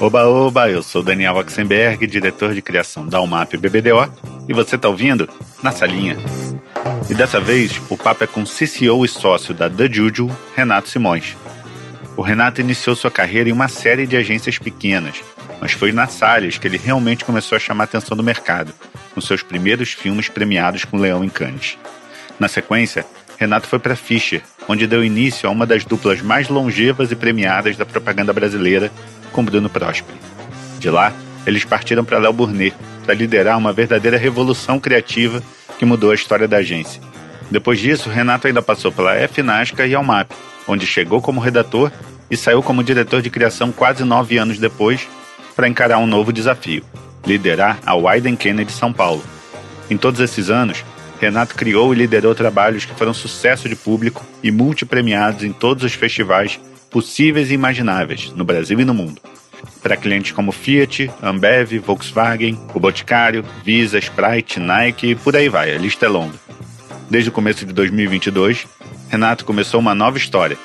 Oba, 0.00 0.28
oba, 0.28 0.70
eu 0.70 0.80
sou 0.80 1.02
Daniel 1.02 1.34
Oxenberg, 1.34 2.06
diretor 2.06 2.54
de 2.54 2.62
criação 2.62 3.04
da 3.04 3.20
UMAP 3.20 3.56
BBDO, 3.56 4.08
e 4.48 4.52
você 4.52 4.76
está 4.76 4.88
ouvindo 4.88 5.28
Na 5.60 5.72
Salinha. 5.72 6.16
E 7.10 7.14
dessa 7.14 7.40
vez, 7.40 7.80
o 7.90 7.96
papo 7.96 8.22
é 8.22 8.26
com 8.28 8.44
CCO 8.44 9.04
e 9.04 9.08
sócio 9.08 9.52
da 9.52 9.68
The 9.68 9.88
Juju, 9.90 10.30
Renato 10.54 10.88
Simões. 10.88 11.36
O 12.16 12.22
Renato 12.22 12.60
iniciou 12.60 12.94
sua 12.94 13.10
carreira 13.10 13.48
em 13.48 13.52
uma 13.52 13.66
série 13.66 14.06
de 14.06 14.16
agências 14.16 14.56
pequenas, 14.56 15.16
mas 15.60 15.72
foi 15.72 15.90
na 15.90 16.06
Salles 16.06 16.58
que 16.58 16.68
ele 16.68 16.78
realmente 16.78 17.24
começou 17.24 17.56
a 17.56 17.60
chamar 17.60 17.82
a 17.82 17.86
atenção 17.86 18.16
do 18.16 18.22
mercado, 18.22 18.72
com 19.12 19.20
seus 19.20 19.42
primeiros 19.42 19.92
filmes 19.92 20.28
premiados 20.28 20.84
com 20.84 20.96
Leão 20.96 21.24
em 21.24 21.28
Cannes. 21.28 21.76
Na 22.38 22.46
sequência, 22.46 23.04
Renato 23.36 23.66
foi 23.66 23.80
para 23.80 23.96
Fischer, 23.96 24.42
onde 24.68 24.86
deu 24.86 25.02
início 25.02 25.48
a 25.48 25.52
uma 25.52 25.66
das 25.66 25.84
duplas 25.84 26.22
mais 26.22 26.48
longevas 26.48 27.10
e 27.10 27.16
premiadas 27.16 27.76
da 27.76 27.84
propaganda 27.84 28.32
brasileira, 28.32 28.92
com 29.32 29.44
Bruno 29.44 29.68
Prosperi. 29.68 30.18
De 30.78 30.90
lá, 30.90 31.12
eles 31.46 31.64
partiram 31.64 32.04
para 32.04 32.18
Léo 32.18 32.34
para 33.04 33.14
liderar 33.14 33.56
uma 33.56 33.72
verdadeira 33.72 34.18
revolução 34.18 34.78
criativa 34.78 35.42
que 35.78 35.84
mudou 35.84 36.10
a 36.10 36.14
história 36.14 36.46
da 36.46 36.58
agência. 36.58 37.00
Depois 37.50 37.78
disso, 37.78 38.10
Renato 38.10 38.46
ainda 38.46 38.60
passou 38.60 38.92
pela 38.92 39.14
FNASCA 39.26 39.86
e 39.86 39.94
Almap, 39.94 40.30
onde 40.66 40.86
chegou 40.86 41.22
como 41.22 41.40
redator 41.40 41.90
e 42.30 42.36
saiu 42.36 42.62
como 42.62 42.84
diretor 42.84 43.22
de 43.22 43.30
criação 43.30 43.72
quase 43.72 44.04
nove 44.04 44.36
anos 44.36 44.58
depois 44.58 45.08
para 45.56 45.68
encarar 45.68 45.98
um 45.98 46.06
novo 46.06 46.32
desafio: 46.32 46.84
liderar 47.26 47.78
a 47.86 47.94
Wyden 47.94 48.36
Kennedy 48.36 48.72
São 48.72 48.92
Paulo. 48.92 49.24
Em 49.88 49.96
todos 49.96 50.20
esses 50.20 50.50
anos, 50.50 50.84
Renato 51.20 51.54
criou 51.54 51.92
e 51.92 51.96
liderou 51.96 52.34
trabalhos 52.34 52.84
que 52.84 52.94
foram 52.94 53.14
sucesso 53.14 53.68
de 53.68 53.74
público 53.74 54.24
e 54.42 54.50
multipremiados 54.50 55.42
em 55.42 55.52
todos 55.52 55.82
os 55.82 55.94
festivais 55.94 56.60
possíveis 56.90 57.50
e 57.50 57.54
imagináveis, 57.54 58.32
no 58.32 58.44
Brasil 58.44 58.78
e 58.80 58.84
no 58.84 58.94
mundo. 58.94 59.20
Para 59.82 59.96
clientes 59.96 60.32
como 60.32 60.52
Fiat, 60.52 61.10
Ambev, 61.22 61.78
Volkswagen, 61.78 62.58
o 62.74 62.80
Boticário, 62.80 63.44
Visa, 63.64 63.98
Sprite, 63.98 64.60
Nike 64.60 65.08
e 65.08 65.14
por 65.14 65.36
aí 65.36 65.48
vai, 65.48 65.74
a 65.74 65.78
lista 65.78 66.06
é 66.06 66.08
longa. 66.08 66.38
Desde 67.10 67.30
o 67.30 67.32
começo 67.32 67.64
de 67.64 67.72
2022, 67.72 68.66
Renato 69.08 69.44
começou 69.44 69.80
uma 69.80 69.94
nova 69.94 70.18
história, 70.18 70.58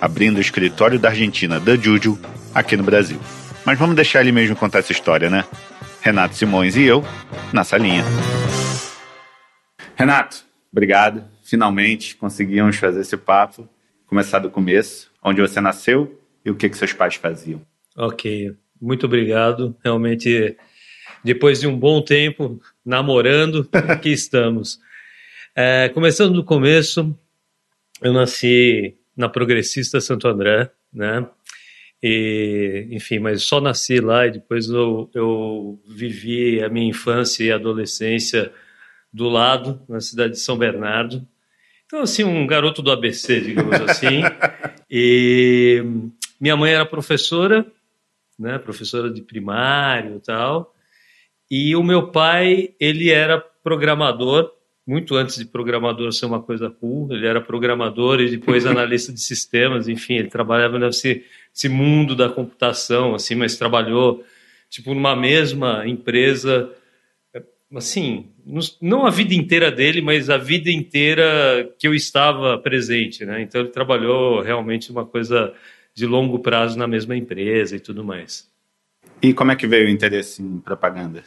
abrindo 0.00 0.38
o 0.38 0.40
escritório 0.40 0.98
da 0.98 1.08
Argentina 1.08 1.58
da 1.58 1.74
Juju 1.76 2.18
aqui 2.54 2.76
no 2.76 2.84
Brasil. 2.84 3.18
Mas 3.64 3.78
vamos 3.78 3.96
deixar 3.96 4.20
ele 4.20 4.32
mesmo 4.32 4.56
contar 4.56 4.78
essa 4.78 4.92
história, 4.92 5.28
né? 5.28 5.44
Renato 6.00 6.34
Simões 6.34 6.76
e 6.76 6.82
eu, 6.82 7.04
na 7.52 7.64
salinha. 7.64 8.04
Renato, 9.96 10.44
obrigado. 10.72 11.24
Finalmente 11.44 12.16
conseguimos 12.16 12.76
fazer 12.76 13.00
esse 13.00 13.16
papo. 13.16 13.68
Começar 14.06 14.38
do 14.38 14.50
começo, 14.50 15.09
onde 15.22 15.40
você 15.40 15.60
nasceu 15.60 16.20
e 16.44 16.50
o 16.50 16.54
que, 16.54 16.68
que 16.68 16.76
seus 16.76 16.92
pais 16.92 17.14
faziam. 17.16 17.60
Ok, 17.96 18.54
muito 18.80 19.06
obrigado. 19.06 19.76
Realmente, 19.84 20.56
depois 21.22 21.60
de 21.60 21.66
um 21.66 21.78
bom 21.78 22.02
tempo 22.02 22.60
namorando, 22.84 23.68
aqui 23.88 24.10
estamos. 24.10 24.78
É, 25.54 25.88
começando 25.90 26.34
do 26.34 26.44
começo, 26.44 27.16
eu 28.00 28.12
nasci 28.12 28.96
na 29.16 29.28
Progressista 29.28 30.00
Santo 30.00 30.28
André, 30.28 30.70
né? 30.92 31.26
E, 32.02 32.88
enfim, 32.90 33.18
mas 33.18 33.42
só 33.42 33.60
nasci 33.60 34.00
lá 34.00 34.26
e 34.26 34.30
depois 34.30 34.68
eu, 34.68 35.10
eu 35.12 35.78
vivi 35.86 36.62
a 36.62 36.68
minha 36.68 36.88
infância 36.88 37.44
e 37.44 37.52
adolescência 37.52 38.50
do 39.12 39.28
lado, 39.28 39.82
na 39.88 40.00
cidade 40.00 40.32
de 40.32 40.38
São 40.40 40.56
Bernardo. 40.56 41.26
Então, 41.84 42.00
assim, 42.00 42.24
um 42.24 42.46
garoto 42.46 42.80
do 42.80 42.90
ABC, 42.90 43.40
digamos 43.40 43.74
assim. 43.82 44.22
e 44.90 45.82
minha 46.40 46.56
mãe 46.56 46.72
era 46.72 46.86
professora, 46.86 47.66
né, 48.38 48.58
professora 48.58 49.10
de 49.10 49.22
primário 49.22 50.16
e 50.16 50.20
tal. 50.20 50.74
E 51.50 51.74
o 51.74 51.82
meu 51.82 52.08
pai, 52.08 52.74
ele 52.78 53.10
era 53.10 53.40
programador, 53.62 54.52
muito 54.86 55.16
antes 55.16 55.36
de 55.36 55.44
programador 55.44 56.12
ser 56.12 56.26
uma 56.26 56.40
coisa 56.40 56.70
cool, 56.70 57.12
ele 57.12 57.26
era 57.26 57.40
programador 57.40 58.20
e 58.20 58.30
depois 58.30 58.64
analista 58.66 59.12
de 59.12 59.20
sistemas, 59.20 59.88
enfim, 59.88 60.14
ele 60.14 60.28
trabalhava 60.28 60.78
nesse, 60.78 61.24
nesse 61.50 61.68
mundo 61.68 62.16
da 62.16 62.28
computação, 62.28 63.14
assim, 63.14 63.34
mas 63.34 63.56
trabalhou, 63.56 64.24
tipo, 64.68 64.94
numa 64.94 65.14
mesma 65.14 65.86
empresa 65.86 66.72
assim, 67.74 68.26
não 68.80 69.06
a 69.06 69.10
vida 69.10 69.34
inteira 69.34 69.70
dele, 69.70 70.00
mas 70.00 70.28
a 70.28 70.36
vida 70.36 70.70
inteira 70.70 71.72
que 71.78 71.86
eu 71.86 71.94
estava 71.94 72.58
presente, 72.58 73.24
né? 73.24 73.42
Então 73.42 73.60
ele 73.60 73.70
trabalhou 73.70 74.40
realmente 74.42 74.90
uma 74.90 75.06
coisa 75.06 75.54
de 75.94 76.06
longo 76.06 76.38
prazo 76.38 76.78
na 76.78 76.86
mesma 76.86 77.16
empresa 77.16 77.76
e 77.76 77.80
tudo 77.80 78.04
mais. 78.04 78.48
E 79.22 79.32
como 79.32 79.52
é 79.52 79.56
que 79.56 79.66
veio 79.66 79.86
o 79.86 79.90
interesse 79.90 80.42
em 80.42 80.58
propaganda? 80.58 81.22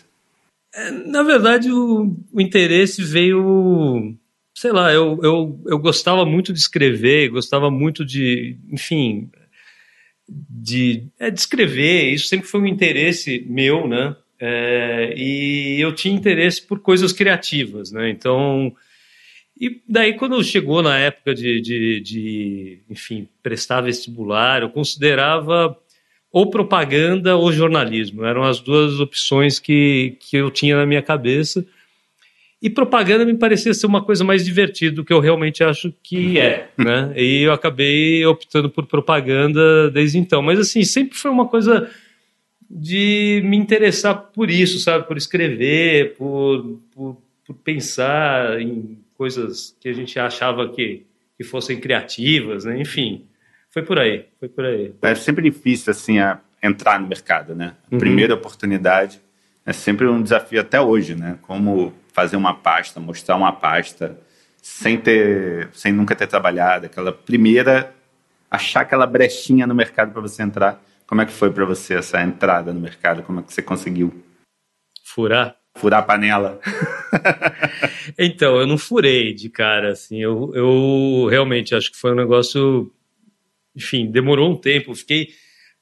É, 0.74 0.90
na 0.90 1.22
verdade, 1.22 1.72
o, 1.72 2.18
o, 2.32 2.42
interesse 2.42 3.04
veio, 3.04 4.16
sei 4.56 4.72
lá, 4.72 4.92
eu, 4.92 5.20
eu, 5.22 5.62
eu 5.68 5.78
gostava 5.78 6.26
muito 6.26 6.52
de 6.52 6.60
escrever, 6.60 7.30
gostava 7.30 7.70
muito 7.70 8.04
de, 8.04 8.58
enfim, 8.72 9.30
de, 10.28 11.08
é, 11.20 11.30
de 11.30 11.40
escrever. 11.40 12.12
Isso 12.12 12.28
sempre 12.28 12.48
foi 12.48 12.62
um 12.62 12.68
interesse 12.68 13.46
meu, 13.48 13.88
né? 13.88 14.16
É, 14.46 15.14
e 15.16 15.80
eu 15.80 15.96
tinha 15.96 16.14
interesse 16.14 16.62
por 16.62 16.82
coisas 16.82 17.14
criativas, 17.14 17.94
né? 17.94 18.10
Então, 18.10 18.76
e 19.58 19.82
daí 19.88 20.16
quando 20.16 20.44
chegou 20.44 20.84
na 20.84 21.00
época 21.00 21.34
de, 21.34 21.62
de, 21.62 22.02
de, 22.02 22.80
enfim, 22.90 23.26
prestar 23.42 23.80
vestibular, 23.80 24.62
eu 24.62 24.70
considerava 24.70 25.78
ou 26.30 26.50
propaganda 26.50 27.38
ou 27.38 27.54
jornalismo. 27.54 28.26
Eram 28.26 28.44
as 28.44 28.60
duas 28.60 29.00
opções 29.00 29.60
que, 29.60 30.18
que 30.20 30.36
eu 30.36 30.52
tinha 30.52 30.76
na 30.76 30.86
minha 30.86 31.02
cabeça. 31.02 31.66
E 32.62 32.70
propaganda 32.70 33.24
me 33.24 33.38
parecia 33.38 33.74
ser 33.74 33.86
uma 33.86 34.04
coisa 34.04 34.26
mais 34.26 34.44
divertida 34.44 34.94
do 34.94 35.06
que 35.06 35.14
eu 35.14 35.22
realmente 35.22 35.64
acho 35.64 35.94
que 36.04 36.38
é, 36.38 36.68
né? 36.78 37.14
E 37.16 37.44
eu 37.44 37.54
acabei 37.54 38.26
optando 38.26 38.70
por 38.70 38.86
propaganda 38.88 39.90
desde 39.90 40.18
então. 40.18 40.42
Mas 40.42 40.60
assim, 40.60 40.84
sempre 40.84 41.18
foi 41.18 41.32
uma 41.32 41.48
coisa 41.48 41.90
de 42.76 43.42
me 43.46 43.56
interessar 43.56 44.16
por 44.16 44.50
isso, 44.50 44.80
sabe? 44.80 45.08
Por 45.08 45.16
escrever, 45.16 46.16
por, 46.16 46.80
por, 46.92 47.18
por 47.46 47.56
pensar 47.58 48.60
em 48.60 48.98
coisas 49.16 49.78
que 49.80 49.88
a 49.88 49.94
gente 49.94 50.20
achava 50.20 50.68
que, 50.70 51.06
que 51.38 51.44
fossem 51.44 51.80
criativas, 51.80 52.66
né? 52.66 52.82
Enfim, 52.82 53.26
foi 53.70 53.84
por 53.84 54.00
aí, 54.00 54.26
foi 54.40 54.50
por 54.50 54.66
aí. 54.66 54.92
É 55.04 55.14
sempre 55.14 55.44
difícil, 55.44 55.92
assim, 55.92 56.18
a 56.18 56.40
entrar 56.64 57.00
no 57.00 57.08
mercado, 57.08 57.54
né? 57.54 57.76
A 57.92 57.94
uhum. 57.94 58.00
primeira 58.00 58.34
oportunidade 58.34 59.22
é 59.64 59.72
sempre 59.72 60.08
um 60.08 60.22
desafio 60.22 60.60
até 60.60 60.82
hoje, 60.82 61.14
né? 61.14 61.38
Como 61.44 61.94
fazer 62.12 62.38
uma 62.38 62.56
pasta, 62.56 63.00
mostrar 63.00 63.36
uma 63.36 63.52
pasta 63.52 64.18
sem 64.62 64.98
ter, 64.98 65.70
sem 65.74 65.92
nunca 65.92 66.16
ter 66.16 66.26
trabalhado, 66.26 66.88
aquela 66.88 67.12
primeira 67.12 67.94
achar 68.50 68.82
aquela 68.82 69.06
brechinha 69.06 69.68
no 69.68 69.76
mercado 69.76 70.12
para 70.12 70.22
você 70.22 70.42
entrar 70.42 70.82
como 71.08 71.22
é 71.22 71.26
que 71.26 71.32
foi 71.32 71.52
para 71.52 71.66
você 71.66 71.96
essa 71.96 72.22
entrada 72.22 72.74
no 72.74 72.80
mercado? 72.80 73.24
Como 73.24 73.40
é 73.40 73.44
que 73.44 73.54
você 73.54 73.62
conseguiu? 73.62 74.14
Furar? 75.04 75.56
Furar 75.76 76.00
a 76.00 76.04
panela? 76.04 76.60
então, 78.18 78.60
eu 78.60 78.68
não 78.68 78.78
furei 78.78 79.34
de 79.34 79.50
cara, 79.50 79.92
assim. 79.92 80.22
Eu, 80.22 80.52
eu 80.54 81.28
realmente 81.30 81.76
acho 81.76 81.92
que 81.92 81.98
foi 81.98 82.12
um 82.12 82.16
negócio. 82.16 82.92
Enfim, 83.76 84.10
demorou 84.10 84.52
um 84.52 84.56
tempo. 84.56 84.96
Fiquei 84.96 85.30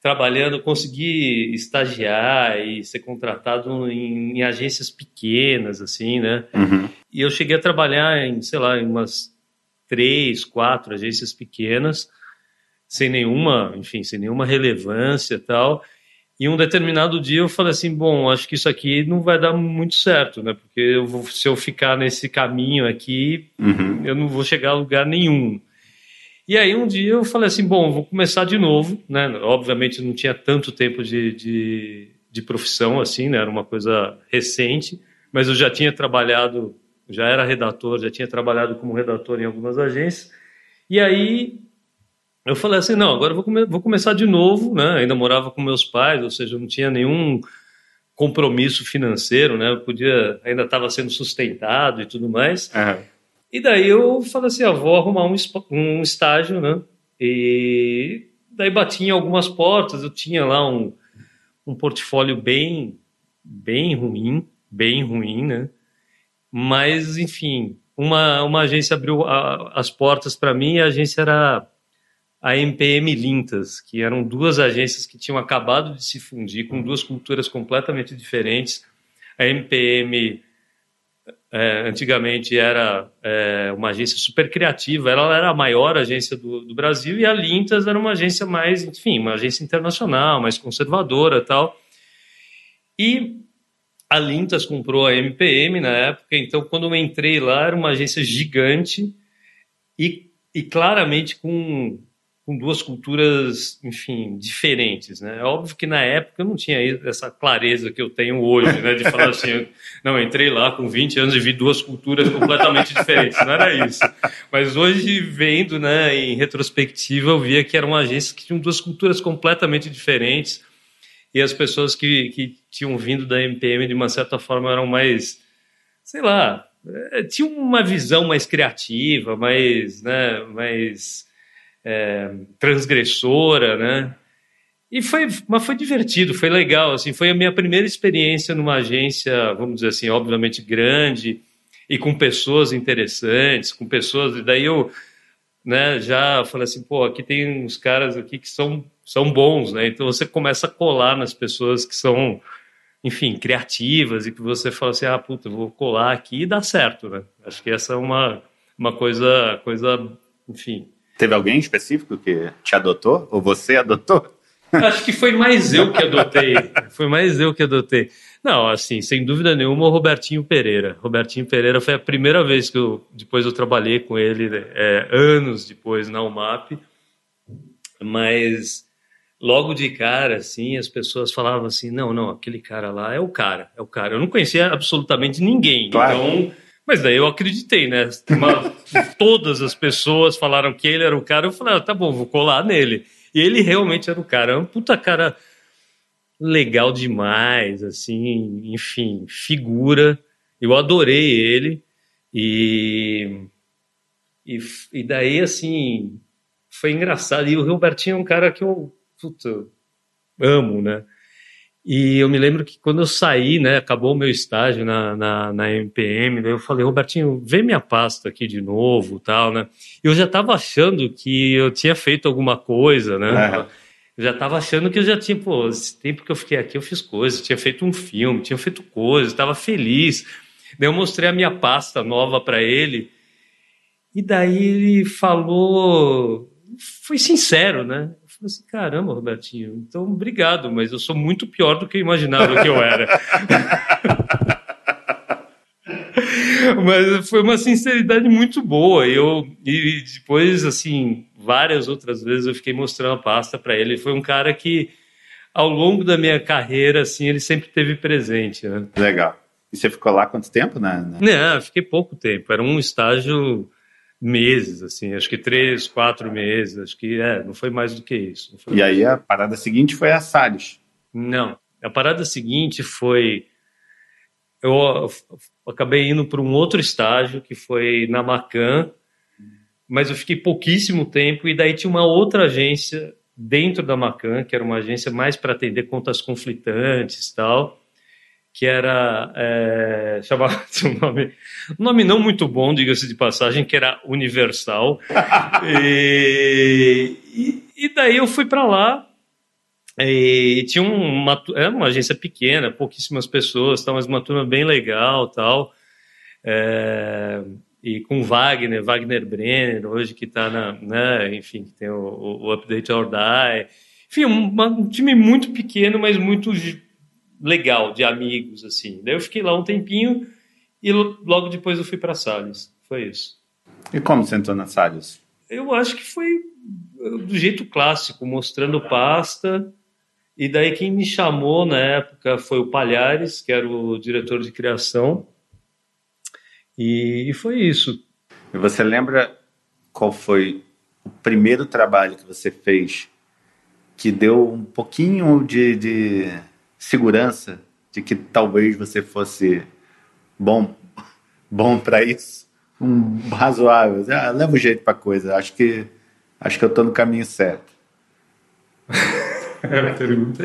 trabalhando, 0.00 0.62
consegui 0.62 1.54
estagiar 1.54 2.58
e 2.58 2.82
ser 2.84 2.98
contratado 3.00 3.88
em, 3.88 4.38
em 4.38 4.42
agências 4.42 4.90
pequenas, 4.90 5.80
assim, 5.80 6.20
né? 6.20 6.44
Uhum. 6.52 6.88
E 7.12 7.20
eu 7.20 7.30
cheguei 7.30 7.56
a 7.56 7.60
trabalhar 7.60 8.18
em, 8.26 8.42
sei 8.42 8.58
lá, 8.58 8.78
em 8.78 8.86
umas 8.86 9.30
três, 9.86 10.44
quatro 10.44 10.94
agências 10.94 11.32
pequenas 11.32 12.08
sem 12.92 13.08
nenhuma, 13.08 13.72
enfim, 13.74 14.02
sem 14.02 14.18
nenhuma 14.18 14.44
relevância 14.44 15.36
e 15.36 15.38
tal. 15.38 15.82
E 16.38 16.46
um 16.46 16.58
determinado 16.58 17.18
dia 17.18 17.38
eu 17.38 17.48
falei 17.48 17.70
assim, 17.70 17.94
bom, 17.94 18.28
acho 18.28 18.46
que 18.46 18.54
isso 18.54 18.68
aqui 18.68 19.02
não 19.06 19.22
vai 19.22 19.40
dar 19.40 19.54
muito 19.54 19.94
certo, 19.94 20.42
né? 20.42 20.52
Porque 20.52 20.78
eu 20.78 21.06
vou, 21.06 21.24
se 21.24 21.48
eu 21.48 21.56
ficar 21.56 21.96
nesse 21.96 22.28
caminho 22.28 22.86
aqui, 22.86 23.48
uhum. 23.58 24.04
eu 24.04 24.14
não 24.14 24.28
vou 24.28 24.44
chegar 24.44 24.70
a 24.70 24.74
lugar 24.74 25.06
nenhum. 25.06 25.58
E 26.46 26.58
aí 26.58 26.74
um 26.74 26.86
dia 26.86 27.12
eu 27.12 27.24
falei 27.24 27.46
assim, 27.46 27.66
bom, 27.66 27.90
vou 27.90 28.04
começar 28.04 28.44
de 28.44 28.58
novo, 28.58 29.02
né? 29.08 29.26
Obviamente 29.38 30.02
não 30.02 30.12
tinha 30.12 30.34
tanto 30.34 30.70
tempo 30.70 31.02
de, 31.02 31.32
de, 31.32 32.08
de 32.30 32.42
profissão 32.42 33.00
assim, 33.00 33.30
né? 33.30 33.38
Era 33.38 33.48
uma 33.48 33.64
coisa 33.64 34.18
recente, 34.30 35.00
mas 35.32 35.48
eu 35.48 35.54
já 35.54 35.70
tinha 35.70 35.90
trabalhado, 35.90 36.76
já 37.08 37.26
era 37.26 37.42
redator, 37.42 37.98
já 37.98 38.10
tinha 38.10 38.28
trabalhado 38.28 38.74
como 38.74 38.92
redator 38.92 39.40
em 39.40 39.46
algumas 39.46 39.78
agências. 39.78 40.30
E 40.90 41.00
aí 41.00 41.62
eu 42.44 42.56
falei 42.56 42.78
assim, 42.78 42.96
não, 42.96 43.14
agora 43.14 43.34
vou, 43.34 43.44
come 43.44 43.64
vou 43.64 43.80
começar 43.80 44.14
de 44.14 44.26
novo, 44.26 44.74
né? 44.74 44.98
Ainda 44.98 45.14
morava 45.14 45.50
com 45.50 45.62
meus 45.62 45.84
pais, 45.84 46.22
ou 46.22 46.30
seja, 46.30 46.58
não 46.58 46.66
tinha 46.66 46.90
nenhum 46.90 47.40
compromisso 48.14 48.84
financeiro, 48.84 49.56
né? 49.56 49.70
Eu 49.70 49.80
podia, 49.80 50.40
ainda 50.44 50.62
estava 50.62 50.90
sendo 50.90 51.10
sustentado 51.10 52.02
e 52.02 52.06
tudo 52.06 52.28
mais. 52.28 52.70
Uhum. 52.74 53.02
E 53.52 53.60
daí 53.60 53.88
eu 53.88 54.22
falei 54.22 54.48
assim, 54.48 54.64
ah, 54.64 54.72
vou 54.72 54.96
arrumar 54.96 55.24
um, 55.24 55.34
um 55.70 56.02
estágio, 56.02 56.60
né? 56.60 56.80
E 57.20 58.26
daí 58.50 58.70
bati 58.70 59.04
em 59.04 59.10
algumas 59.10 59.48
portas, 59.48 60.02
eu 60.02 60.10
tinha 60.10 60.44
lá 60.44 60.68
um, 60.68 60.92
um 61.66 61.74
portfólio 61.74 62.36
bem, 62.36 62.98
bem 63.44 63.94
ruim, 63.94 64.48
bem 64.70 65.04
ruim, 65.04 65.46
né? 65.46 65.68
Mas, 66.50 67.16
enfim, 67.16 67.78
uma, 67.96 68.42
uma 68.42 68.62
agência 68.62 68.94
abriu 68.94 69.22
a, 69.22 69.72
as 69.74 69.90
portas 69.90 70.34
para 70.34 70.52
mim 70.52 70.74
e 70.74 70.80
a 70.80 70.86
agência 70.86 71.20
era 71.20 71.66
a 72.42 72.56
MPM 72.56 73.14
Lintas, 73.14 73.80
que 73.80 74.02
eram 74.02 74.24
duas 74.24 74.58
agências 74.58 75.06
que 75.06 75.16
tinham 75.16 75.38
acabado 75.38 75.94
de 75.94 76.04
se 76.04 76.18
fundir 76.18 76.66
com 76.66 76.82
duas 76.82 77.00
culturas 77.00 77.46
completamente 77.46 78.16
diferentes. 78.16 78.84
A 79.38 79.46
MPM 79.46 80.42
é, 81.52 81.88
antigamente 81.88 82.58
era 82.58 83.08
é, 83.22 83.72
uma 83.76 83.90
agência 83.90 84.18
super 84.18 84.50
criativa, 84.50 85.08
ela 85.08 85.36
era 85.36 85.50
a 85.50 85.54
maior 85.54 85.96
agência 85.96 86.36
do, 86.36 86.62
do, 86.62 86.74
Brasil 86.74 87.16
e 87.16 87.24
a 87.24 87.32
Lintas 87.32 87.86
era 87.86 87.96
uma 87.96 88.10
agência 88.10 88.44
mais, 88.44 88.82
enfim, 88.82 89.20
uma 89.20 89.34
agência 89.34 89.62
internacional, 89.62 90.40
mais 90.42 90.58
conservadora 90.58 91.44
tal. 91.44 91.80
E 92.98 93.36
a 94.10 94.18
Lintas 94.18 94.66
comprou 94.66 95.06
a 95.06 95.14
MPM 95.14 95.80
na 95.80 95.90
época, 95.90 96.36
então 96.36 96.62
quando 96.64 96.86
eu 96.86 96.96
entrei 96.96 97.38
lá 97.38 97.66
era 97.66 97.76
uma 97.76 97.90
agência 97.90 98.24
gigante 98.24 99.14
e, 99.96 100.30
e 100.52 100.62
claramente 100.64 101.36
com 101.36 102.00
com 102.52 102.58
duas 102.58 102.82
culturas, 102.82 103.78
enfim, 103.82 104.36
diferentes, 104.36 105.20
né? 105.20 105.38
É 105.38 105.44
óbvio 105.44 105.74
que 105.74 105.86
na 105.86 106.00
época 106.00 106.42
eu 106.42 106.44
não 106.44 106.56
tinha 106.56 106.78
essa 107.04 107.30
clareza 107.30 107.90
que 107.90 108.02
eu 108.02 108.10
tenho 108.10 108.40
hoje, 108.40 108.80
né? 108.80 108.94
De 108.94 109.04
falar 109.04 109.30
assim, 109.30 109.66
não, 110.04 110.20
entrei 110.20 110.50
lá 110.50 110.72
com 110.72 110.88
20 110.88 111.18
anos 111.18 111.34
e 111.34 111.40
vi 111.40 111.52
duas 111.52 111.80
culturas 111.80 112.28
completamente 112.28 112.92
diferentes, 112.92 113.38
não 113.44 113.52
era 113.52 113.86
isso. 113.86 114.00
Mas 114.50 114.76
hoje, 114.76 115.20
vendo, 115.20 115.78
né, 115.78 116.14
em 116.14 116.36
retrospectiva, 116.36 117.30
eu 117.30 117.40
via 117.40 117.64
que 117.64 117.76
era 117.76 117.86
uma 117.86 117.98
agência 117.98 118.34
que 118.36 118.44
tinha 118.44 118.58
duas 118.58 118.80
culturas 118.80 119.20
completamente 119.20 119.88
diferentes 119.88 120.62
e 121.32 121.40
as 121.40 121.52
pessoas 121.52 121.94
que, 121.94 122.30
que 122.30 122.56
tinham 122.70 122.96
vindo 122.98 123.24
da 123.24 123.40
MPM, 123.40 123.86
de 123.86 123.94
uma 123.94 124.08
certa 124.08 124.38
forma, 124.38 124.70
eram 124.70 124.86
mais, 124.86 125.40
sei 126.04 126.20
lá, 126.20 126.66
eh, 127.12 127.22
tinham 127.22 127.50
uma 127.52 127.82
visão 127.82 128.26
mais 128.26 128.44
criativa, 128.44 129.36
mais, 129.36 130.02
né, 130.02 130.40
mais 130.44 131.31
é, 131.84 132.30
transgressora, 132.58 133.76
né? 133.76 134.14
E 134.90 135.00
foi, 135.00 135.26
mas 135.48 135.64
foi 135.64 135.74
divertido, 135.74 136.34
foi 136.34 136.50
legal, 136.50 136.92
assim, 136.92 137.14
foi 137.14 137.30
a 137.30 137.34
minha 137.34 137.50
primeira 137.52 137.86
experiência 137.86 138.54
numa 138.54 138.74
agência, 138.74 139.54
vamos 139.54 139.76
dizer 139.76 139.88
assim, 139.88 140.10
obviamente 140.10 140.60
grande 140.60 141.40
e 141.88 141.96
com 141.96 142.14
pessoas 142.14 142.72
interessantes, 142.72 143.72
com 143.72 143.86
pessoas, 143.88 144.36
e 144.36 144.42
daí 144.42 144.64
eu, 144.64 144.92
né, 145.64 145.98
já 145.98 146.44
falei 146.44 146.64
assim, 146.64 146.82
pô, 146.82 147.04
aqui 147.04 147.22
tem 147.22 147.64
uns 147.64 147.78
caras 147.78 148.16
aqui 148.18 148.38
que 148.38 148.48
são 148.48 148.84
são 149.04 149.32
bons, 149.32 149.72
né? 149.72 149.86
Então 149.88 150.06
você 150.06 150.26
começa 150.26 150.66
a 150.66 150.70
colar 150.70 151.16
nas 151.16 151.34
pessoas 151.34 151.84
que 151.84 151.94
são, 151.94 152.40
enfim, 153.02 153.36
criativas 153.36 154.26
e 154.26 154.32
que 154.32 154.40
você 154.40 154.70
fala 154.70 154.90
assim, 154.92 155.06
ah, 155.06 155.18
puta, 155.18 155.50
vou 155.50 155.70
colar 155.70 156.12
aqui 156.12 156.42
e 156.42 156.46
dá 156.46 156.62
certo, 156.62 157.08
né? 157.08 157.22
Acho 157.44 157.62
que 157.62 157.70
essa 157.70 157.94
é 157.94 157.96
uma 157.96 158.42
uma 158.78 158.92
coisa 158.92 159.60
coisa, 159.64 160.08
enfim, 160.48 160.88
Teve 161.18 161.34
alguém 161.34 161.58
específico 161.58 162.16
que 162.16 162.50
te 162.64 162.74
adotou? 162.74 163.28
Ou 163.30 163.40
você 163.40 163.76
adotou? 163.76 164.32
Acho 164.72 165.04
que 165.04 165.12
foi 165.12 165.32
mais 165.32 165.74
eu 165.74 165.92
que 165.92 166.02
adotei. 166.02 166.54
Foi 166.90 167.06
mais 167.06 167.38
eu 167.38 167.52
que 167.52 167.62
adotei. 167.62 168.10
Não, 168.42 168.66
assim, 168.66 169.02
sem 169.02 169.24
dúvida 169.24 169.54
nenhuma, 169.54 169.86
o 169.86 169.90
Robertinho 169.90 170.42
Pereira. 170.42 170.96
Robertinho 171.00 171.44
Pereira 171.46 171.80
foi 171.80 171.94
a 171.94 171.98
primeira 171.98 172.42
vez 172.42 172.70
que 172.70 172.78
eu, 172.78 173.06
depois 173.12 173.44
eu 173.44 173.52
trabalhei 173.52 174.00
com 174.00 174.18
ele, 174.18 174.48
é, 174.74 175.08
anos 175.12 175.66
depois 175.66 176.08
na 176.08 176.22
UMAP. 176.22 176.78
Mas 178.00 178.84
logo 179.40 179.74
de 179.74 179.90
cara, 179.90 180.36
assim, 180.36 180.78
as 180.78 180.88
pessoas 180.88 181.32
falavam 181.32 181.66
assim: 181.66 181.90
não, 181.90 182.12
não, 182.14 182.30
aquele 182.30 182.58
cara 182.58 182.90
lá 182.90 183.14
é 183.14 183.20
o 183.20 183.28
cara, 183.28 183.70
é 183.76 183.82
o 183.82 183.86
cara. 183.86 184.14
Eu 184.14 184.20
não 184.20 184.26
conhecia 184.26 184.68
absolutamente 184.68 185.42
ninguém. 185.42 185.90
Claro. 185.90 186.16
Então 186.16 186.52
mas 186.86 187.02
daí 187.02 187.16
eu 187.16 187.26
acreditei, 187.26 187.88
né? 187.88 188.08
Uma, 188.30 188.70
todas 189.18 189.62
as 189.62 189.74
pessoas 189.74 190.36
falaram 190.36 190.72
que 190.72 190.88
ele 190.88 191.04
era 191.04 191.16
o 191.16 191.22
cara. 191.22 191.46
Eu 191.46 191.52
falei, 191.52 191.74
ah, 191.74 191.80
tá 191.80 191.94
bom, 191.94 192.12
vou 192.12 192.26
colar 192.26 192.64
nele. 192.64 193.06
E 193.34 193.40
ele 193.40 193.60
realmente 193.60 194.10
era 194.10 194.20
o 194.20 194.24
cara. 194.24 194.52
É 194.52 194.56
um 194.56 194.64
puta 194.64 194.96
cara 194.96 195.36
legal 196.40 196.92
demais, 196.92 197.82
assim, 197.82 198.60
enfim, 198.64 199.24
figura. 199.28 200.18
Eu 200.60 200.74
adorei 200.74 201.30
ele. 201.30 201.82
E, 202.34 203.46
e, 204.44 204.58
e 204.92 205.04
daí, 205.04 205.40
assim, 205.40 206.20
foi 206.68 206.92
engraçado. 206.92 207.48
E 207.48 207.56
o 207.56 207.64
Robertinho 207.64 208.16
é 208.16 208.18
um 208.18 208.24
cara 208.24 208.50
que 208.50 208.64
eu 208.64 208.92
puta, 209.20 209.66
amo, 210.40 210.82
né? 210.82 211.04
E 211.84 212.18
eu 212.18 212.28
me 212.28 212.38
lembro 212.38 212.64
que 212.64 212.78
quando 212.78 213.02
eu 213.02 213.06
saí, 213.06 213.58
né, 213.58 213.78
acabou 213.78 214.12
o 214.12 214.16
meu 214.16 214.28
estágio 214.28 214.84
na, 214.84 215.16
na, 215.16 215.52
na 215.52 215.72
MPM, 215.72 216.40
eu 216.46 216.58
falei, 216.58 216.84
Robertinho, 216.84 217.42
vê 217.44 217.60
minha 217.60 217.80
pasta 217.80 218.28
aqui 218.28 218.46
de 218.46 218.60
novo, 218.60 219.18
tal, 219.18 219.52
né? 219.52 219.66
Eu 220.02 220.14
já 220.14 220.24
estava 220.24 220.54
achando 220.54 221.10
que 221.10 221.54
eu 221.54 221.72
tinha 221.72 221.96
feito 221.96 222.28
alguma 222.28 222.56
coisa, 222.56 223.18
né? 223.18 223.56
É. 223.56 223.66
Eu 224.16 224.24
já 224.24 224.30
estava 224.30 224.58
achando 224.58 224.90
que 224.90 224.98
eu 224.98 225.02
já 225.02 225.18
tinha, 225.18 225.36
pô, 225.36 225.68
esse 225.68 225.98
tempo 225.98 226.24
que 226.24 226.30
eu 226.30 226.36
fiquei 226.36 226.58
aqui 226.58 226.76
eu 226.76 226.82
fiz 226.82 227.00
coisas, 227.00 227.40
tinha 227.40 227.58
feito 227.58 227.84
um 227.84 227.92
filme, 227.92 228.42
tinha 228.42 228.58
feito 228.58 228.82
coisas, 228.82 229.32
estava 229.32 229.54
feliz. 229.54 230.24
Daí 230.78 230.88
eu 230.88 230.92
mostrei 230.92 231.28
a 231.28 231.32
minha 231.32 231.50
pasta 231.50 232.04
nova 232.04 232.40
para 232.40 232.62
ele, 232.62 233.10
e 234.14 234.22
daí 234.22 234.56
ele 234.56 235.04
falou, 235.04 236.48
foi 237.02 237.18
sincero, 237.18 237.84
né? 237.84 238.14
Falei 238.42 238.46
assim, 238.46 238.64
caramba, 238.66 239.14
Robertinho, 239.14 239.84
então 239.88 240.02
obrigado, 240.04 240.70
mas 240.70 240.92
eu 240.92 240.98
sou 240.98 241.14
muito 241.14 241.46
pior 241.46 241.74
do 241.74 241.86
que 241.86 241.96
eu 241.96 242.00
imaginava 242.00 242.60
que 242.60 242.68
eu 242.68 242.82
era. 242.82 243.06
mas 246.84 247.28
foi 247.28 247.42
uma 247.42 247.56
sinceridade 247.56 248.28
muito 248.28 248.62
boa. 248.62 249.06
Eu, 249.06 249.46
e 249.64 250.02
depois, 250.02 250.64
assim, 250.64 251.26
várias 251.36 251.88
outras 251.88 252.22
vezes 252.22 252.46
eu 252.46 252.54
fiquei 252.54 252.72
mostrando 252.72 253.14
a 253.14 253.22
pasta 253.22 253.58
para 253.58 253.76
ele. 253.76 253.96
Foi 253.96 254.12
um 254.12 254.22
cara 254.22 254.52
que, 254.52 254.90
ao 255.54 255.68
longo 255.68 256.04
da 256.04 256.16
minha 256.16 256.40
carreira, 256.40 257.02
assim, 257.02 257.28
ele 257.28 257.40
sempre 257.40 257.68
teve 257.68 257.96
presente. 257.96 258.68
Né? 258.68 258.86
Legal. 258.96 259.38
E 259.72 259.76
você 259.76 259.88
ficou 259.88 260.12
lá 260.12 260.26
quanto 260.26 260.50
tempo, 260.50 260.78
né? 260.78 261.04
Não, 261.20 261.60
fiquei 261.60 261.82
pouco 261.82 262.14
tempo. 262.14 262.52
Era 262.52 262.62
um 262.62 262.78
estágio 262.78 263.70
meses, 264.22 264.84
assim, 264.84 265.14
acho 265.14 265.28
que 265.28 265.36
três, 265.36 265.88
quatro 265.88 266.30
meses, 266.30 266.78
acho 266.78 266.96
que 266.96 267.20
é, 267.20 267.42
não 267.42 267.52
foi 267.52 267.70
mais 267.70 267.92
do 267.92 268.02
que 268.02 268.14
isso. 268.14 268.56
E 268.70 268.80
aí 268.80 269.04
a 269.04 269.16
parada 269.18 269.56
seguinte 269.56 269.96
foi 269.96 270.12
a 270.12 270.20
Salles. 270.20 270.80
Não, 271.12 271.58
a 271.82 271.90
parada 271.90 272.24
seguinte 272.24 272.84
foi 272.84 273.46
eu 274.62 275.10
acabei 275.66 276.08
indo 276.08 276.24
para 276.24 276.40
um 276.40 276.52
outro 276.52 276.78
estágio 276.78 277.40
que 277.40 277.52
foi 277.52 278.06
na 278.08 278.22
Macan, 278.22 278.92
mas 279.88 280.08
eu 280.08 280.14
fiquei 280.14 280.36
pouquíssimo 280.36 281.04
tempo 281.04 281.48
e 281.48 281.56
daí 281.56 281.74
tinha 281.74 281.90
uma 281.90 282.06
outra 282.06 282.44
agência 282.44 283.12
dentro 283.36 283.84
da 283.84 283.96
Macan, 283.96 284.44
que 284.44 284.54
era 284.54 284.62
uma 284.62 284.76
agência 284.76 285.10
mais 285.10 285.36
para 285.36 285.52
atender 285.52 285.88
contas 285.88 286.20
conflitantes, 286.22 287.32
tal 287.34 287.81
que 288.52 288.66
era 288.66 289.32
é, 289.34 290.20
chamado 290.22 290.54
um 290.84 290.98
nome, 290.98 291.32
um 291.78 291.84
nome 291.84 292.04
não 292.04 292.18
muito 292.18 292.46
bom, 292.46 292.74
diga-se 292.74 293.08
de 293.08 293.14
passagem, 293.14 293.64
que 293.64 293.74
era 293.74 294.00
Universal. 294.04 295.00
e, 295.64 297.16
e, 297.34 297.64
e, 297.84 297.94
daí 297.94 298.18
eu 298.18 298.26
fui 298.26 298.44
para 298.44 298.64
lá 298.64 299.08
e 299.98 300.64
tinha 300.68 300.82
uma, 300.82 301.42
era 301.54 301.70
uma 301.70 301.86
agência 301.86 302.14
pequena, 302.14 302.70
pouquíssimas 302.70 303.26
pessoas, 303.26 303.84
tal, 303.84 303.94
mas 303.94 304.06
uma 304.06 304.20
turma 304.20 304.44
bem 304.44 304.64
legal, 304.64 305.28
tal. 305.28 305.72
É, 306.44 307.42
e 307.82 308.00
com 308.00 308.22
Wagner, 308.22 308.84
Wagner 308.84 309.26
Brenner, 309.26 309.86
hoje 309.86 310.14
que 310.14 310.24
está 310.24 310.50
na, 310.50 310.72
né, 310.72 311.34
enfim, 311.34 311.64
que 311.64 311.72
tem 311.72 311.88
o, 311.88 311.96
o, 311.96 312.46
o 312.46 312.52
Update 312.52 312.92
or 312.92 313.08
Die. 313.08 313.66
Enfim, 314.10 314.26
um, 314.26 314.62
um 314.62 314.88
time 314.88 315.14
muito 315.14 315.52
pequeno, 315.52 315.98
mas 315.98 316.18
muito 316.18 316.52
legal 317.42 317.92
de 317.92 318.04
amigos, 318.04 318.64
assim. 318.64 319.00
Daí 319.02 319.14
eu 319.14 319.20
fiquei 319.20 319.42
lá 319.42 319.58
um 319.58 319.64
tempinho 319.64 320.26
e 320.82 320.92
logo 320.92 321.48
depois 321.48 321.78
eu 321.78 321.84
fui 321.84 321.98
para 321.98 322.14
Salles. 322.14 322.72
Foi 322.88 323.04
isso. 323.04 323.40
E 323.92 324.00
como 324.00 324.24
você 324.24 324.36
entrou 324.36 324.56
na 324.56 324.66
Salles? 324.66 325.20
Eu 325.50 325.74
acho 325.74 325.96
que 325.96 326.04
foi 326.04 326.40
uh, 326.98 327.18
do 327.18 327.36
jeito 327.36 327.64
clássico, 327.66 328.24
mostrando 328.24 328.80
pasta. 328.88 329.72
E 330.36 330.48
daí 330.48 330.72
quem 330.72 330.90
me 330.90 331.04
chamou 331.04 331.66
na 331.66 331.78
época 331.78 332.38
foi 332.38 332.58
o 332.58 332.70
Palhares, 332.70 333.40
que 333.40 333.52
era 333.52 333.68
o 333.68 333.98
diretor 333.98 334.40
de 334.40 334.50
criação. 334.50 335.26
E, 336.78 337.28
e 337.28 337.34
foi 337.34 337.60
isso. 337.60 338.02
E 338.54 338.58
você 338.58 338.82
lembra 338.82 339.38
qual 339.92 340.10
foi 340.10 340.62
o 341.04 341.10
primeiro 341.10 341.66
trabalho 341.66 342.16
que 342.16 342.24
você 342.24 342.50
fez 342.50 343.08
que 343.96 344.10
deu 344.10 344.52
um 344.52 344.64
pouquinho 344.64 345.44
de, 345.44 345.76
de 345.76 346.40
segurança 346.82 347.60
de 347.92 348.02
que 348.02 348.16
talvez 348.16 348.76
você 348.76 349.00
fosse 349.00 349.62
bom 350.36 350.74
bom 351.48 351.78
para 351.78 352.02
isso, 352.02 352.46
um 352.80 353.20
razoável. 353.30 354.04
Ah, 354.10 354.30
leva 354.30 354.52
o 354.52 354.58
jeito 354.58 354.82
para 354.82 354.94
coisa. 354.94 355.36
Acho 355.36 355.54
que 355.54 355.86
acho 356.40 356.58
que 356.58 356.64
eu 356.64 356.68
estou 356.68 356.84
no 356.84 356.90
caminho 356.90 357.24
certo. 357.24 357.72
pergunta, 359.96 360.42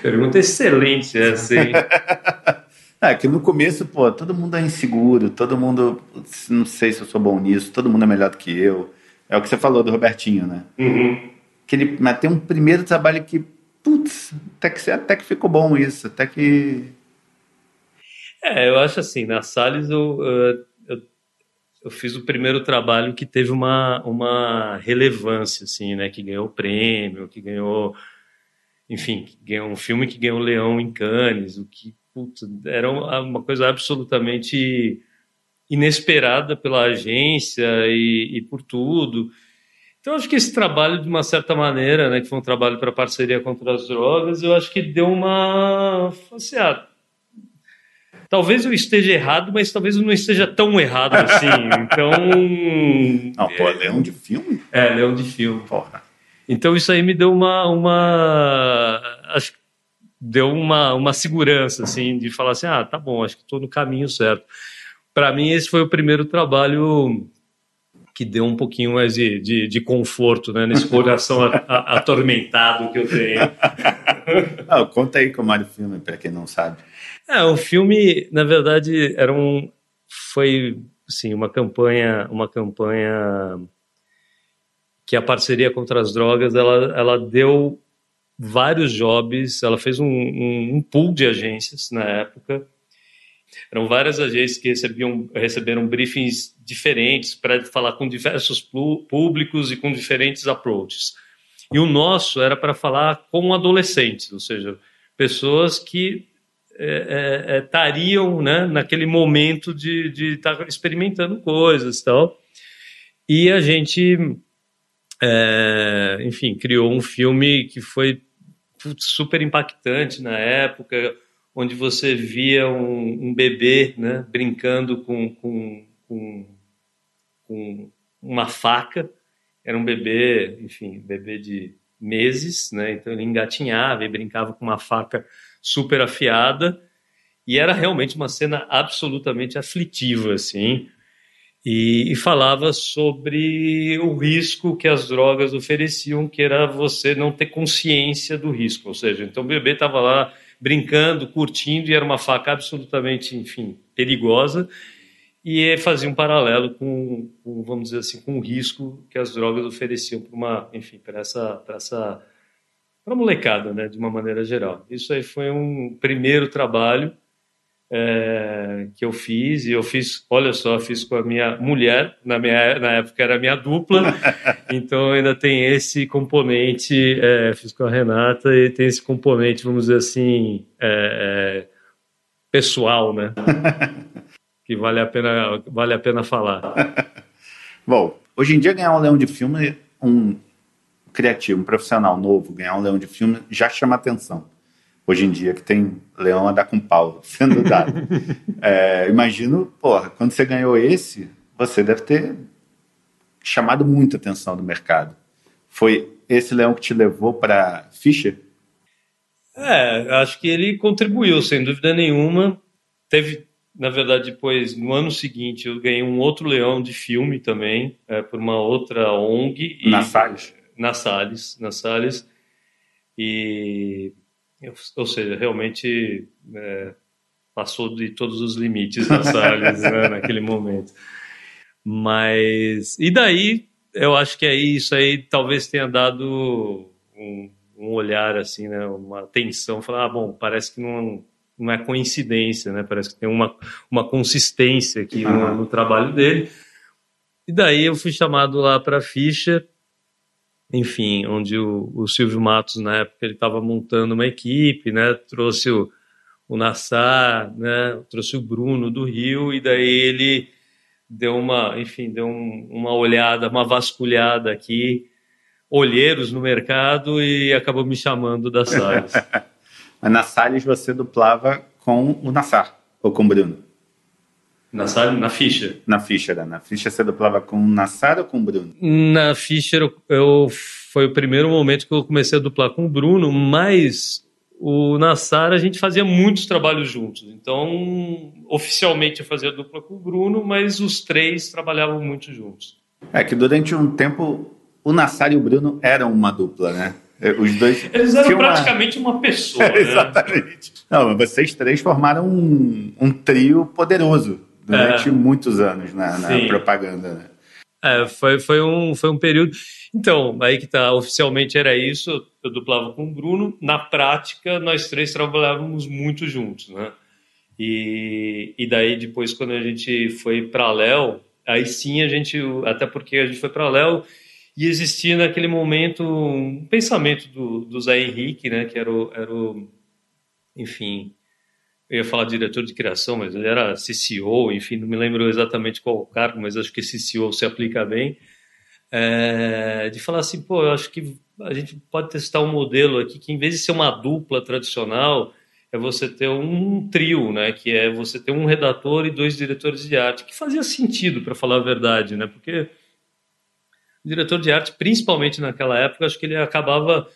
pergunta 0.00 0.38
excelente 0.38 1.18
essa, 1.18 1.54
hein? 1.56 1.72
É, 3.00 3.14
que 3.14 3.28
no 3.28 3.38
começo, 3.38 3.84
pô, 3.84 4.10
todo 4.10 4.32
mundo 4.32 4.56
é 4.56 4.62
inseguro, 4.62 5.28
todo 5.28 5.58
mundo, 5.58 6.00
não 6.48 6.64
sei 6.64 6.90
se 6.90 7.02
eu 7.02 7.06
sou 7.06 7.20
bom 7.20 7.38
nisso, 7.38 7.70
todo 7.70 7.90
mundo 7.90 8.02
é 8.02 8.06
melhor 8.06 8.30
do 8.30 8.38
que 8.38 8.56
eu. 8.58 8.94
É 9.28 9.36
o 9.36 9.42
que 9.42 9.48
você 9.50 9.58
falou 9.58 9.82
do 9.82 9.90
Robertinho, 9.90 10.46
né? 10.46 10.62
Uhum. 10.78 11.28
Que 11.66 11.76
ele, 11.76 11.98
mas 12.00 12.18
tem 12.18 12.30
um 12.30 12.38
primeiro 12.38 12.82
trabalho 12.82 13.22
que, 13.22 13.44
putz, 13.84 14.34
até 14.56 14.70
que, 14.70 14.90
até 14.90 15.16
que 15.16 15.24
ficou 15.24 15.48
bom 15.48 15.76
isso, 15.76 16.08
até 16.08 16.26
que... 16.26 16.90
É, 18.42 18.68
eu 18.68 18.78
acho 18.78 18.98
assim, 18.98 19.24
na 19.24 19.42
Salles 19.42 19.88
eu, 19.90 20.20
eu, 20.88 21.02
eu 21.84 21.90
fiz 21.90 22.16
o 22.16 22.24
primeiro 22.24 22.64
trabalho 22.64 23.14
que 23.14 23.24
teve 23.24 23.50
uma, 23.50 24.02
uma 24.04 24.78
relevância, 24.78 25.64
assim, 25.64 25.94
né? 25.94 26.10
Que 26.10 26.22
ganhou 26.22 26.48
prêmio, 26.48 27.28
que 27.28 27.40
ganhou... 27.40 27.94
Enfim, 28.88 29.26
ganhou 29.42 29.68
um 29.68 29.76
filme 29.76 30.06
que 30.06 30.18
ganhou 30.18 30.38
Leão 30.38 30.80
em 30.80 30.92
Cannes, 30.92 31.56
o 31.58 31.66
que 31.66 31.94
putz, 32.14 32.42
era 32.64 32.90
uma 32.90 33.42
coisa 33.42 33.68
absolutamente 33.68 35.02
inesperada 35.68 36.56
pela 36.56 36.82
agência 36.82 37.86
e, 37.88 38.36
e, 38.36 38.42
por 38.42 38.62
tudo. 38.62 39.30
Então, 40.04 40.16
acho 40.16 40.28
que 40.28 40.36
esse 40.36 40.52
trabalho, 40.52 41.00
de 41.00 41.08
uma 41.08 41.22
certa 41.22 41.54
maneira, 41.54 42.10
né, 42.10 42.20
que 42.20 42.28
foi 42.28 42.38
um 42.38 42.42
trabalho 42.42 42.78
para 42.78 42.92
parceria 42.92 43.40
contra 43.40 43.74
as 43.74 43.88
drogas, 43.88 44.42
eu 44.42 44.54
acho 44.54 44.70
que 44.70 44.82
deu 44.82 45.10
uma. 45.10 46.12
Assim, 46.30 46.56
ah, 46.58 46.86
talvez 48.28 48.66
eu 48.66 48.74
esteja 48.74 49.14
errado, 49.14 49.50
mas 49.50 49.72
talvez 49.72 49.96
eu 49.96 50.02
não 50.02 50.12
esteja 50.12 50.46
tão 50.46 50.78
errado 50.78 51.14
assim. 51.14 51.46
Então. 51.80 52.10
Não, 53.34 53.48
pô, 53.56 53.66
é 53.66 53.72
Leão 53.72 54.02
de 54.02 54.12
filme? 54.12 54.62
É, 54.70 54.90
Leão 54.90 55.14
de 55.14 55.22
filme. 55.22 55.62
Porra. 55.66 56.02
Então, 56.46 56.76
isso 56.76 56.92
aí 56.92 57.02
me 57.02 57.14
deu 57.14 57.32
uma. 57.32 57.66
uma 57.70 59.00
acho 59.30 59.52
que 59.52 59.58
deu 60.20 60.52
uma, 60.52 60.92
uma 60.92 61.14
segurança, 61.14 61.84
assim, 61.84 62.18
de 62.18 62.28
falar 62.28 62.50
assim, 62.50 62.66
ah, 62.66 62.84
tá 62.84 62.98
bom, 62.98 63.24
acho 63.24 63.38
que 63.38 63.42
estou 63.42 63.58
no 63.58 63.68
caminho 63.68 64.08
certo. 64.10 64.44
Para 65.14 65.32
mim, 65.32 65.48
esse 65.48 65.70
foi 65.70 65.80
o 65.80 65.88
primeiro 65.88 66.26
trabalho 66.26 67.26
que 68.14 68.24
deu 68.24 68.44
um 68.44 68.56
pouquinho 68.56 68.94
mais 68.94 69.14
de, 69.14 69.40
de, 69.40 69.66
de 69.66 69.80
conforto, 69.80 70.52
né, 70.52 70.66
nesse 70.66 70.86
coração 70.86 71.42
atormentado 71.66 72.92
que 72.92 73.00
eu 73.00 73.08
tenho. 73.08 73.40
ah, 74.68 74.84
conta 74.86 75.18
aí 75.18 75.32
como 75.32 75.52
era 75.52 75.64
o 75.64 75.66
filme, 75.66 75.98
para 75.98 76.16
quem 76.16 76.30
não 76.30 76.46
sabe. 76.46 76.76
É, 77.28 77.42
o 77.42 77.56
filme, 77.56 78.28
na 78.30 78.44
verdade, 78.44 79.14
era 79.16 79.32
um, 79.32 79.68
foi, 80.32 80.78
assim, 81.08 81.34
uma 81.34 81.50
campanha, 81.50 82.28
uma 82.30 82.48
campanha 82.48 83.60
que 85.06 85.16
a 85.16 85.22
parceria 85.22 85.70
contra 85.70 86.00
as 86.00 86.12
drogas, 86.12 86.54
ela, 86.54 86.96
ela 86.96 87.18
deu 87.18 87.82
vários 88.38 88.92
jobs, 88.92 89.62
ela 89.62 89.76
fez 89.76 89.98
um, 89.98 90.06
um, 90.06 90.76
um 90.76 90.82
pool 90.82 91.12
de 91.12 91.26
agências 91.26 91.90
na 91.90 92.02
época. 92.02 92.66
Eram 93.70 93.86
várias 93.86 94.20
agências 94.20 94.58
que 94.58 94.68
recebiam, 94.68 95.28
receberam 95.34 95.86
briefings 95.86 96.54
diferentes 96.64 97.34
para 97.34 97.64
falar 97.64 97.92
com 97.92 98.08
diversos 98.08 98.60
públicos 98.60 99.70
e 99.70 99.76
com 99.76 99.92
diferentes 99.92 100.46
approaches. 100.46 101.14
E 101.72 101.78
o 101.78 101.86
nosso 101.86 102.40
era 102.40 102.56
para 102.56 102.74
falar 102.74 103.26
com 103.30 103.52
adolescentes, 103.52 104.32
ou 104.32 104.40
seja, 104.40 104.78
pessoas 105.16 105.78
que 105.78 106.28
estariam 107.56 108.26
é, 108.26 108.36
é, 108.36 108.40
é 108.40 108.42
né, 108.42 108.66
naquele 108.66 109.06
momento 109.06 109.72
de 109.74 110.34
estar 110.34 110.56
tá 110.56 110.66
experimentando 110.66 111.40
coisas 111.40 112.00
e 112.00 112.04
tal. 112.04 112.38
E 113.28 113.50
a 113.50 113.60
gente 113.60 114.18
é, 115.22 116.18
enfim, 116.20 116.54
criou 116.54 116.92
um 116.92 117.00
filme 117.00 117.64
que 117.64 117.80
foi 117.80 118.20
super 118.98 119.40
impactante 119.40 120.22
na 120.22 120.36
época, 120.38 121.16
onde 121.54 121.74
você 121.74 122.14
via 122.14 122.68
um, 122.68 123.28
um 123.28 123.34
bebê 123.34 123.94
né, 123.96 124.24
brincando 124.28 125.02
com, 125.02 125.34
com, 125.36 125.86
com, 126.08 126.46
com, 127.44 127.90
uma 128.20 128.48
faca. 128.48 129.08
Era 129.64 129.78
um 129.78 129.84
bebê, 129.84 130.58
enfim, 130.60 130.98
bebê 130.98 131.38
de 131.38 131.74
meses, 132.00 132.70
né? 132.72 132.92
Então 132.92 133.12
ele 133.12 133.22
engatinhava 133.22 134.04
e 134.04 134.08
brincava 134.08 134.52
com 134.52 134.64
uma 134.64 134.78
faca 134.78 135.24
super 135.62 136.00
afiada. 136.00 136.82
E 137.46 137.58
era 137.58 137.72
realmente 137.72 138.16
uma 138.16 138.28
cena 138.28 138.66
absolutamente 138.68 139.58
aflitiva, 139.58 140.34
assim 140.34 140.88
e, 141.64 142.12
e, 142.12 142.14
falava 142.14 142.72
sobre 142.74 143.98
o 143.98 144.16
risco 144.18 144.76
que 144.76 144.86
as 144.86 145.08
drogas 145.08 145.54
ofereciam, 145.54 146.28
que 146.28 146.42
era 146.42 146.66
você 146.66 147.14
não 147.14 147.32
ter 147.32 147.46
consciência 147.46 148.36
do 148.36 148.50
risco. 148.50 148.88
Ou 148.88 148.94
seja, 148.94 149.24
então 149.24 149.42
o 149.42 149.46
bebê 149.46 149.72
estava 149.72 149.98
lá 150.00 150.34
brincando, 150.60 151.28
curtindo, 151.28 151.90
e 151.90 151.94
era 151.94 152.04
uma 152.04 152.18
faca 152.18 152.52
absolutamente, 152.52 153.36
enfim, 153.36 153.78
perigosa, 153.94 154.68
e 155.44 155.76
fazia 155.78 156.08
um 156.08 156.14
paralelo 156.14 156.74
com, 156.74 157.30
com 157.42 157.62
vamos 157.62 157.90
dizer 157.90 157.98
assim, 157.98 158.20
com 158.22 158.38
o 158.38 158.40
risco 158.40 159.04
que 159.10 159.18
as 159.18 159.34
drogas 159.34 159.66
ofereciam 159.66 160.20
para 160.20 160.34
uma, 160.34 160.70
enfim, 160.72 160.98
para 160.98 161.20
essa, 161.20 161.56
para 161.56 161.76
essa, 161.76 162.22
para 163.04 163.14
molecada, 163.14 163.74
né, 163.74 163.88
de 163.88 163.98
uma 163.98 164.10
maneira 164.10 164.44
geral. 164.44 164.86
Isso 164.88 165.12
aí 165.12 165.22
foi 165.22 165.50
um 165.50 165.96
primeiro 166.00 166.48
trabalho 166.48 167.14
é, 167.92 168.88
que 168.96 169.04
eu 169.04 169.12
fiz, 169.12 169.66
e 169.66 169.72
eu 169.72 169.82
fiz, 169.82 170.24
olha 170.28 170.52
só, 170.52 170.78
fiz 170.80 171.04
com 171.04 171.16
a 171.16 171.22
minha 171.22 171.56
mulher, 171.56 172.18
na, 172.24 172.38
minha, 172.38 172.78
na 172.78 172.92
época 172.92 173.22
era 173.22 173.36
a 173.36 173.38
minha 173.38 173.54
dupla, 173.54 174.02
então 174.70 175.12
ainda 175.12 175.34
tem 175.34 175.64
esse 175.66 176.06
componente, 176.06 177.20
é, 177.20 177.52
fiz 177.54 177.72
com 177.72 177.84
a 177.84 177.90
Renata, 177.90 178.54
e 178.54 178.70
tem 178.70 178.86
esse 178.86 179.02
componente, 179.02 179.64
vamos 179.64 179.86
dizer 179.86 179.98
assim, 179.98 180.66
é 180.80 181.66
pessoal, 182.50 183.12
né? 183.12 183.34
que 184.64 184.76
vale 184.76 185.00
a 185.00 185.06
pena, 185.06 185.60
vale 185.66 185.92
a 185.92 185.98
pena 185.98 186.22
falar. 186.22 186.62
Bom, 187.84 188.18
hoje 188.36 188.54
em 188.54 188.60
dia 188.60 188.72
ganhar 188.72 188.96
um 188.96 189.00
leão 189.00 189.18
de 189.18 189.26
filme, 189.26 189.76
um 190.00 190.36
criativo, 191.12 191.60
um 191.60 191.64
profissional 191.64 192.16
novo, 192.16 192.52
ganhar 192.52 192.76
um 192.76 192.80
leão 192.80 192.96
de 192.96 193.08
filme 193.08 193.40
já 193.50 193.68
chama 193.68 193.96
atenção 193.96 194.53
hoje 195.06 195.24
em 195.24 195.30
dia 195.30 195.54
que 195.54 195.62
tem 195.62 196.00
leão 196.18 196.48
a 196.48 196.52
dar 196.52 196.64
com 196.64 196.78
pau 196.78 197.20
sendo 197.24 197.62
dado. 197.62 197.92
é, 198.60 199.08
imagino, 199.08 199.66
porra, 199.80 200.10
quando 200.10 200.32
você 200.32 200.44
ganhou 200.44 200.76
esse, 200.76 201.28
você 201.56 201.82
deve 201.82 202.02
ter 202.02 202.36
chamado 203.42 203.84
muita 203.84 204.16
atenção 204.16 204.56
do 204.56 204.62
mercado. 204.62 205.14
Foi 205.68 206.16
esse 206.28 206.54
leão 206.54 206.74
que 206.74 206.80
te 206.80 206.94
levou 206.94 207.34
para 207.34 207.88
Fischer? 207.92 208.38
É, 209.56 210.14
acho 210.16 210.40
que 210.40 210.48
ele 210.48 210.78
contribuiu, 210.78 211.40
sem 211.42 211.62
dúvida 211.62 211.94
nenhuma. 211.94 212.60
Teve, 213.08 213.46
na 213.74 213.90
verdade, 213.90 214.32
depois, 214.32 214.76
no 214.76 214.92
ano 214.92 215.10
seguinte, 215.10 215.68
eu 215.68 215.80
ganhei 215.80 216.02
um 216.02 216.18
outro 216.18 216.48
leão 216.48 216.82
de 216.82 216.92
filme 216.92 217.38
também, 217.38 217.98
é, 218.08 218.22
por 218.22 218.40
uma 218.40 218.58
outra 218.60 219.12
ONG. 219.12 219.78
Na 219.84 220.02
Salles? 220.02 220.54
Na 220.76 220.94
Salles, 220.94 221.58
na 221.60 221.70
Salles. 221.70 222.28
E 223.16 224.12
ou 224.96 225.06
seja, 225.06 225.36
realmente 225.36 226.28
é, 226.54 226.94
passou 227.54 227.94
de 227.94 228.10
todos 228.10 228.40
os 228.40 228.56
limites 228.56 229.08
da 229.08 229.22
Salles 229.22 229.80
né, 229.80 230.08
naquele 230.10 230.40
momento. 230.40 230.92
Mas, 231.84 232.98
e 232.98 233.10
daí, 233.10 233.68
eu 233.92 234.16
acho 234.16 234.38
que 234.38 234.46
aí 234.46 234.76
isso 234.76 234.94
aí 234.94 235.18
talvez 235.18 235.66
tenha 235.66 235.86
dado 235.86 236.90
um, 237.16 237.50
um 237.76 237.92
olhar, 237.92 238.36
assim, 238.36 238.68
né, 238.68 238.86
uma 238.86 239.20
atenção, 239.20 239.82
falar, 239.82 240.06
ah, 240.06 240.08
bom, 240.08 240.32
parece 240.32 240.74
que 240.74 240.80
não, 240.80 241.24
não 241.58 241.72
é 241.72 241.78
coincidência, 241.78 242.72
né, 242.72 242.82
parece 242.82 243.14
que 243.14 243.20
tem 243.20 243.28
uma, 243.28 243.54
uma 243.90 244.08
consistência 244.08 245.02
aqui 245.02 245.24
uhum. 245.24 245.32
no, 245.32 245.54
no 245.56 245.66
trabalho 245.66 246.12
dele. 246.12 246.50
E 247.46 247.52
daí 247.52 247.84
eu 247.84 247.94
fui 247.94 248.10
chamado 248.10 248.58
lá 248.58 248.80
para 248.80 248.98
a 248.98 249.02
ficha 249.02 249.66
enfim, 250.72 251.26
onde 251.26 251.56
o, 251.58 251.90
o 251.94 252.08
Silvio 252.08 252.40
Matos, 252.40 252.76
na 252.76 252.98
época, 252.98 253.18
ele 253.22 253.34
estava 253.34 253.60
montando 253.60 254.14
uma 254.14 254.26
equipe, 254.26 254.90
né, 254.90 255.14
trouxe 255.14 255.70
o, 255.70 255.90
o 256.48 256.56
Nassar, 256.56 257.54
né, 257.56 258.00
trouxe 258.10 258.36
o 258.36 258.40
Bruno 258.40 258.90
do 258.90 259.04
Rio, 259.04 259.52
e 259.52 259.60
daí 259.60 259.88
ele 259.88 260.48
deu 261.08 261.36
uma, 261.36 261.78
enfim, 261.78 262.10
deu 262.10 262.26
um, 262.26 262.68
uma 262.70 262.92
olhada, 262.92 263.48
uma 263.48 263.64
vasculhada 263.64 264.50
aqui, 264.50 265.06
olheiros 265.70 266.32
no 266.32 266.40
mercado 266.40 267.22
e 267.22 267.52
acabou 267.52 267.84
me 267.84 267.96
chamando 267.96 268.50
da 268.50 268.64
Salles. 268.64 269.12
Mas 270.00 270.12
na 270.12 270.22
Salles 270.22 270.64
você 270.64 270.92
duplava 270.92 271.64
com 271.78 272.18
o 272.22 272.30
Nassar 272.30 272.78
ou 273.02 273.10
com 273.10 273.24
o 273.24 273.28
Bruno? 273.28 273.63
Na, 274.74 274.86
na 275.12 275.30
Fischer. 275.30 275.76
Na 275.86 276.00
Fischer, 276.00 276.34
né? 276.34 276.44
na 276.44 276.58
Fischer 276.58 276.90
você 276.90 277.04
dublava 277.04 277.40
com 277.40 277.56
o 277.56 277.68
Nassar 277.68 278.18
ou 278.18 278.24
com 278.24 278.38
o 278.38 278.40
Bruno? 278.40 278.74
Na 278.80 279.32
Fischer 279.32 279.82
eu, 279.82 279.94
eu, 280.08 280.48
foi 280.92 281.06
o 281.06 281.12
primeiro 281.12 281.48
momento 281.48 281.86
que 281.86 281.94
eu 281.94 282.02
comecei 282.02 282.40
a 282.40 282.42
duplar 282.42 282.70
com 282.70 282.84
o 282.84 282.88
Bruno, 282.88 283.30
mas 283.30 284.24
o 284.58 284.98
Nassar 284.98 285.52
a 285.52 285.58
gente 285.58 285.78
fazia 285.78 286.04
muitos 286.04 286.46
trabalhos 286.46 286.90
juntos. 286.90 287.24
Então, 287.28 288.32
oficialmente 288.48 289.20
eu 289.20 289.26
fazia 289.26 289.52
dupla 289.52 289.80
com 289.80 289.94
o 289.94 289.98
Bruno, 290.00 290.44
mas 290.44 290.80
os 290.80 291.04
três 291.04 291.50
trabalhavam 291.50 292.02
muito 292.02 292.32
juntos. 292.32 292.76
É 293.12 293.22
que 293.22 293.36
durante 293.36 293.76
um 293.76 293.92
tempo 293.92 294.56
o 294.82 294.92
Nassar 294.92 295.32
e 295.32 295.36
o 295.36 295.40
Bruno 295.40 295.78
eram 295.82 296.12
uma 296.12 296.32
dupla, 296.32 296.72
né? 296.72 296.94
É, 297.20 297.30
os 297.30 297.54
dois. 297.54 297.88
Eles 297.94 298.12
eram 298.16 298.36
praticamente 298.36 298.98
uma, 298.98 299.10
uma 299.10 299.20
pessoa. 299.20 299.68
né? 299.70 299.78
Exatamente. 299.78 300.72
Não, 300.90 301.16
vocês 301.16 301.54
três 301.54 301.80
formaram 301.80 302.26
um, 302.26 302.92
um 303.00 303.12
trio 303.12 303.66
poderoso 303.66 304.40
durante 304.66 305.08
é. 305.08 305.12
muitos 305.12 305.60
anos 305.60 305.92
na, 305.92 306.18
na 306.18 306.46
propaganda. 306.46 307.14
Né? 307.14 307.30
É, 307.82 308.06
foi, 308.06 308.40
foi, 308.40 308.62
um, 308.62 308.94
foi 308.94 309.10
um 309.10 309.18
período. 309.18 309.52
Então, 309.94 310.38
aí 310.40 310.58
que 310.58 310.66
tá, 310.66 310.92
oficialmente 310.92 311.58
era 311.58 311.76
isso, 311.76 312.26
eu 312.42 312.50
duplava 312.50 312.92
com 312.92 313.04
o 313.04 313.14
Bruno. 313.14 313.56
Na 313.60 313.78
prática, 313.78 314.58
nós 314.58 314.88
três 314.88 315.12
trabalhávamos 315.12 315.86
muito 315.86 316.26
juntos, 316.26 316.68
né? 316.70 316.92
E, 317.58 318.54
e 318.58 318.66
daí, 318.66 318.96
depois, 318.96 319.32
quando 319.32 319.52
a 319.52 319.60
gente 319.60 320.10
foi 320.10 320.48
para 320.48 320.72
Léo, 320.72 321.20
aí 321.46 321.66
sim 321.66 322.02
a 322.02 322.08
gente, 322.08 322.40
até 322.64 322.86
porque 322.86 323.18
a 323.18 323.26
gente 323.26 323.38
foi 323.38 323.50
para 323.50 323.68
Léo 323.68 324.02
e 324.56 324.66
existia 324.66 325.16
naquele 325.16 325.46
momento 325.46 326.02
um 326.02 326.66
pensamento 326.66 327.28
do, 327.28 327.60
do 327.60 327.80
Zé 327.80 328.00
Henrique, 328.00 328.48
né, 328.48 328.64
que 328.64 328.78
era 328.78 328.90
o, 328.90 329.12
era 329.14 329.32
o 329.32 329.68
enfim, 330.56 331.12
eu 331.88 331.98
ia 331.98 332.04
falar 332.04 332.24
diretor 332.24 332.64
de 332.64 332.74
criação, 332.74 333.16
mas 333.16 333.34
ele 333.34 333.46
era 333.46 333.74
CCO, 333.74 334.50
enfim, 334.52 334.76
não 334.76 334.88
me 334.88 334.96
lembro 334.96 335.28
exatamente 335.28 335.80
qual 335.80 335.96
o 335.96 336.06
cargo, 336.06 336.40
mas 336.40 336.56
acho 336.56 336.72
que 336.72 336.80
CCO 336.80 337.32
se 337.32 337.44
aplica 337.44 337.84
bem, 337.84 338.18
é, 338.90 339.90
de 339.90 340.00
falar 340.00 340.20
assim, 340.20 340.42
pô, 340.42 340.62
eu 340.62 340.72
acho 340.72 340.90
que 340.90 341.16
a 341.40 341.52
gente 341.52 341.76
pode 341.90 342.10
testar 342.10 342.40
um 342.40 342.50
modelo 342.52 342.98
aqui 342.98 343.18
que 343.18 343.32
em 343.32 343.38
vez 343.38 343.54
de 343.54 343.60
ser 343.60 343.72
uma 343.72 343.90
dupla 343.90 344.42
tradicional, 344.42 345.34
é 345.72 345.78
você 345.78 346.08
ter 346.08 346.28
um 346.28 346.88
trio, 346.88 347.32
né, 347.32 347.52
que 347.52 347.72
é 347.72 347.90
você 347.90 348.20
ter 348.20 348.30
um 348.30 348.44
redator 348.46 349.04
e 349.04 349.10
dois 349.10 349.36
diretores 349.36 349.88
de 349.88 349.96
arte, 349.96 350.24
que 350.24 350.34
fazia 350.34 350.62
sentido, 350.62 351.22
para 351.22 351.34
falar 351.34 351.56
a 351.56 351.64
verdade, 351.64 352.16
né, 352.16 352.26
porque 352.26 352.70
o 354.04 354.08
diretor 354.08 354.40
de 354.40 354.52
arte, 354.52 354.72
principalmente 354.72 355.40
naquela 355.40 355.78
época, 355.78 356.06
acho 356.06 356.18
que 356.18 356.26
ele 356.26 356.36
acabava 356.36 357.08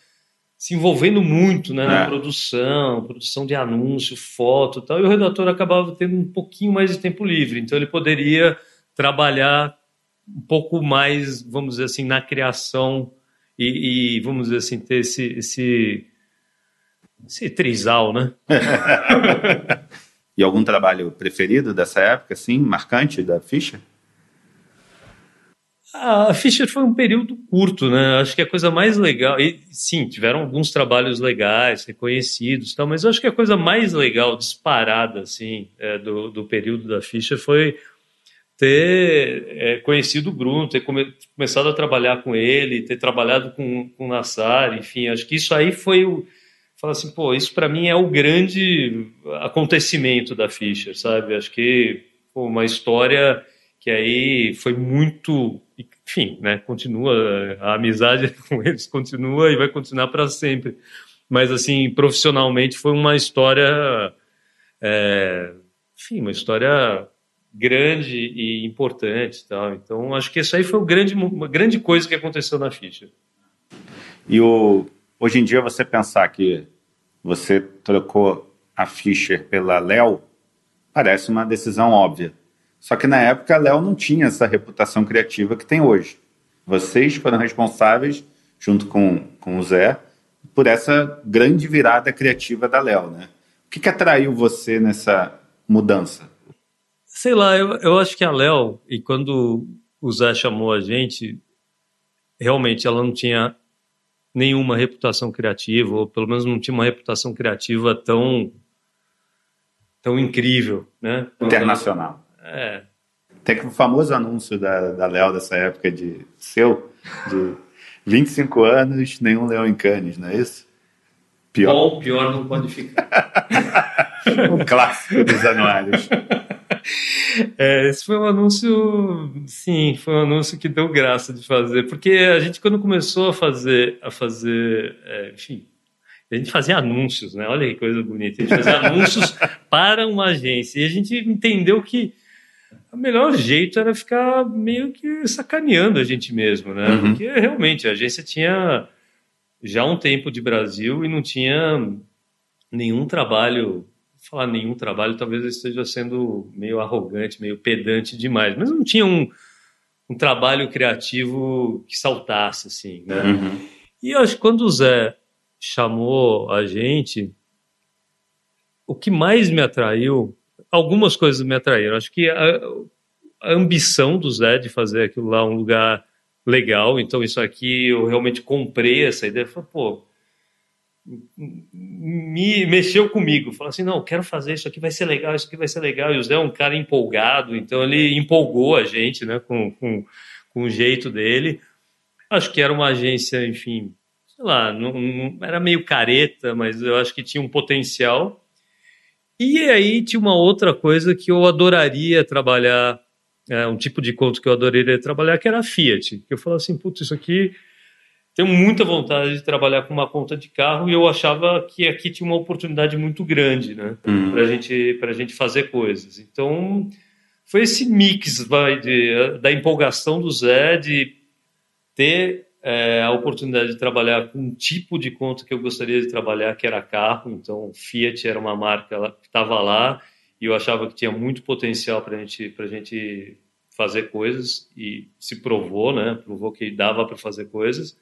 se 0.58 0.74
envolvendo 0.74 1.22
muito 1.22 1.72
né, 1.72 1.86
na 1.86 2.02
é. 2.02 2.06
produção, 2.06 3.04
produção 3.04 3.46
de 3.46 3.54
anúncio, 3.54 4.16
foto 4.16 4.80
e 4.80 4.86
tal, 4.86 4.98
e 4.98 5.04
o 5.04 5.08
redator 5.08 5.46
acabava 5.46 5.94
tendo 5.94 6.16
um 6.16 6.32
pouquinho 6.32 6.72
mais 6.72 6.90
de 6.90 6.98
tempo 6.98 7.24
livre, 7.24 7.60
então 7.60 7.78
ele 7.78 7.86
poderia 7.86 8.58
trabalhar 8.92 9.78
um 10.26 10.40
pouco 10.40 10.82
mais, 10.82 11.40
vamos 11.40 11.76
dizer 11.76 11.84
assim, 11.84 12.04
na 12.04 12.20
criação 12.20 13.12
e, 13.56 14.16
e 14.16 14.20
vamos 14.20 14.48
dizer 14.48 14.56
assim, 14.56 14.80
ter 14.80 14.96
esse, 14.96 15.26
esse, 15.38 16.06
esse 17.24 17.48
trisal, 17.50 18.12
né? 18.12 18.32
e 20.36 20.42
algum 20.42 20.64
trabalho 20.64 21.12
preferido 21.12 21.72
dessa 21.72 22.00
época, 22.00 22.34
assim, 22.34 22.58
marcante 22.58 23.22
da 23.22 23.40
ficha? 23.40 23.80
A 26.00 26.34
Fischer 26.34 26.68
foi 26.68 26.82
um 26.82 26.94
período 26.94 27.36
curto, 27.50 27.90
né? 27.90 28.20
Acho 28.20 28.34
que 28.34 28.42
a 28.42 28.46
coisa 28.46 28.70
mais 28.70 28.96
legal, 28.96 29.38
e 29.40 29.60
sim, 29.70 30.08
tiveram 30.08 30.40
alguns 30.40 30.70
trabalhos 30.70 31.18
legais, 31.18 31.84
reconhecidos, 31.84 32.74
tal, 32.74 32.86
mas 32.86 33.04
acho 33.04 33.20
que 33.20 33.26
a 33.26 33.32
coisa 33.32 33.56
mais 33.56 33.92
legal, 33.92 34.36
disparada, 34.36 35.20
assim, 35.20 35.68
é, 35.78 35.98
do, 35.98 36.30
do 36.30 36.44
período 36.44 36.86
da 36.86 37.02
Fischer 37.02 37.36
foi 37.36 37.76
ter 38.58 39.46
é, 39.50 39.76
conhecido 39.78 40.30
o 40.30 40.32
Bruno, 40.32 40.68
ter 40.68 40.80
come, 40.80 41.14
começado 41.36 41.68
a 41.68 41.72
trabalhar 41.72 42.22
com 42.22 42.34
ele, 42.34 42.82
ter 42.82 42.96
trabalhado 42.96 43.52
com, 43.52 43.88
com 43.90 44.06
o 44.06 44.08
Nassar, 44.08 44.76
enfim, 44.76 45.08
acho 45.08 45.26
que 45.26 45.36
isso 45.36 45.54
aí 45.54 45.72
foi 45.72 46.04
o. 46.04 46.26
Fala 46.80 46.92
assim, 46.92 47.10
pô, 47.12 47.34
isso 47.34 47.54
para 47.54 47.68
mim 47.68 47.88
é 47.88 47.94
o 47.94 48.08
grande 48.08 49.08
acontecimento 49.40 50.34
da 50.34 50.48
Fischer, 50.48 50.96
sabe? 50.96 51.34
Acho 51.34 51.50
que 51.50 52.04
pô, 52.32 52.46
uma 52.46 52.64
história 52.64 53.44
que 53.88 53.90
aí 53.90 54.54
foi 54.54 54.74
muito 54.74 55.62
enfim, 56.06 56.38
né, 56.42 56.58
continua, 56.58 57.56
a 57.60 57.74
amizade 57.74 58.34
com 58.48 58.62
eles 58.62 58.86
continua 58.86 59.50
e 59.50 59.56
vai 59.56 59.68
continuar 59.68 60.08
para 60.08 60.28
sempre. 60.28 60.76
Mas, 61.28 61.50
assim, 61.50 61.88
profissionalmente 61.90 62.76
foi 62.76 62.92
uma 62.92 63.16
história, 63.16 64.12
é, 64.80 65.52
enfim, 65.98 66.20
uma 66.20 66.30
história 66.30 67.08
grande 67.54 68.16
e 68.16 68.66
importante. 68.66 69.46
Tal. 69.46 69.74
Então, 69.74 70.14
acho 70.14 70.30
que 70.30 70.40
isso 70.40 70.56
aí 70.56 70.64
foi 70.64 70.84
grande, 70.84 71.14
uma 71.14 71.48
grande 71.48 71.78
coisa 71.78 72.06
que 72.06 72.14
aconteceu 72.14 72.58
na 72.58 72.70
ficha. 72.70 73.08
E 74.28 74.40
o, 74.40 74.86
hoje 75.18 75.38
em 75.38 75.44
dia, 75.44 75.60
você 75.60 75.84
pensar 75.84 76.28
que 76.28 76.66
você 77.22 77.60
trocou 77.60 78.54
a 78.76 78.84
Fischer 78.84 79.48
pela 79.48 79.78
Léo, 79.78 80.22
parece 80.92 81.30
uma 81.30 81.44
decisão 81.44 81.90
óbvia. 81.90 82.32
Só 82.80 82.96
que 82.96 83.06
na 83.06 83.20
época 83.20 83.54
a 83.54 83.58
Léo 83.58 83.80
não 83.80 83.94
tinha 83.94 84.26
essa 84.26 84.46
reputação 84.46 85.04
criativa 85.04 85.56
que 85.56 85.66
tem 85.66 85.80
hoje. 85.80 86.18
Vocês 86.66 87.16
foram 87.16 87.38
responsáveis, 87.38 88.24
junto 88.58 88.86
com, 88.86 89.26
com 89.40 89.58
o 89.58 89.62
Zé, 89.62 89.98
por 90.54 90.66
essa 90.66 91.20
grande 91.24 91.66
virada 91.66 92.12
criativa 92.12 92.68
da 92.68 92.80
Léo, 92.80 93.10
né? 93.10 93.28
O 93.66 93.70
que, 93.70 93.80
que 93.80 93.88
atraiu 93.88 94.34
você 94.34 94.80
nessa 94.80 95.38
mudança? 95.68 96.28
Sei 97.04 97.34
lá, 97.34 97.56
eu, 97.56 97.76
eu 97.78 97.98
acho 97.98 98.16
que 98.16 98.24
a 98.24 98.30
Léo, 98.30 98.80
e 98.88 99.00
quando 99.00 99.66
o 100.00 100.12
Zé 100.12 100.34
chamou 100.34 100.72
a 100.72 100.80
gente, 100.80 101.40
realmente 102.40 102.86
ela 102.86 103.02
não 103.02 103.12
tinha 103.12 103.56
nenhuma 104.34 104.76
reputação 104.76 105.32
criativa, 105.32 105.94
ou 105.94 106.06
pelo 106.06 106.28
menos 106.28 106.44
não 106.44 106.60
tinha 106.60 106.74
uma 106.74 106.84
reputação 106.84 107.34
criativa 107.34 107.94
tão 107.94 108.52
tão 110.00 110.18
incrível, 110.18 110.86
né? 111.02 111.30
Internacional. 111.40 112.24
É. 112.48 112.82
Tem 113.44 113.58
o 113.60 113.70
famoso 113.70 114.14
anúncio 114.14 114.58
da, 114.58 114.92
da 114.92 115.06
Léo 115.06 115.32
dessa 115.32 115.56
época 115.56 115.90
de 115.90 116.26
seu, 116.36 116.92
de 117.28 117.54
25 118.04 118.62
anos, 118.64 119.20
nenhum 119.20 119.46
leão 119.46 119.66
em 119.66 119.74
Cannes, 119.74 120.18
não 120.18 120.28
é 120.28 120.36
isso? 120.36 120.66
Pior. 121.52 121.72
Bom, 121.72 122.00
pior 122.00 122.32
não 122.32 122.46
pode 122.46 122.68
ficar. 122.68 123.08
um 124.52 124.64
clássico 124.64 125.24
dos 125.24 125.44
anuários. 125.44 126.08
É, 127.56 127.88
esse 127.88 128.04
foi 128.04 128.18
um 128.18 128.24
anúncio, 128.24 129.32
sim, 129.46 129.94
foi 129.96 130.14
um 130.14 130.22
anúncio 130.22 130.58
que 130.58 130.68
deu 130.68 130.88
graça 130.88 131.32
de 131.32 131.44
fazer, 131.44 131.84
porque 131.84 132.10
a 132.10 132.40
gente 132.40 132.60
quando 132.60 132.78
começou 132.78 133.28
a 133.28 133.32
fazer, 133.32 133.98
a 134.02 134.10
fazer, 134.10 134.96
é, 135.04 135.32
enfim, 135.34 135.66
a 136.30 136.36
gente 136.36 136.50
fazia 136.50 136.76
anúncios, 136.76 137.34
né? 137.34 137.46
Olha 137.48 137.66
que 137.66 137.76
coisa 137.76 138.02
bonita, 138.02 138.42
a 138.42 138.46
gente 138.46 138.56
fazia 138.56 138.78
anúncios 138.78 139.36
para 139.70 140.06
uma 140.06 140.26
agência 140.26 140.80
e 140.80 140.84
a 140.84 140.88
gente 140.88 141.16
entendeu 141.16 141.82
que 141.82 142.14
o 142.92 142.96
melhor 142.96 143.36
jeito 143.36 143.78
era 143.78 143.94
ficar 143.94 144.48
meio 144.48 144.92
que 144.92 145.26
sacaneando 145.26 145.98
a 145.98 146.04
gente 146.04 146.34
mesmo, 146.34 146.74
né? 146.74 146.88
Uhum. 146.88 147.00
Porque 147.10 147.30
realmente 147.30 147.86
a 147.86 147.92
agência 147.92 148.22
tinha 148.22 148.88
já 149.62 149.84
um 149.84 149.96
tempo 149.96 150.30
de 150.30 150.40
Brasil 150.40 151.04
e 151.04 151.08
não 151.08 151.22
tinha 151.22 151.92
nenhum 152.70 153.06
trabalho. 153.06 153.86
Falar 154.20 154.46
nenhum 154.46 154.74
trabalho, 154.74 155.16
talvez 155.16 155.42
eu 155.42 155.48
esteja 155.48 155.84
sendo 155.84 156.50
meio 156.54 156.80
arrogante, 156.80 157.40
meio 157.40 157.56
pedante 157.56 158.16
demais, 158.16 158.56
mas 158.58 158.68
não 158.68 158.82
tinha 158.82 159.06
um, 159.06 159.30
um 160.10 160.14
trabalho 160.14 160.68
criativo 160.70 161.84
que 161.88 161.96
saltasse, 161.96 162.66
assim, 162.66 163.04
né? 163.06 163.22
Uhum. 163.22 163.68
E 164.02 164.10
eu 164.10 164.20
acho 164.20 164.34
que 164.34 164.40
quando 164.40 164.62
o 164.62 164.70
Zé 164.70 165.16
chamou 165.58 166.50
a 166.50 166.66
gente, 166.66 167.34
o 168.86 168.94
que 168.94 169.10
mais 169.10 169.50
me 169.50 169.60
atraiu 169.60 170.37
algumas 170.70 171.16
coisas 171.16 171.44
me 171.44 171.54
atraíram. 171.54 171.96
Acho 171.96 172.10
que 172.10 172.28
a, 172.28 172.60
a 173.42 173.52
ambição 173.52 174.18
do 174.18 174.30
Zé 174.30 174.58
de 174.58 174.68
fazer 174.68 175.04
aquilo 175.04 175.28
lá 175.28 175.44
um 175.44 175.54
lugar 175.54 176.04
legal, 176.46 176.98
então 176.98 177.22
isso 177.22 177.40
aqui 177.40 177.88
eu 177.88 178.06
realmente 178.06 178.40
comprei 178.42 179.04
essa 179.04 179.26
ideia. 179.26 179.46
Falei, 179.46 179.68
pô, 179.72 180.02
me 181.72 182.66
mexeu 182.66 183.08
comigo. 183.08 183.52
Falei 183.52 183.70
assim, 183.70 183.82
não, 183.82 184.04
quero 184.04 184.22
fazer 184.22 184.54
isso 184.54 184.68
aqui, 184.68 184.80
vai 184.80 184.90
ser 184.90 185.06
legal, 185.06 185.34
isso 185.34 185.46
aqui 185.46 185.56
vai 185.56 185.68
ser 185.68 185.80
legal. 185.80 186.12
E 186.12 186.18
o 186.18 186.22
Zé 186.22 186.34
é 186.34 186.38
um 186.38 186.50
cara 186.50 186.76
empolgado, 186.76 187.56
então 187.56 187.82
ele 187.82 188.16
empolgou 188.16 188.76
a 188.76 188.84
gente, 188.84 189.24
né, 189.24 189.38
com, 189.40 189.70
com, 189.72 190.04
com 190.50 190.62
o 190.62 190.70
jeito 190.70 191.10
dele. 191.10 191.60
Acho 192.30 192.52
que 192.52 192.60
era 192.60 192.72
uma 192.72 192.88
agência, 192.88 193.46
enfim, 193.46 193.94
sei 194.26 194.44
lá, 194.44 194.72
não, 194.72 194.92
não, 194.92 195.38
era 195.42 195.58
meio 195.58 195.84
careta, 195.84 196.54
mas 196.54 196.82
eu 196.82 196.96
acho 196.96 197.14
que 197.14 197.22
tinha 197.22 197.42
um 197.42 197.48
potencial. 197.48 198.44
E 199.40 199.58
aí 199.70 200.02
tinha 200.02 200.18
uma 200.18 200.34
outra 200.34 200.74
coisa 200.74 201.14
que 201.14 201.30
eu 201.30 201.44
adoraria 201.44 202.24
trabalhar, 202.24 203.00
é, 203.48 203.66
um 203.66 203.76
tipo 203.76 204.02
de 204.02 204.12
conto 204.12 204.42
que 204.42 204.48
eu 204.48 204.52
adoraria 204.52 205.00
trabalhar, 205.00 205.38
que 205.38 205.46
era 205.46 205.60
a 205.60 205.62
Fiat. 205.62 206.24
Eu 206.28 206.36
falava 206.36 206.56
assim, 206.56 206.76
putz, 206.76 207.02
isso 207.02 207.14
aqui 207.14 207.52
tenho 208.38 208.48
muita 208.48 208.84
vontade 208.84 209.34
de 209.34 209.42
trabalhar 209.42 209.82
com 209.82 209.92
uma 209.92 210.08
conta 210.08 210.36
de 210.36 210.48
carro 210.48 210.88
e 210.88 210.92
eu 210.92 211.08
achava 211.08 211.60
que 211.68 211.88
aqui 211.88 212.08
tinha 212.08 212.24
uma 212.24 212.36
oportunidade 212.36 212.96
muito 212.96 213.24
grande, 213.24 213.74
né, 213.74 213.96
uhum. 214.06 214.30
para 214.30 214.44
gente 214.44 214.94
para 215.00 215.12
gente 215.12 215.34
fazer 215.34 215.72
coisas. 215.72 216.20
Então 216.20 216.88
foi 217.44 217.62
esse 217.62 217.84
mix 217.84 218.46
vai, 218.46 218.78
de, 218.78 219.38
da 219.38 219.50
empolgação 219.50 220.20
do 220.20 220.30
Zé 220.30 220.76
de 220.76 221.16
ter 221.96 222.46
é, 222.68 223.02
a 223.02 223.10
oportunidade 223.10 223.72
de 223.72 223.78
trabalhar 223.78 224.28
com 224.28 224.38
um 224.38 224.54
tipo 224.54 224.98
de 224.98 225.10
conta 225.10 225.42
que 225.42 225.54
eu 225.54 225.58
gostaria 225.58 226.02
de 226.02 226.08
trabalhar, 226.08 226.54
que 226.54 226.66
era 226.66 226.82
carro. 226.82 227.30
Então, 227.30 227.72
Fiat 227.72 228.28
era 228.28 228.38
uma 228.38 228.54
marca 228.54 229.16
que 229.22 229.26
estava 229.26 229.58
lá 229.62 230.02
e 230.38 230.44
eu 230.44 230.54
achava 230.54 230.86
que 230.86 230.94
tinha 230.94 231.10
muito 231.10 231.42
potencial 231.42 232.02
para 232.02 232.18
gente, 232.18 232.54
a 232.58 232.66
gente 232.66 233.38
fazer 233.74 234.10
coisas 234.10 234.70
e 234.76 235.08
se 235.18 235.40
provou, 235.40 235.94
né? 235.94 236.20
Provou 236.22 236.52
que 236.52 236.70
dava 236.70 237.06
para 237.06 237.16
fazer 237.16 237.46
coisas. 237.46 237.98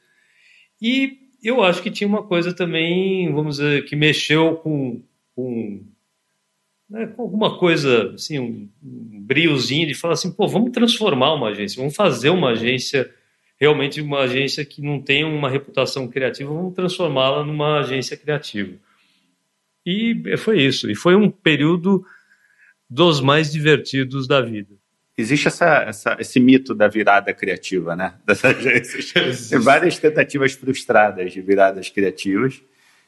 E, 0.83 1.17
eu 1.41 1.63
acho 1.63 1.81
que 1.81 1.91
tinha 1.91 2.09
uma 2.09 2.25
coisa 2.25 2.53
também, 2.53 3.33
vamos 3.33 3.59
dizer, 3.59 3.85
que 3.85 3.95
mexeu 3.95 4.57
com, 4.57 5.01
com, 5.37 5.81
né, 6.91 7.07
com 7.07 7.23
alguma 7.23 7.57
coisa, 7.57 8.15
assim, 8.15 8.41
um, 8.41 8.69
um 8.83 9.21
briozinho 9.21 9.87
de 9.87 9.95
falar 9.95 10.15
assim, 10.15 10.33
pô, 10.33 10.49
vamos 10.49 10.73
transformar 10.73 11.35
uma 11.35 11.51
agência, 11.51 11.79
vamos 11.79 11.95
fazer 11.95 12.31
uma 12.31 12.51
agência, 12.51 13.09
realmente 13.59 14.01
uma 14.01 14.21
agência 14.21 14.65
que 14.65 14.83
não 14.83 15.01
tem 15.01 15.25
uma 15.25 15.49
reputação 15.49 16.07
criativa, 16.09 16.53
vamos 16.53 16.75
transformá-la 16.75 17.45
numa 17.45 17.81
agência 17.81 18.17
criativa. 18.17 18.77
E 19.85 20.37
foi 20.37 20.61
isso. 20.61 20.91
E 20.91 20.95
foi 20.95 21.15
um 21.15 21.31
período 21.31 22.05
dos 22.91 23.21
mais 23.21 23.53
divertidos 23.53 24.27
da 24.27 24.41
vida. 24.41 24.75
Existe 25.17 25.49
essa, 25.49 25.83
essa, 25.83 26.17
esse 26.21 26.39
mito 26.39 26.75
da 26.75 26.89
virada 26.89 27.33
criativa, 27.33 27.97
né? 27.97 28.15
Das 28.27 28.45
agências. 28.45 29.49
Tem 29.49 29.59
várias 29.59 29.99
tentativas 29.99 30.53
frustradas 30.53 31.33
de 31.33 31.41
viradas 31.41 31.89
criativas. 31.89 32.61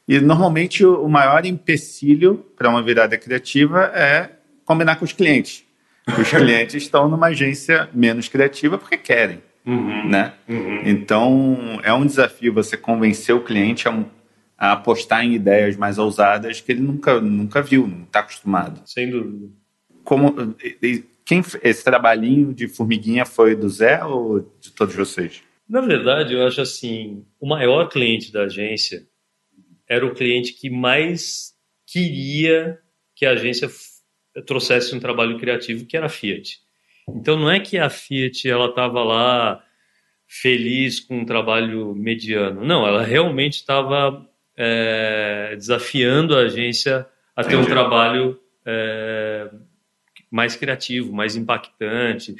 E 0.07 0.19
normalmente 0.19 0.83
o 0.83 1.07
maior 1.07 1.45
empecilho 1.45 2.43
para 2.57 2.67
uma 2.67 2.81
virada 2.81 3.15
criativa 3.15 3.91
é 3.93 4.31
combinar 4.65 4.95
com 4.95 5.05
os 5.05 5.13
clientes. 5.13 5.63
Os 6.17 6.29
clientes 6.29 6.81
estão 6.81 7.07
numa 7.07 7.27
agência 7.27 7.87
menos 7.93 8.27
criativa 8.27 8.77
porque 8.79 8.97
querem. 8.97 9.43
Uhum, 9.69 10.09
né? 10.09 10.33
Uhum. 10.47 10.81
Então 10.85 11.79
é 11.83 11.93
um 11.93 12.05
desafio 12.05 12.53
você 12.53 12.75
convencer 12.75 13.35
o 13.35 13.43
cliente 13.43 13.87
a 13.87 13.91
a 14.59 14.73
apostar 14.73 15.23
em 15.23 15.33
ideias 15.33 15.77
mais 15.77 15.97
ousadas 15.97 16.59
que 16.59 16.73
ele 16.73 16.81
nunca, 16.81 17.21
nunca 17.21 17.61
viu, 17.61 17.87
não 17.87 18.03
está 18.03 18.19
acostumado. 18.19 18.81
Sem 18.85 19.09
dúvida. 19.09 19.49
Como, 20.03 20.35
quem, 21.23 21.41
esse 21.63 21.83
trabalhinho 21.83 22.53
de 22.53 22.67
formiguinha 22.67 23.25
foi 23.25 23.55
do 23.55 23.69
Zé 23.69 24.03
ou 24.03 24.41
de 24.59 24.71
todos 24.71 24.93
vocês? 24.93 25.41
Na 25.67 25.79
verdade, 25.79 26.33
eu 26.33 26.45
acho 26.45 26.59
assim, 26.59 27.25
o 27.39 27.47
maior 27.47 27.87
cliente 27.87 28.33
da 28.33 28.43
agência 28.43 29.07
era 29.87 30.05
o 30.05 30.13
cliente 30.13 30.51
que 30.51 30.69
mais 30.69 31.53
queria 31.87 32.79
que 33.15 33.25
a 33.25 33.31
agência 33.31 33.69
trouxesse 34.45 34.93
um 34.93 34.99
trabalho 34.99 35.39
criativo, 35.39 35.85
que 35.85 35.95
era 35.95 36.07
a 36.07 36.09
Fiat. 36.09 36.59
Então 37.15 37.37
não 37.37 37.49
é 37.49 37.59
que 37.59 37.77
a 37.77 37.89
Fiat 37.89 38.49
ela 38.49 38.67
estava 38.67 39.03
lá 39.03 39.63
feliz 40.27 40.99
com 40.99 41.19
um 41.19 41.25
trabalho 41.25 41.95
mediano. 41.95 42.63
Não, 42.63 42.87
ela 42.87 43.03
realmente 43.03 43.55
estava 43.55 44.27
é, 44.55 45.55
desafiando 45.57 46.35
a 46.35 46.41
agência 46.41 47.07
a 47.35 47.43
ter 47.43 47.55
um 47.55 47.65
trabalho 47.65 48.39
é, 48.65 49.49
mais 50.29 50.55
criativo, 50.55 51.11
mais 51.11 51.35
impactante. 51.35 52.35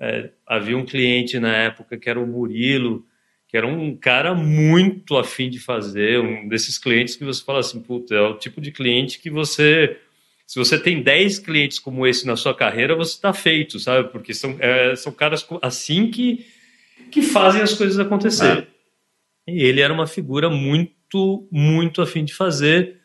É, 0.00 0.30
havia 0.46 0.76
um 0.76 0.86
cliente 0.86 1.38
na 1.38 1.54
época 1.54 1.98
que 1.98 2.08
era 2.08 2.18
o 2.18 2.26
Murilo, 2.26 3.04
que 3.46 3.56
era 3.56 3.66
um 3.66 3.94
cara 3.94 4.34
muito 4.34 5.18
afim 5.18 5.50
de 5.50 5.58
fazer, 5.58 6.18
um 6.18 6.48
desses 6.48 6.78
clientes 6.78 7.16
que 7.16 7.24
você 7.24 7.44
fala 7.44 7.58
assim, 7.58 7.82
puta, 7.82 8.14
é 8.14 8.20
o 8.22 8.38
tipo 8.38 8.60
de 8.60 8.72
cliente 8.72 9.20
que 9.20 9.28
você 9.28 9.98
se 10.46 10.58
você 10.58 10.78
tem 10.78 11.02
10 11.02 11.38
clientes 11.40 11.78
como 11.78 12.06
esse 12.06 12.26
na 12.26 12.36
sua 12.36 12.54
carreira, 12.54 12.94
você 12.94 13.14
está 13.14 13.32
feito, 13.32 13.78
sabe? 13.78 14.08
Porque 14.08 14.34
são, 14.34 14.56
é, 14.58 14.94
são 14.96 15.12
caras 15.12 15.46
assim 15.62 16.10
que, 16.10 16.46
que 17.10 17.22
fazem 17.22 17.62
as 17.62 17.74
coisas 17.74 17.98
acontecer. 17.98 18.68
Ah. 18.68 18.72
E 19.46 19.62
ele 19.64 19.80
era 19.80 19.92
uma 19.92 20.06
figura 20.06 20.48
muito 20.48 21.02
muito, 21.50 22.00
afim 22.00 22.24
de 22.24 22.34
fazer. 22.34 23.00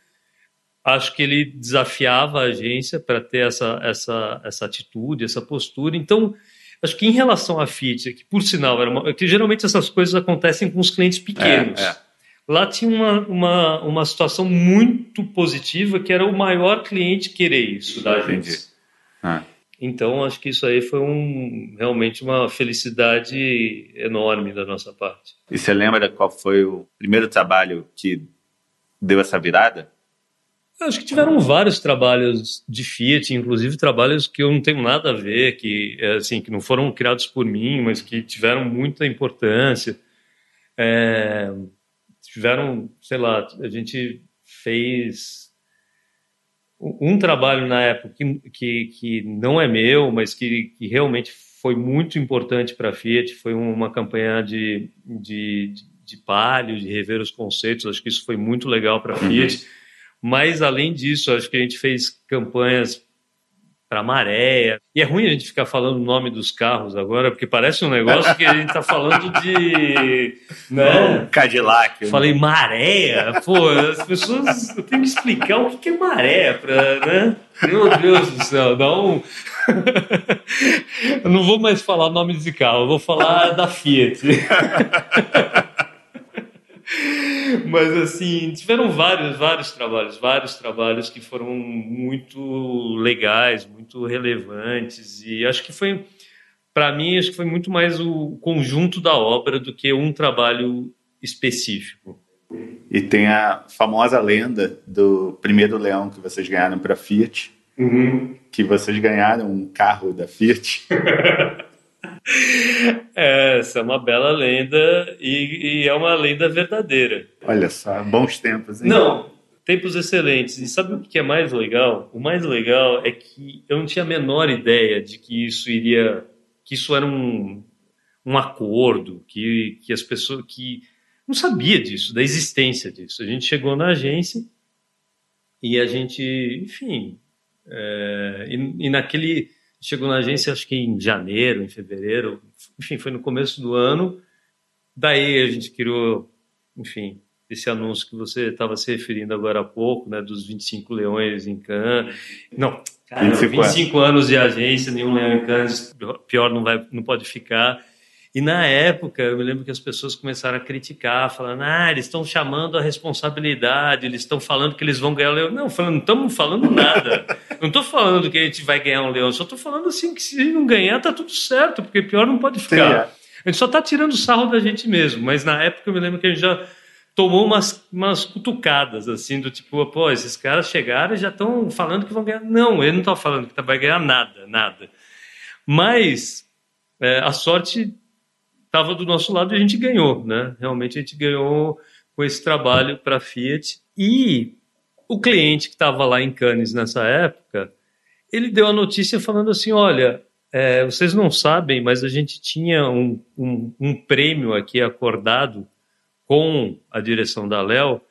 Acho 0.83 1.13
que 1.15 1.21
ele 1.21 1.45
desafiava 1.45 2.39
a 2.39 2.45
agência 2.45 2.99
para 2.99 3.19
ter 3.19 3.45
essa, 3.47 3.79
essa, 3.83 4.41
essa 4.45 4.65
atitude, 4.65 5.25
essa 5.25 5.41
postura. 5.41 5.97
Então, 5.97 6.33
acho 6.81 6.95
que 6.95 7.05
em 7.05 7.11
relação 7.11 7.59
à 7.59 7.67
Fiat, 7.67 8.13
que 8.13 8.23
por 8.23 8.41
sinal, 8.41 8.81
era 8.81 8.89
uma, 8.89 9.13
que 9.13 9.27
geralmente 9.27 9.65
essas 9.65 9.89
coisas 9.89 10.15
acontecem 10.15 10.71
com 10.71 10.79
os 10.79 10.89
clientes 10.89 11.19
pequenos. 11.19 11.81
É, 11.81 11.89
é. 11.89 12.06
Lá 12.47 12.65
tinha 12.65 12.89
uma, 12.89 13.19
uma, 13.27 13.81
uma 13.81 14.05
situação 14.05 14.45
muito 14.45 15.23
positiva, 15.23 15.99
que 15.99 16.13
era 16.13 16.25
o 16.25 16.35
maior 16.35 16.83
cliente 16.83 17.31
querer 17.31 17.77
isso 17.77 18.01
da 18.01 18.13
agência. 18.13 18.69
Ah. 19.21 19.43
Então, 19.79 20.23
acho 20.23 20.39
que 20.39 20.49
isso 20.49 20.65
aí 20.65 20.81
foi 20.81 20.99
um, 20.99 21.75
realmente 21.77 22.23
uma 22.23 22.49
felicidade 22.49 23.91
enorme 23.95 24.53
da 24.53 24.65
nossa 24.65 24.91
parte. 24.91 25.35
E 25.51 25.57
você 25.57 25.73
lembra 25.73 26.09
qual 26.09 26.31
foi 26.31 26.63
o 26.63 26.87
primeiro 26.97 27.27
trabalho 27.27 27.85
que 27.95 28.23
deu 28.99 29.19
essa 29.19 29.37
virada? 29.37 29.91
Acho 30.81 30.99
que 30.99 31.05
tiveram 31.05 31.39
vários 31.39 31.79
trabalhos 31.79 32.63
de 32.69 32.83
Fiat, 32.83 33.33
inclusive 33.33 33.77
trabalhos 33.77 34.27
que 34.27 34.43
eu 34.43 34.51
não 34.51 34.61
tenho 34.61 34.81
nada 34.81 35.09
a 35.09 35.13
ver, 35.13 35.57
que 35.57 35.97
assim 36.17 36.39
que 36.39 36.51
não 36.51 36.61
foram 36.61 36.91
criados 36.91 37.25
por 37.25 37.45
mim, 37.45 37.81
mas 37.81 38.01
que 38.01 38.21
tiveram 38.21 38.63
muita 38.63 39.05
importância. 39.05 39.99
É, 40.77 41.51
tiveram, 42.37 42.87
sei 43.01 43.17
lá, 43.17 43.47
a 43.59 43.67
gente 43.67 44.21
fez 44.63 45.47
um 46.79 47.17
trabalho 47.17 47.67
na 47.67 47.81
época 47.81 48.13
que, 48.15 48.49
que, 48.51 48.85
que 48.99 49.21
não 49.23 49.59
é 49.59 49.67
meu, 49.67 50.11
mas 50.11 50.35
que, 50.35 50.75
que 50.77 50.87
realmente 50.87 51.31
foi 51.59 51.75
muito 51.75 52.19
importante 52.19 52.75
para 52.75 52.89
a 52.89 52.93
Fiat, 52.93 53.33
foi 53.33 53.55
uma 53.55 53.91
campanha 53.91 54.43
de, 54.43 54.91
de, 55.03 55.73
de 56.05 56.17
palio, 56.17 56.77
de 56.77 56.87
rever 56.87 57.19
os 57.19 57.31
conceitos, 57.31 57.87
acho 57.87 58.03
que 58.03 58.09
isso 58.09 58.23
foi 58.23 58.37
muito 58.37 58.69
legal 58.69 59.01
para 59.01 59.15
a 59.15 59.17
Fiat. 59.17 59.55
Uhum. 59.55 59.61
Mas, 60.21 60.61
além 60.61 60.93
disso, 60.93 61.31
acho 61.31 61.49
que 61.49 61.57
a 61.57 61.61
gente 61.61 61.79
fez 61.79 62.09
campanhas 62.27 63.03
para 63.89 64.03
maré. 64.03 64.77
E 64.95 65.01
é 65.01 65.05
ruim 65.05 65.25
a 65.25 65.29
gente 65.29 65.45
ficar 65.45 65.65
falando 65.65 65.97
o 65.97 66.03
nome 66.03 66.29
dos 66.29 66.51
carros 66.51 66.95
agora, 66.95 67.31
porque 67.31 67.47
parece 67.47 67.85
um 67.85 67.89
negócio 67.89 68.35
que 68.35 68.45
a 68.45 68.53
gente 68.53 68.67
está 68.67 68.81
falando 68.81 69.31
de. 69.41 70.37
Né? 70.69 71.27
Cadillac. 71.31 72.03
Né? 72.03 72.11
Falei 72.11 72.33
maré? 72.33 73.39
Pô, 73.45 73.69
as 73.69 74.03
pessoas. 74.03 74.75
Eu 74.75 74.83
tenho 74.83 75.01
que 75.01 75.07
explicar 75.07 75.57
o 75.57 75.77
que 75.77 75.89
é 75.89 75.97
maré, 75.97 76.53
pra, 76.53 76.99
né? 77.05 77.35
Meu 77.63 77.97
Deus 77.97 78.31
do 78.31 78.43
céu, 78.43 78.75
dá 78.75 78.99
um. 78.99 79.21
eu 81.23 81.29
não 81.29 81.43
vou 81.43 81.59
mais 81.59 81.81
falar 81.81 82.09
nome 82.09 82.35
de 82.35 82.51
carro, 82.51 82.81
eu 82.81 82.87
vou 82.87 82.99
falar 82.99 83.51
da 83.51 83.67
Fiat. 83.67 84.19
Mas 87.67 87.95
assim, 87.97 88.51
tiveram 88.53 88.89
vários, 88.91 89.37
vários 89.37 89.71
trabalhos, 89.71 90.17
vários 90.17 90.55
trabalhos 90.55 91.09
que 91.09 91.21
foram 91.21 91.53
muito 91.55 92.95
legais, 92.95 93.65
muito 93.65 94.05
relevantes 94.05 95.23
e 95.23 95.45
acho 95.45 95.63
que 95.63 95.71
foi 95.71 96.05
para 96.73 96.95
mim 96.95 97.17
acho 97.17 97.31
que 97.31 97.35
foi 97.35 97.45
muito 97.45 97.71
mais 97.71 97.99
o 97.99 98.37
conjunto 98.41 99.01
da 99.01 99.13
obra 99.13 99.59
do 99.59 99.73
que 99.73 99.91
um 99.93 100.13
trabalho 100.13 100.93
específico. 101.21 102.19
E 102.89 103.01
tem 103.01 103.27
a 103.27 103.65
famosa 103.67 104.19
lenda 104.21 104.79
do 104.87 105.37
primeiro 105.41 105.77
leão 105.77 106.09
que 106.09 106.21
vocês 106.21 106.47
ganharam 106.47 106.79
para 106.79 106.95
Fiat, 106.95 107.51
uhum. 107.77 108.35
que 108.51 108.63
vocês 108.63 108.97
ganharam 108.99 109.51
um 109.51 109.67
carro 109.67 110.13
da 110.13 110.27
Fiat. 110.27 110.87
É, 113.15 113.59
essa 113.59 113.79
é 113.79 113.81
uma 113.81 113.97
bela 113.97 114.31
lenda 114.31 115.17
e, 115.19 115.83
e, 115.83 115.87
é 115.87 115.93
uma 115.93 116.13
lenda 116.13 116.49
verdadeira. 116.49 117.27
Olha 117.43 117.69
só, 117.69 118.03
bons 118.03 118.39
tempos, 118.39 118.81
hein? 118.81 118.89
Não, 118.89 119.31
tempos 119.63 119.95
excelentes. 119.95 120.57
E 120.57 120.67
sabe 120.67 120.93
o 120.93 120.99
que 120.99 121.17
é 121.17 121.21
mais 121.21 121.53
legal? 121.53 122.09
O 122.13 122.19
mais 122.19 122.43
legal 122.43 123.05
é 123.05 123.11
que 123.11 123.63
eu 123.69 123.77
não 123.77 123.85
tinha 123.85 124.03
a 124.03 124.07
menor 124.07 124.49
ideia 124.49 125.01
de 125.01 125.17
que 125.17 125.45
isso 125.45 125.71
iria, 125.71 126.25
que 126.65 126.75
isso 126.75 126.95
era 126.95 127.05
um, 127.05 127.63
um 128.25 128.37
acordo, 128.37 129.23
que, 129.27 129.79
que 129.85 129.93
as 129.93 130.03
pessoas 130.03 130.43
que 130.45 130.81
não 131.25 131.33
sabia 131.33 131.81
disso, 131.81 132.13
da 132.13 132.21
existência 132.21 132.91
disso. 132.91 133.23
A 133.23 133.25
gente 133.25 133.45
chegou 133.45 133.75
na 133.75 133.87
agência 133.87 134.41
e 135.63 135.79
a 135.79 135.85
gente, 135.85 136.61
enfim, 136.63 137.19
é, 137.65 138.47
e, 138.49 138.85
e 138.85 138.89
naquele 138.89 139.49
Chegou 139.79 140.07
na 140.07 140.17
agência, 140.17 140.51
acho 140.51 140.67
que 140.67 140.75
em 140.75 140.99
janeiro, 140.99 141.63
em 141.63 141.67
fevereiro, 141.67 142.41
enfim, 142.79 142.97
foi 142.97 143.11
no 143.11 143.19
começo 143.19 143.61
do 143.61 143.75
ano. 143.75 144.21
Daí 144.95 145.41
a 145.41 145.51
gente 145.51 145.71
criou, 145.71 146.31
enfim, 146.75 147.21
esse 147.49 147.69
anúncio 147.69 148.09
que 148.09 148.15
você 148.15 148.47
estava 148.49 148.75
se 148.75 148.91
referindo 148.91 149.33
agora 149.33 149.61
há 149.61 149.63
pouco, 149.63 150.09
né, 150.09 150.21
dos 150.21 150.47
25 150.47 150.93
leões 150.93 151.47
em 151.47 151.57
Cannes. 151.57 152.15
Não, 152.55 152.83
cara, 153.07 153.29
25, 153.29 153.61
25 153.61 153.99
anos 153.99 154.27
de 154.27 154.35
agência, 154.35 154.91
nenhum 154.91 155.13
leão 155.13 155.33
em 155.33 155.45
Cannes, 155.45 155.95
pior 156.27 156.51
não, 156.51 156.63
vai, 156.63 156.85
não 156.91 157.03
pode 157.03 157.25
ficar. 157.25 157.85
E 158.37 158.41
na 158.41 158.67
época, 158.67 159.23
eu 159.23 159.35
me 159.35 159.43
lembro 159.43 159.65
que 159.65 159.71
as 159.71 159.79
pessoas 159.79 160.13
começaram 160.13 160.57
a 160.57 160.59
criticar, 160.59 161.27
falando: 161.33 161.63
ah, 161.63 161.89
eles 161.89 162.05
estão 162.05 162.23
chamando 162.23 162.77
a 162.77 162.81
responsabilidade, 162.81 164.05
eles 164.05 164.21
estão 164.21 164.39
falando 164.39 164.75
que 164.75 164.83
eles 164.83 164.99
vão 164.99 165.15
ganhar 165.15 165.31
o 165.31 165.33
leão. 165.33 165.49
Não, 165.49 165.71
falando, 165.71 165.93
não 165.93 165.99
estamos 166.01 166.35
falando 166.35 166.69
nada. 166.69 167.25
não 167.59 167.69
estou 167.69 167.81
falando 167.81 168.29
que 168.29 168.37
a 168.37 168.43
gente 168.43 168.61
vai 168.61 168.79
ganhar 168.79 169.01
um 169.01 169.09
leão, 169.09 169.31
só 169.31 169.41
estou 169.41 169.57
falando 169.57 169.87
assim 169.87 170.13
que 170.13 170.21
se 170.21 170.51
não 170.51 170.67
ganhar, 170.67 171.01
tá 171.01 171.11
tudo 171.11 171.31
certo, 171.31 171.81
porque 171.81 171.99
pior 172.03 172.27
não 172.27 172.37
pode 172.37 172.59
ficar. 172.59 172.75
Sim, 172.75 172.93
é. 172.93 173.09
A 173.43 173.49
gente 173.49 173.57
só 173.57 173.65
está 173.65 173.81
tirando 173.81 174.15
sarro 174.15 174.51
da 174.51 174.59
gente 174.59 174.87
mesmo, 174.87 175.23
mas 175.23 175.43
na 175.43 175.63
época 175.63 175.89
eu 175.89 175.93
me 175.95 175.99
lembro 175.99 176.19
que 176.19 176.27
a 176.27 176.29
gente 176.29 176.41
já 176.41 176.63
tomou 177.15 177.43
umas, 177.43 177.83
umas 177.91 178.23
cutucadas, 178.23 179.09
assim, 179.09 179.41
do 179.41 179.49
tipo, 179.49 179.83
pô, 179.87 180.11
esses 180.11 180.37
caras 180.37 180.69
chegaram 180.69 181.15
e 181.15 181.17
já 181.17 181.29
estão 181.29 181.71
falando 181.71 182.05
que 182.05 182.13
vão 182.13 182.23
ganhar. 182.23 182.41
Não, 182.41 182.83
ele 182.83 182.91
não 182.91 182.99
está 182.99 183.15
falando 183.15 183.47
que 183.47 183.59
vai 183.63 183.79
ganhar 183.79 183.99
nada, 183.99 184.45
nada. 184.45 184.91
Mas 185.65 186.45
é, 187.01 187.17
a 187.17 187.31
sorte 187.31 187.97
estava 188.77 188.93
do 188.93 189.05
nosso 189.05 189.33
lado 189.33 189.53
e 189.53 189.57
a 189.57 189.59
gente 189.59 189.77
ganhou, 189.77 190.23
né? 190.23 190.55
Realmente 190.59 190.97
a 190.97 191.01
gente 191.01 191.15
ganhou 191.15 191.79
com 192.15 192.23
esse 192.23 192.43
trabalho 192.43 192.97
para 192.97 193.17
a 193.17 193.19
Fiat. 193.19 193.79
E 193.97 194.55
o 195.09 195.19
cliente 195.19 195.67
que 195.69 195.75
estava 195.75 196.05
lá 196.05 196.21
em 196.21 196.31
Cannes 196.31 196.73
nessa 196.73 197.03
época, 197.05 197.73
ele 198.31 198.49
deu 198.49 198.67
a 198.67 198.73
notícia 198.73 199.19
falando 199.19 199.49
assim: 199.49 199.71
olha, 199.71 200.21
é, 200.51 200.85
vocês 200.85 201.13
não 201.13 201.31
sabem, 201.31 201.81
mas 201.81 202.03
a 202.03 202.07
gente 202.07 202.39
tinha 202.39 202.87
um, 202.87 203.19
um, 203.37 203.73
um 203.79 203.95
prêmio 203.95 204.53
aqui 204.53 204.79
acordado 204.79 205.67
com 206.25 206.77
a 206.91 206.99
direção 206.99 207.47
da 207.47 207.61
Léo, 207.61 208.01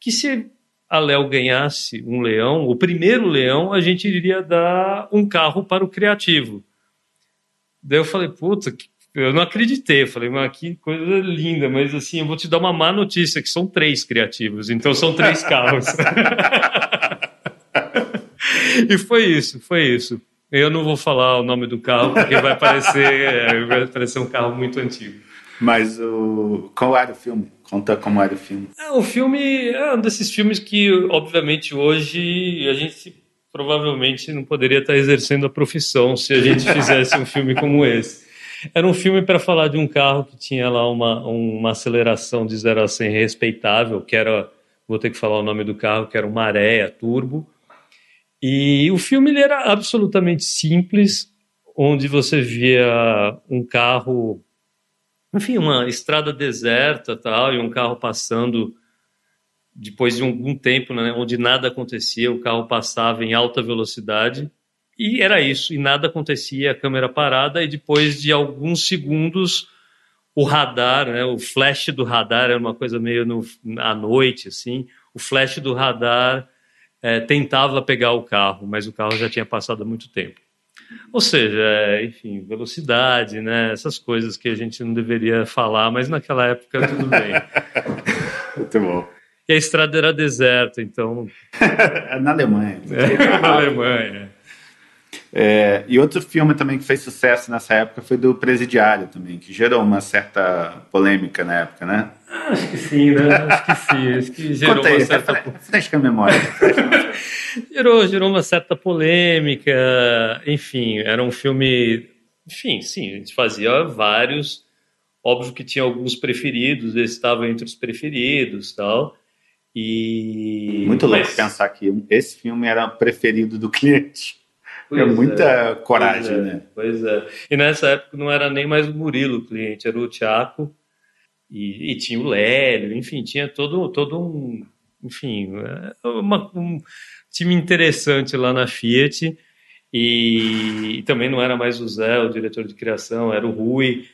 que 0.00 0.10
se 0.10 0.50
a 0.88 0.98
Léo 0.98 1.28
ganhasse 1.28 2.02
um 2.06 2.20
leão, 2.22 2.66
o 2.68 2.76
primeiro 2.76 3.26
leão, 3.26 3.72
a 3.72 3.80
gente 3.80 4.06
iria 4.08 4.40
dar 4.40 5.08
um 5.12 5.28
carro 5.28 5.64
para 5.64 5.84
o 5.84 5.88
criativo. 5.88 6.64
Daí 7.82 7.98
eu 7.98 8.04
falei, 8.04 8.28
puta, 8.28 8.72
eu 9.16 9.32
não 9.32 9.42
acreditei. 9.42 10.02
Eu 10.02 10.06
falei, 10.06 10.28
mas 10.28 10.56
que 10.56 10.76
coisa 10.76 11.18
linda, 11.20 11.68
mas 11.68 11.94
assim, 11.94 12.20
eu 12.20 12.26
vou 12.26 12.36
te 12.36 12.46
dar 12.46 12.58
uma 12.58 12.72
má 12.72 12.92
notícia, 12.92 13.40
que 13.40 13.48
são 13.48 13.66
três 13.66 14.04
criativos, 14.04 14.68
então 14.68 14.92
são 14.92 15.14
três 15.14 15.42
carros. 15.48 15.86
e 18.88 18.98
foi 18.98 19.24
isso, 19.24 19.58
foi 19.60 19.84
isso. 19.84 20.20
Eu 20.52 20.70
não 20.70 20.84
vou 20.84 20.96
falar 20.96 21.40
o 21.40 21.42
nome 21.42 21.66
do 21.66 21.78
carro, 21.78 22.12
porque 22.12 22.36
vai 22.36 22.56
parecer, 22.56 23.66
vai 23.66 23.86
parecer 23.86 24.18
um 24.18 24.26
carro 24.26 24.54
muito 24.54 24.78
antigo. 24.78 25.18
Mas 25.60 25.98
o 25.98 26.70
qual 26.74 26.96
era 26.96 27.12
o 27.12 27.14
filme? 27.14 27.50
Conta 27.62 27.96
como 27.96 28.22
era 28.22 28.34
o 28.34 28.36
filme. 28.36 28.68
É, 28.78 28.90
o 28.90 29.02
filme 29.02 29.70
é 29.70 29.94
um 29.94 30.00
desses 30.00 30.30
filmes 30.30 30.58
que, 30.58 30.92
obviamente, 31.10 31.74
hoje 31.74 32.68
a 32.68 32.74
gente 32.74 33.16
provavelmente 33.50 34.30
não 34.32 34.44
poderia 34.44 34.80
estar 34.80 34.94
exercendo 34.94 35.46
a 35.46 35.50
profissão 35.50 36.14
se 36.14 36.34
a 36.34 36.40
gente 36.40 36.70
fizesse 36.70 37.16
um 37.16 37.24
filme 37.24 37.54
como 37.54 37.84
esse. 37.86 38.25
Era 38.74 38.86
um 38.86 38.94
filme 38.94 39.22
para 39.22 39.38
falar 39.38 39.68
de 39.68 39.76
um 39.76 39.86
carro 39.86 40.24
que 40.24 40.36
tinha 40.36 40.68
lá 40.68 40.88
uma, 40.90 41.26
uma 41.26 41.70
aceleração 41.70 42.46
de 42.46 42.56
0 42.56 42.82
a 42.82 42.88
100 42.88 43.10
respeitável, 43.10 44.00
que 44.00 44.16
era, 44.16 44.50
vou 44.86 44.98
ter 44.98 45.10
que 45.10 45.18
falar 45.18 45.38
o 45.38 45.42
nome 45.42 45.64
do 45.64 45.74
carro, 45.74 46.06
que 46.06 46.16
era 46.16 46.26
uma 46.26 46.44
Areia 46.44 46.90
Turbo. 46.90 47.48
E 48.42 48.90
o 48.90 48.98
filme 48.98 49.30
ele 49.30 49.40
era 49.40 49.72
absolutamente 49.72 50.44
simples, 50.44 51.32
onde 51.76 52.08
você 52.08 52.40
via 52.40 53.38
um 53.48 53.64
carro 53.64 54.42
enfim, 55.36 55.58
uma 55.58 55.86
estrada 55.86 56.32
deserta 56.32 57.16
tal, 57.16 57.52
e 57.52 57.58
um 57.58 57.68
carro 57.68 57.96
passando 57.96 58.74
depois 59.74 60.16
de 60.16 60.22
algum 60.22 60.56
tempo, 60.56 60.94
né, 60.94 61.12
onde 61.12 61.36
nada 61.36 61.68
acontecia, 61.68 62.32
o 62.32 62.40
carro 62.40 62.66
passava 62.66 63.22
em 63.22 63.34
alta 63.34 63.62
velocidade 63.62 64.50
e 64.98 65.20
era 65.20 65.40
isso, 65.40 65.74
e 65.74 65.78
nada 65.78 66.08
acontecia, 66.08 66.72
a 66.72 66.74
câmera 66.74 67.08
parada 67.08 67.62
e 67.62 67.68
depois 67.68 68.20
de 68.20 68.32
alguns 68.32 68.86
segundos 68.86 69.68
o 70.34 70.44
radar, 70.44 71.06
né, 71.06 71.24
o 71.24 71.38
flash 71.38 71.88
do 71.88 72.04
radar 72.04 72.50
era 72.50 72.58
uma 72.58 72.74
coisa 72.74 72.98
meio 72.98 73.24
no, 73.24 73.44
à 73.78 73.94
noite 73.94 74.48
assim, 74.48 74.86
o 75.14 75.18
flash 75.18 75.58
do 75.58 75.72
radar 75.72 76.48
é, 77.02 77.20
tentava 77.20 77.80
pegar 77.80 78.12
o 78.12 78.22
carro, 78.22 78.66
mas 78.66 78.86
o 78.86 78.92
carro 78.92 79.16
já 79.16 79.30
tinha 79.30 79.46
passado 79.46 79.82
há 79.82 79.86
muito 79.86 80.10
tempo. 80.10 80.40
Ou 81.12 81.20
seja, 81.20 81.58
é, 81.58 82.04
enfim, 82.04 82.44
velocidade, 82.44 83.40
né? 83.40 83.72
Essas 83.72 83.98
coisas 83.98 84.36
que 84.36 84.48
a 84.48 84.54
gente 84.54 84.82
não 84.84 84.92
deveria 84.92 85.46
falar, 85.46 85.90
mas 85.90 86.08
naquela 86.08 86.46
época 86.46 86.86
tudo 86.86 87.06
bem. 87.06 87.32
Muito 88.56 88.80
bom. 88.80 89.08
E 89.48 89.52
a 89.52 89.56
estrada 89.56 89.96
era 89.96 90.12
deserta, 90.12 90.82
então. 90.82 91.28
na 92.20 92.32
Alemanha. 92.32 92.80
É, 92.90 93.40
na 93.40 93.48
Alemanha. 93.48 94.35
É, 95.38 95.84
e 95.86 95.98
outro 95.98 96.22
filme 96.22 96.54
também 96.54 96.78
que 96.78 96.84
fez 96.84 97.00
sucesso 97.00 97.50
nessa 97.50 97.74
época 97.74 98.00
foi 98.00 98.16
do 98.16 98.34
Presidiário 98.34 99.06
também, 99.08 99.38
que 99.38 99.52
gerou 99.52 99.82
uma 99.82 100.00
certa 100.00 100.86
polêmica 100.90 101.44
na 101.44 101.60
época, 101.60 101.84
né? 101.84 102.10
Ah, 102.26 102.48
acho 102.52 102.70
que 102.70 102.78
sim, 102.78 103.10
né? 103.10 103.34
Acho 103.34 103.66
que 103.66 103.74
sim. 103.74 104.12
Acho 104.14 104.32
que 104.32 104.54
gerou 104.54 104.76
Conta 104.76 104.88
aí, 104.88 104.96
uma 104.96 105.04
certa. 105.04 105.34
Fresca 105.60 105.98
a 105.98 106.00
memória. 106.00 106.40
gerou, 107.70 108.08
gerou 108.08 108.30
uma 108.30 108.42
certa 108.42 108.74
polêmica. 108.74 110.40
Enfim, 110.46 111.00
era 111.00 111.22
um 111.22 111.30
filme. 111.30 112.08
Enfim, 112.50 112.80
sim, 112.80 113.12
a 113.12 113.16
gente 113.16 113.34
fazia 113.34 113.84
vários. 113.84 114.64
Óbvio 115.22 115.52
que 115.52 115.64
tinha 115.64 115.82
alguns 115.82 116.14
preferidos, 116.14 116.96
esse 116.96 117.12
estava 117.12 117.46
entre 117.46 117.66
os 117.66 117.74
preferidos 117.74 118.72
tal. 118.72 119.14
E. 119.74 120.84
Muito 120.86 121.04
louco 121.06 121.26
Mas... 121.26 121.34
pensar 121.34 121.68
que 121.68 121.92
esse 122.08 122.38
filme 122.38 122.66
era 122.66 122.88
preferido 122.88 123.58
do 123.58 123.68
cliente. 123.68 124.45
É 124.86 124.88
pois 124.88 125.02
é 125.02 125.04
muita 125.04 125.42
é, 125.42 125.74
coragem, 125.74 126.22
pois 126.22 126.38
é, 126.38 126.42
né? 126.42 126.62
Pois 126.74 127.04
é. 127.04 127.26
E 127.50 127.56
nessa 127.56 127.88
época 127.88 128.16
não 128.16 128.30
era 128.30 128.48
nem 128.48 128.66
mais 128.66 128.88
o 128.88 128.94
Murilo 128.94 129.38
o 129.38 129.44
cliente, 129.44 129.88
era 129.88 129.98
o 129.98 130.08
Tiago 130.08 130.74
e, 131.50 131.92
e, 131.92 131.96
tinha 131.96 132.18
o 132.18 132.28
Lélio, 132.28 132.96
enfim, 132.96 133.22
tinha 133.22 133.48
todo, 133.48 133.88
todo 133.90 134.20
um, 134.20 134.64
enfim, 135.02 135.52
é, 135.56 136.08
uma, 136.08 136.50
um 136.54 136.78
time 137.30 137.54
interessante 137.54 138.36
lá 138.36 138.52
na 138.52 138.66
Fiat. 138.66 139.36
E, 139.92 140.98
e, 140.98 141.02
também 141.04 141.30
não 141.30 141.40
era 141.40 141.56
mais 141.56 141.80
o 141.80 141.88
Zé, 141.88 142.18
o 142.18 142.28
diretor 142.28 142.64
de 142.64 142.74
criação, 142.74 143.32
era 143.32 143.46
o 143.46 143.50
Rui. 143.50 144.06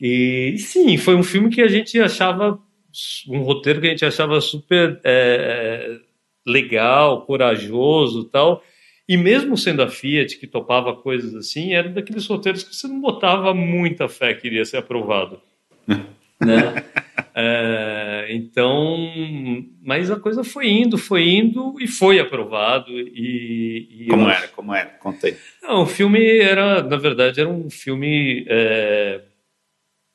E, 0.00 0.56
sim, 0.58 0.96
foi 0.96 1.14
um 1.14 1.22
filme 1.22 1.50
que 1.50 1.60
a 1.60 1.68
gente 1.68 2.00
achava, 2.00 2.58
um 3.28 3.42
roteiro 3.42 3.80
que 3.80 3.86
a 3.88 3.90
gente 3.90 4.04
achava 4.04 4.40
super 4.40 5.00
é, 5.04 5.98
legal, 6.46 7.26
corajoso 7.26 8.24
tal. 8.24 8.62
E 9.10 9.16
mesmo 9.16 9.56
sendo 9.56 9.82
a 9.82 9.88
Fiat 9.88 10.38
que 10.38 10.46
topava 10.46 10.94
coisas 10.94 11.34
assim, 11.34 11.74
era 11.74 11.88
daqueles 11.88 12.24
roteiros 12.28 12.62
que 12.62 12.76
você 12.76 12.86
não 12.86 13.00
botava 13.00 13.52
muita 13.52 14.08
fé 14.08 14.34
que 14.34 14.46
iria 14.46 14.64
ser 14.64 14.76
aprovado. 14.76 15.42
né? 16.40 16.84
É, 17.34 18.28
então, 18.30 18.96
mas 19.82 20.12
a 20.12 20.16
coisa 20.20 20.44
foi 20.44 20.68
indo, 20.68 20.96
foi 20.96 21.28
indo 21.28 21.74
e 21.80 21.88
foi 21.88 22.20
aprovado. 22.20 22.92
E, 22.92 24.04
e 24.04 24.06
como 24.08 24.26
eu... 24.26 24.30
era? 24.30 24.46
Como 24.46 24.72
era? 24.72 24.90
Contei. 24.90 25.36
Não, 25.60 25.82
o 25.82 25.86
filme 25.86 26.38
era, 26.38 26.80
na 26.80 26.96
verdade, 26.96 27.40
era 27.40 27.48
um 27.48 27.68
filme 27.68 28.44
é, 28.48 29.22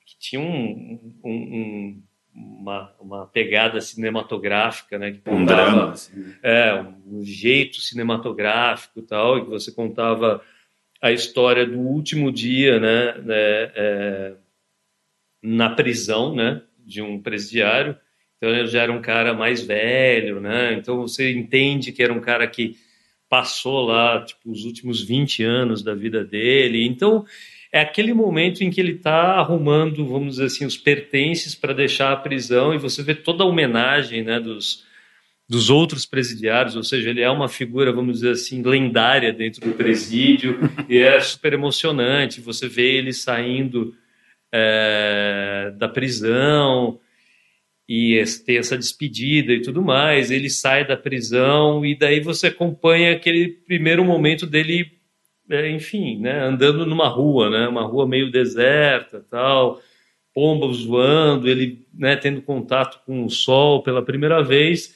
que 0.06 0.18
tinha 0.18 0.42
um, 0.42 1.20
um, 1.22 1.32
um 1.32 2.04
uma, 2.36 2.94
uma 3.00 3.26
pegada 3.28 3.80
cinematográfica, 3.80 5.00
né? 5.00 5.12
Que 5.12 5.20
contava, 5.20 5.40
um 5.42 5.46
drama, 5.46 5.92
assim. 5.92 6.34
É, 6.44 6.84
um 7.08 7.24
jeito 7.24 7.80
cinematográfico 7.80 9.02
tal, 9.02 9.38
e 9.38 9.44
que 9.46 9.50
você 9.50 9.72
contava 9.72 10.42
a 11.02 11.12
história 11.12 11.66
do 11.66 11.80
último 11.80 12.32
dia, 12.32 12.80
né? 12.80 13.14
né 13.24 13.72
é, 13.76 14.34
na 15.42 15.70
prisão, 15.70 16.36
né? 16.36 16.62
De 16.86 17.02
um 17.02 17.22
presidiário. 17.22 17.98
Então 18.38 18.50
ele 18.50 18.68
já 18.68 18.84
era 18.84 18.92
um 18.92 19.02
cara 19.02 19.34
mais 19.34 19.64
velho, 19.64 20.42
né? 20.42 20.74
Então 20.74 20.98
você 20.98 21.32
entende 21.32 21.92
que 21.92 22.04
era 22.04 22.14
um 22.14 22.20
cara 22.20 22.46
que 22.48 22.76
passou 23.30 23.86
lá, 23.86 24.24
tipo, 24.24 24.52
os 24.52 24.66
últimos 24.66 25.02
20 25.02 25.44
anos 25.44 25.82
da 25.82 25.96
vida 25.96 26.24
dele. 26.24 26.86
Então 26.86 27.26
é 27.76 27.82
aquele 27.82 28.14
momento 28.14 28.64
em 28.64 28.70
que 28.70 28.80
ele 28.80 28.94
está 28.94 29.34
arrumando, 29.34 30.08
vamos 30.08 30.36
dizer 30.36 30.46
assim, 30.46 30.66
os 30.66 30.78
pertences 30.78 31.54
para 31.54 31.74
deixar 31.74 32.14
a 32.14 32.16
prisão 32.16 32.74
e 32.74 32.78
você 32.78 33.04
vê 33.04 33.14
toda 33.14 33.44
a 33.44 33.46
homenagem 33.46 34.24
né, 34.24 34.40
dos, 34.40 34.86
dos 35.46 35.70
outros 35.70 36.06
presidiários, 36.06 36.78
ou 36.78 36.84
seja, 36.84 37.10
ele 37.10 37.20
é 37.20 37.30
uma 37.30 37.50
figura, 37.50 37.92
vamos 37.92 38.22
dizer 38.22 38.32
assim, 38.32 38.62
lendária 38.62 39.34
dentro 39.34 39.60
do 39.60 39.74
presídio 39.74 40.58
e 40.88 41.00
é 41.00 41.20
super 41.20 41.52
emocionante. 41.52 42.40
Você 42.40 42.70
vê 42.70 42.96
ele 42.96 43.12
saindo 43.12 43.94
é, 44.54 45.74
da 45.78 45.90
prisão 45.90 46.98
e 47.90 48.24
tem 48.46 48.56
essa 48.56 48.78
despedida 48.78 49.52
e 49.52 49.62
tudo 49.62 49.82
mais. 49.82 50.32
Ele 50.32 50.50
sai 50.50 50.88
da 50.88 50.96
prisão 50.96 51.86
e 51.86 51.94
daí 51.94 52.22
você 52.22 52.48
acompanha 52.48 53.12
aquele 53.12 53.50
primeiro 53.50 54.06
momento 54.06 54.48
dele 54.48 54.95
enfim, 55.50 56.20
né, 56.20 56.44
andando 56.44 56.86
numa 56.86 57.08
rua, 57.08 57.50
né, 57.50 57.68
uma 57.68 57.84
rua 57.84 58.08
meio 58.08 58.32
deserta, 58.32 59.26
tal, 59.30 59.82
pombos 60.34 60.84
voando, 60.84 61.48
ele 61.48 61.86
né, 61.94 62.16
tendo 62.16 62.42
contato 62.42 63.02
com 63.06 63.24
o 63.24 63.30
sol 63.30 63.84
pela 63.84 64.04
primeira 64.04 64.44
vez, 64.44 64.96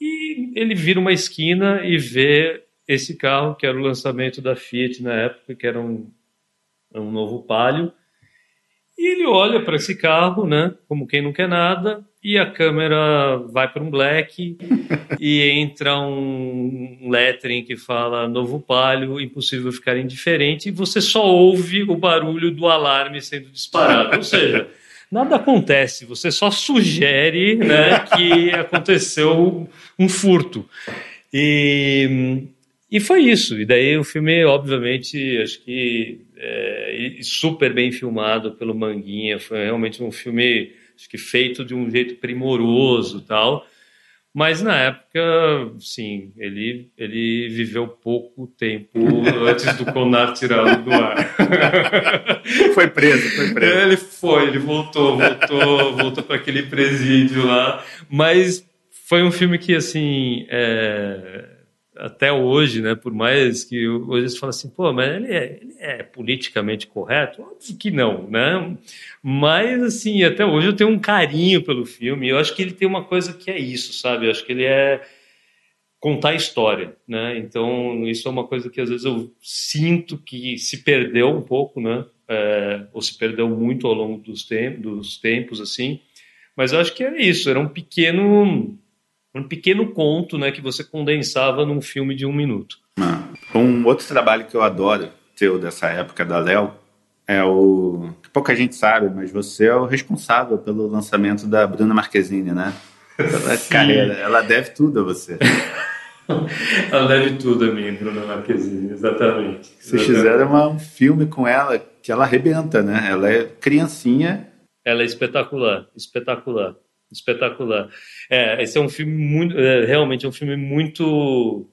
e 0.00 0.52
ele 0.54 0.74
vira 0.74 1.00
uma 1.00 1.12
esquina 1.12 1.84
e 1.84 1.96
vê 1.96 2.64
esse 2.86 3.16
carro, 3.16 3.54
que 3.54 3.66
era 3.66 3.76
o 3.76 3.82
lançamento 3.82 4.40
da 4.40 4.56
Fiat 4.56 5.02
na 5.02 5.14
época, 5.14 5.54
que 5.54 5.66
era 5.66 5.80
um, 5.80 6.10
um 6.94 7.10
novo 7.10 7.42
Palio, 7.42 7.92
e 8.96 9.12
ele 9.12 9.26
olha 9.26 9.62
para 9.62 9.76
esse 9.76 9.96
carro, 9.96 10.46
né, 10.46 10.74
como 10.88 11.06
quem 11.06 11.22
não 11.22 11.32
quer 11.32 11.48
nada, 11.48 12.04
e 12.22 12.36
a 12.36 12.50
câmera 12.50 13.36
vai 13.50 13.68
para 13.68 13.82
um 13.82 13.90
black 13.90 14.56
e 15.20 15.42
entra 15.42 15.98
um 15.98 17.08
lettering 17.10 17.62
que 17.62 17.76
fala 17.76 18.28
novo 18.28 18.60
palio, 18.60 19.20
impossível 19.20 19.70
ficar 19.70 19.96
indiferente, 19.96 20.68
e 20.68 20.72
você 20.72 21.00
só 21.00 21.24
ouve 21.24 21.82
o 21.84 21.96
barulho 21.96 22.50
do 22.50 22.66
alarme 22.66 23.20
sendo 23.20 23.50
disparado. 23.50 24.16
Ou 24.16 24.22
seja, 24.22 24.68
nada 25.10 25.36
acontece, 25.36 26.04
você 26.04 26.30
só 26.30 26.50
sugere 26.50 27.56
né, 27.56 28.00
que 28.16 28.50
aconteceu 28.50 29.68
um 29.98 30.08
furto. 30.08 30.68
E, 31.32 32.44
e 32.90 32.98
foi 32.98 33.22
isso. 33.22 33.60
E 33.60 33.64
daí 33.64 33.96
o 33.96 34.04
filme, 34.04 34.44
obviamente, 34.44 35.38
acho 35.40 35.60
que 35.60 36.20
é, 36.36 37.18
super 37.22 37.72
bem 37.72 37.92
filmado 37.92 38.52
pelo 38.52 38.74
Manguinha, 38.74 39.38
foi 39.38 39.64
realmente 39.64 40.02
um 40.02 40.10
filme 40.10 40.72
acho 40.98 41.08
que 41.08 41.16
feito 41.16 41.64
de 41.64 41.74
um 41.74 41.88
jeito 41.88 42.16
primoroso 42.16 43.20
tal. 43.20 43.64
Mas 44.34 44.60
na 44.60 44.76
época, 44.76 45.72
sim, 45.80 46.32
ele, 46.36 46.90
ele 46.98 47.48
viveu 47.48 47.86
pouco 47.88 48.46
tempo 48.58 48.98
antes 49.48 49.76
do 49.76 49.86
Conar 49.92 50.32
tirá-lo 50.34 50.82
do 50.82 50.92
ar. 50.92 51.16
Foi 52.74 52.88
preso, 52.88 53.28
foi 53.36 53.52
preso. 53.52 53.78
Ele 53.78 53.96
foi, 53.96 54.46
ele 54.46 54.58
voltou, 54.58 55.18
voltou, 55.18 55.96
voltou 55.96 56.24
para 56.24 56.36
aquele 56.36 56.62
presídio 56.62 57.46
lá. 57.46 57.84
Mas 58.08 58.64
foi 59.08 59.22
um 59.22 59.30
filme 59.30 59.58
que, 59.58 59.74
assim, 59.74 60.46
é, 60.48 61.57
até 61.98 62.32
hoje, 62.32 62.80
né, 62.80 62.94
por 62.94 63.12
mais 63.12 63.64
que 63.64 63.88
hoje 63.88 64.30
você 64.30 64.38
fala 64.38 64.50
assim, 64.50 64.70
pô, 64.70 64.92
mas 64.92 65.08
ele 65.16 65.32
é, 65.32 65.58
ele 65.60 65.74
é, 65.78 66.02
politicamente 66.02 66.86
correto? 66.86 67.42
Óbvio 67.42 67.76
que 67.76 67.90
não, 67.90 68.28
né? 68.28 68.76
Mas, 69.22 69.82
assim, 69.82 70.22
até 70.22 70.46
hoje 70.46 70.68
eu 70.68 70.76
tenho 70.76 70.90
um 70.90 70.98
carinho 70.98 71.62
pelo 71.62 71.84
filme. 71.84 72.28
Eu 72.28 72.38
acho 72.38 72.54
que 72.54 72.62
ele 72.62 72.72
tem 72.72 72.86
uma 72.86 73.04
coisa 73.04 73.32
que 73.32 73.50
é 73.50 73.58
isso, 73.58 73.92
sabe? 73.92 74.26
Eu 74.26 74.30
acho 74.30 74.44
que 74.46 74.52
ele 74.52 74.64
é 74.64 75.02
contar 76.00 76.34
história, 76.34 76.96
né? 77.06 77.36
Então, 77.38 78.06
isso 78.06 78.28
é 78.28 78.30
uma 78.30 78.46
coisa 78.46 78.70
que 78.70 78.80
às 78.80 78.88
vezes 78.88 79.04
eu 79.04 79.32
sinto 79.42 80.16
que 80.16 80.56
se 80.56 80.84
perdeu 80.84 81.30
um 81.30 81.42
pouco, 81.42 81.80
né? 81.80 82.04
É, 82.28 82.86
ou 82.92 83.02
se 83.02 83.16
perdeu 83.18 83.48
muito 83.48 83.86
ao 83.86 83.94
longo 83.94 84.18
dos, 84.22 84.44
tempos, 84.44 84.82
dos 84.82 85.16
tempos, 85.18 85.60
assim. 85.60 86.00
Mas 86.56 86.72
eu 86.72 86.80
acho 86.80 86.94
que 86.94 87.02
era 87.02 87.20
isso, 87.20 87.48
era 87.50 87.58
um 87.58 87.68
pequeno 87.68 88.78
um 89.38 89.48
pequeno 89.48 89.90
conto 89.92 90.38
né, 90.38 90.50
que 90.50 90.60
você 90.60 90.82
condensava 90.84 91.64
num 91.64 91.80
filme 91.80 92.14
de 92.14 92.26
um 92.26 92.32
minuto. 92.32 92.76
Ah, 93.00 93.22
um 93.54 93.84
outro 93.86 94.06
trabalho 94.06 94.46
que 94.46 94.56
eu 94.56 94.62
adoro, 94.62 95.08
teu 95.36 95.58
dessa 95.58 95.86
época 95.88 96.24
da 96.24 96.38
Léo, 96.38 96.72
é 97.26 97.42
o. 97.44 98.10
que 98.22 98.30
pouca 98.30 98.56
gente 98.56 98.74
sabe, 98.74 99.14
mas 99.14 99.30
você 99.30 99.66
é 99.66 99.74
o 99.74 99.84
responsável 99.84 100.58
pelo 100.58 100.86
lançamento 100.86 101.46
da 101.46 101.66
Bruna 101.66 101.94
Marquezine, 101.94 102.52
né? 102.52 102.72
Ela, 103.18 103.56
carreira, 103.70 104.14
ela 104.14 104.40
deve 104.42 104.70
tudo 104.70 105.00
a 105.00 105.02
você. 105.02 105.38
ela 106.90 107.06
deve 107.06 107.36
tudo 107.36 107.66
a 107.66 107.72
mim, 107.72 107.92
Bruna 107.94 108.24
Marquezine, 108.24 108.92
exatamente. 108.92 109.70
Vocês 109.78 110.06
fizeram 110.06 110.48
uma, 110.48 110.68
um 110.68 110.78
filme 110.78 111.26
com 111.26 111.46
ela 111.46 111.78
que 111.78 112.10
ela 112.10 112.24
arrebenta, 112.24 112.82
né? 112.82 113.08
Ela 113.10 113.30
é 113.30 113.44
criancinha. 113.44 114.48
Ela 114.84 115.02
é 115.02 115.04
espetacular, 115.04 115.86
espetacular 115.94 116.74
espetacular. 117.10 117.88
É, 118.30 118.62
esse 118.62 118.78
é 118.78 118.80
um 118.80 118.88
filme 118.88 119.12
muito, 119.12 119.58
é, 119.58 119.84
realmente 119.84 120.26
é 120.26 120.28
um 120.28 120.32
filme 120.32 120.56
muito 120.56 121.66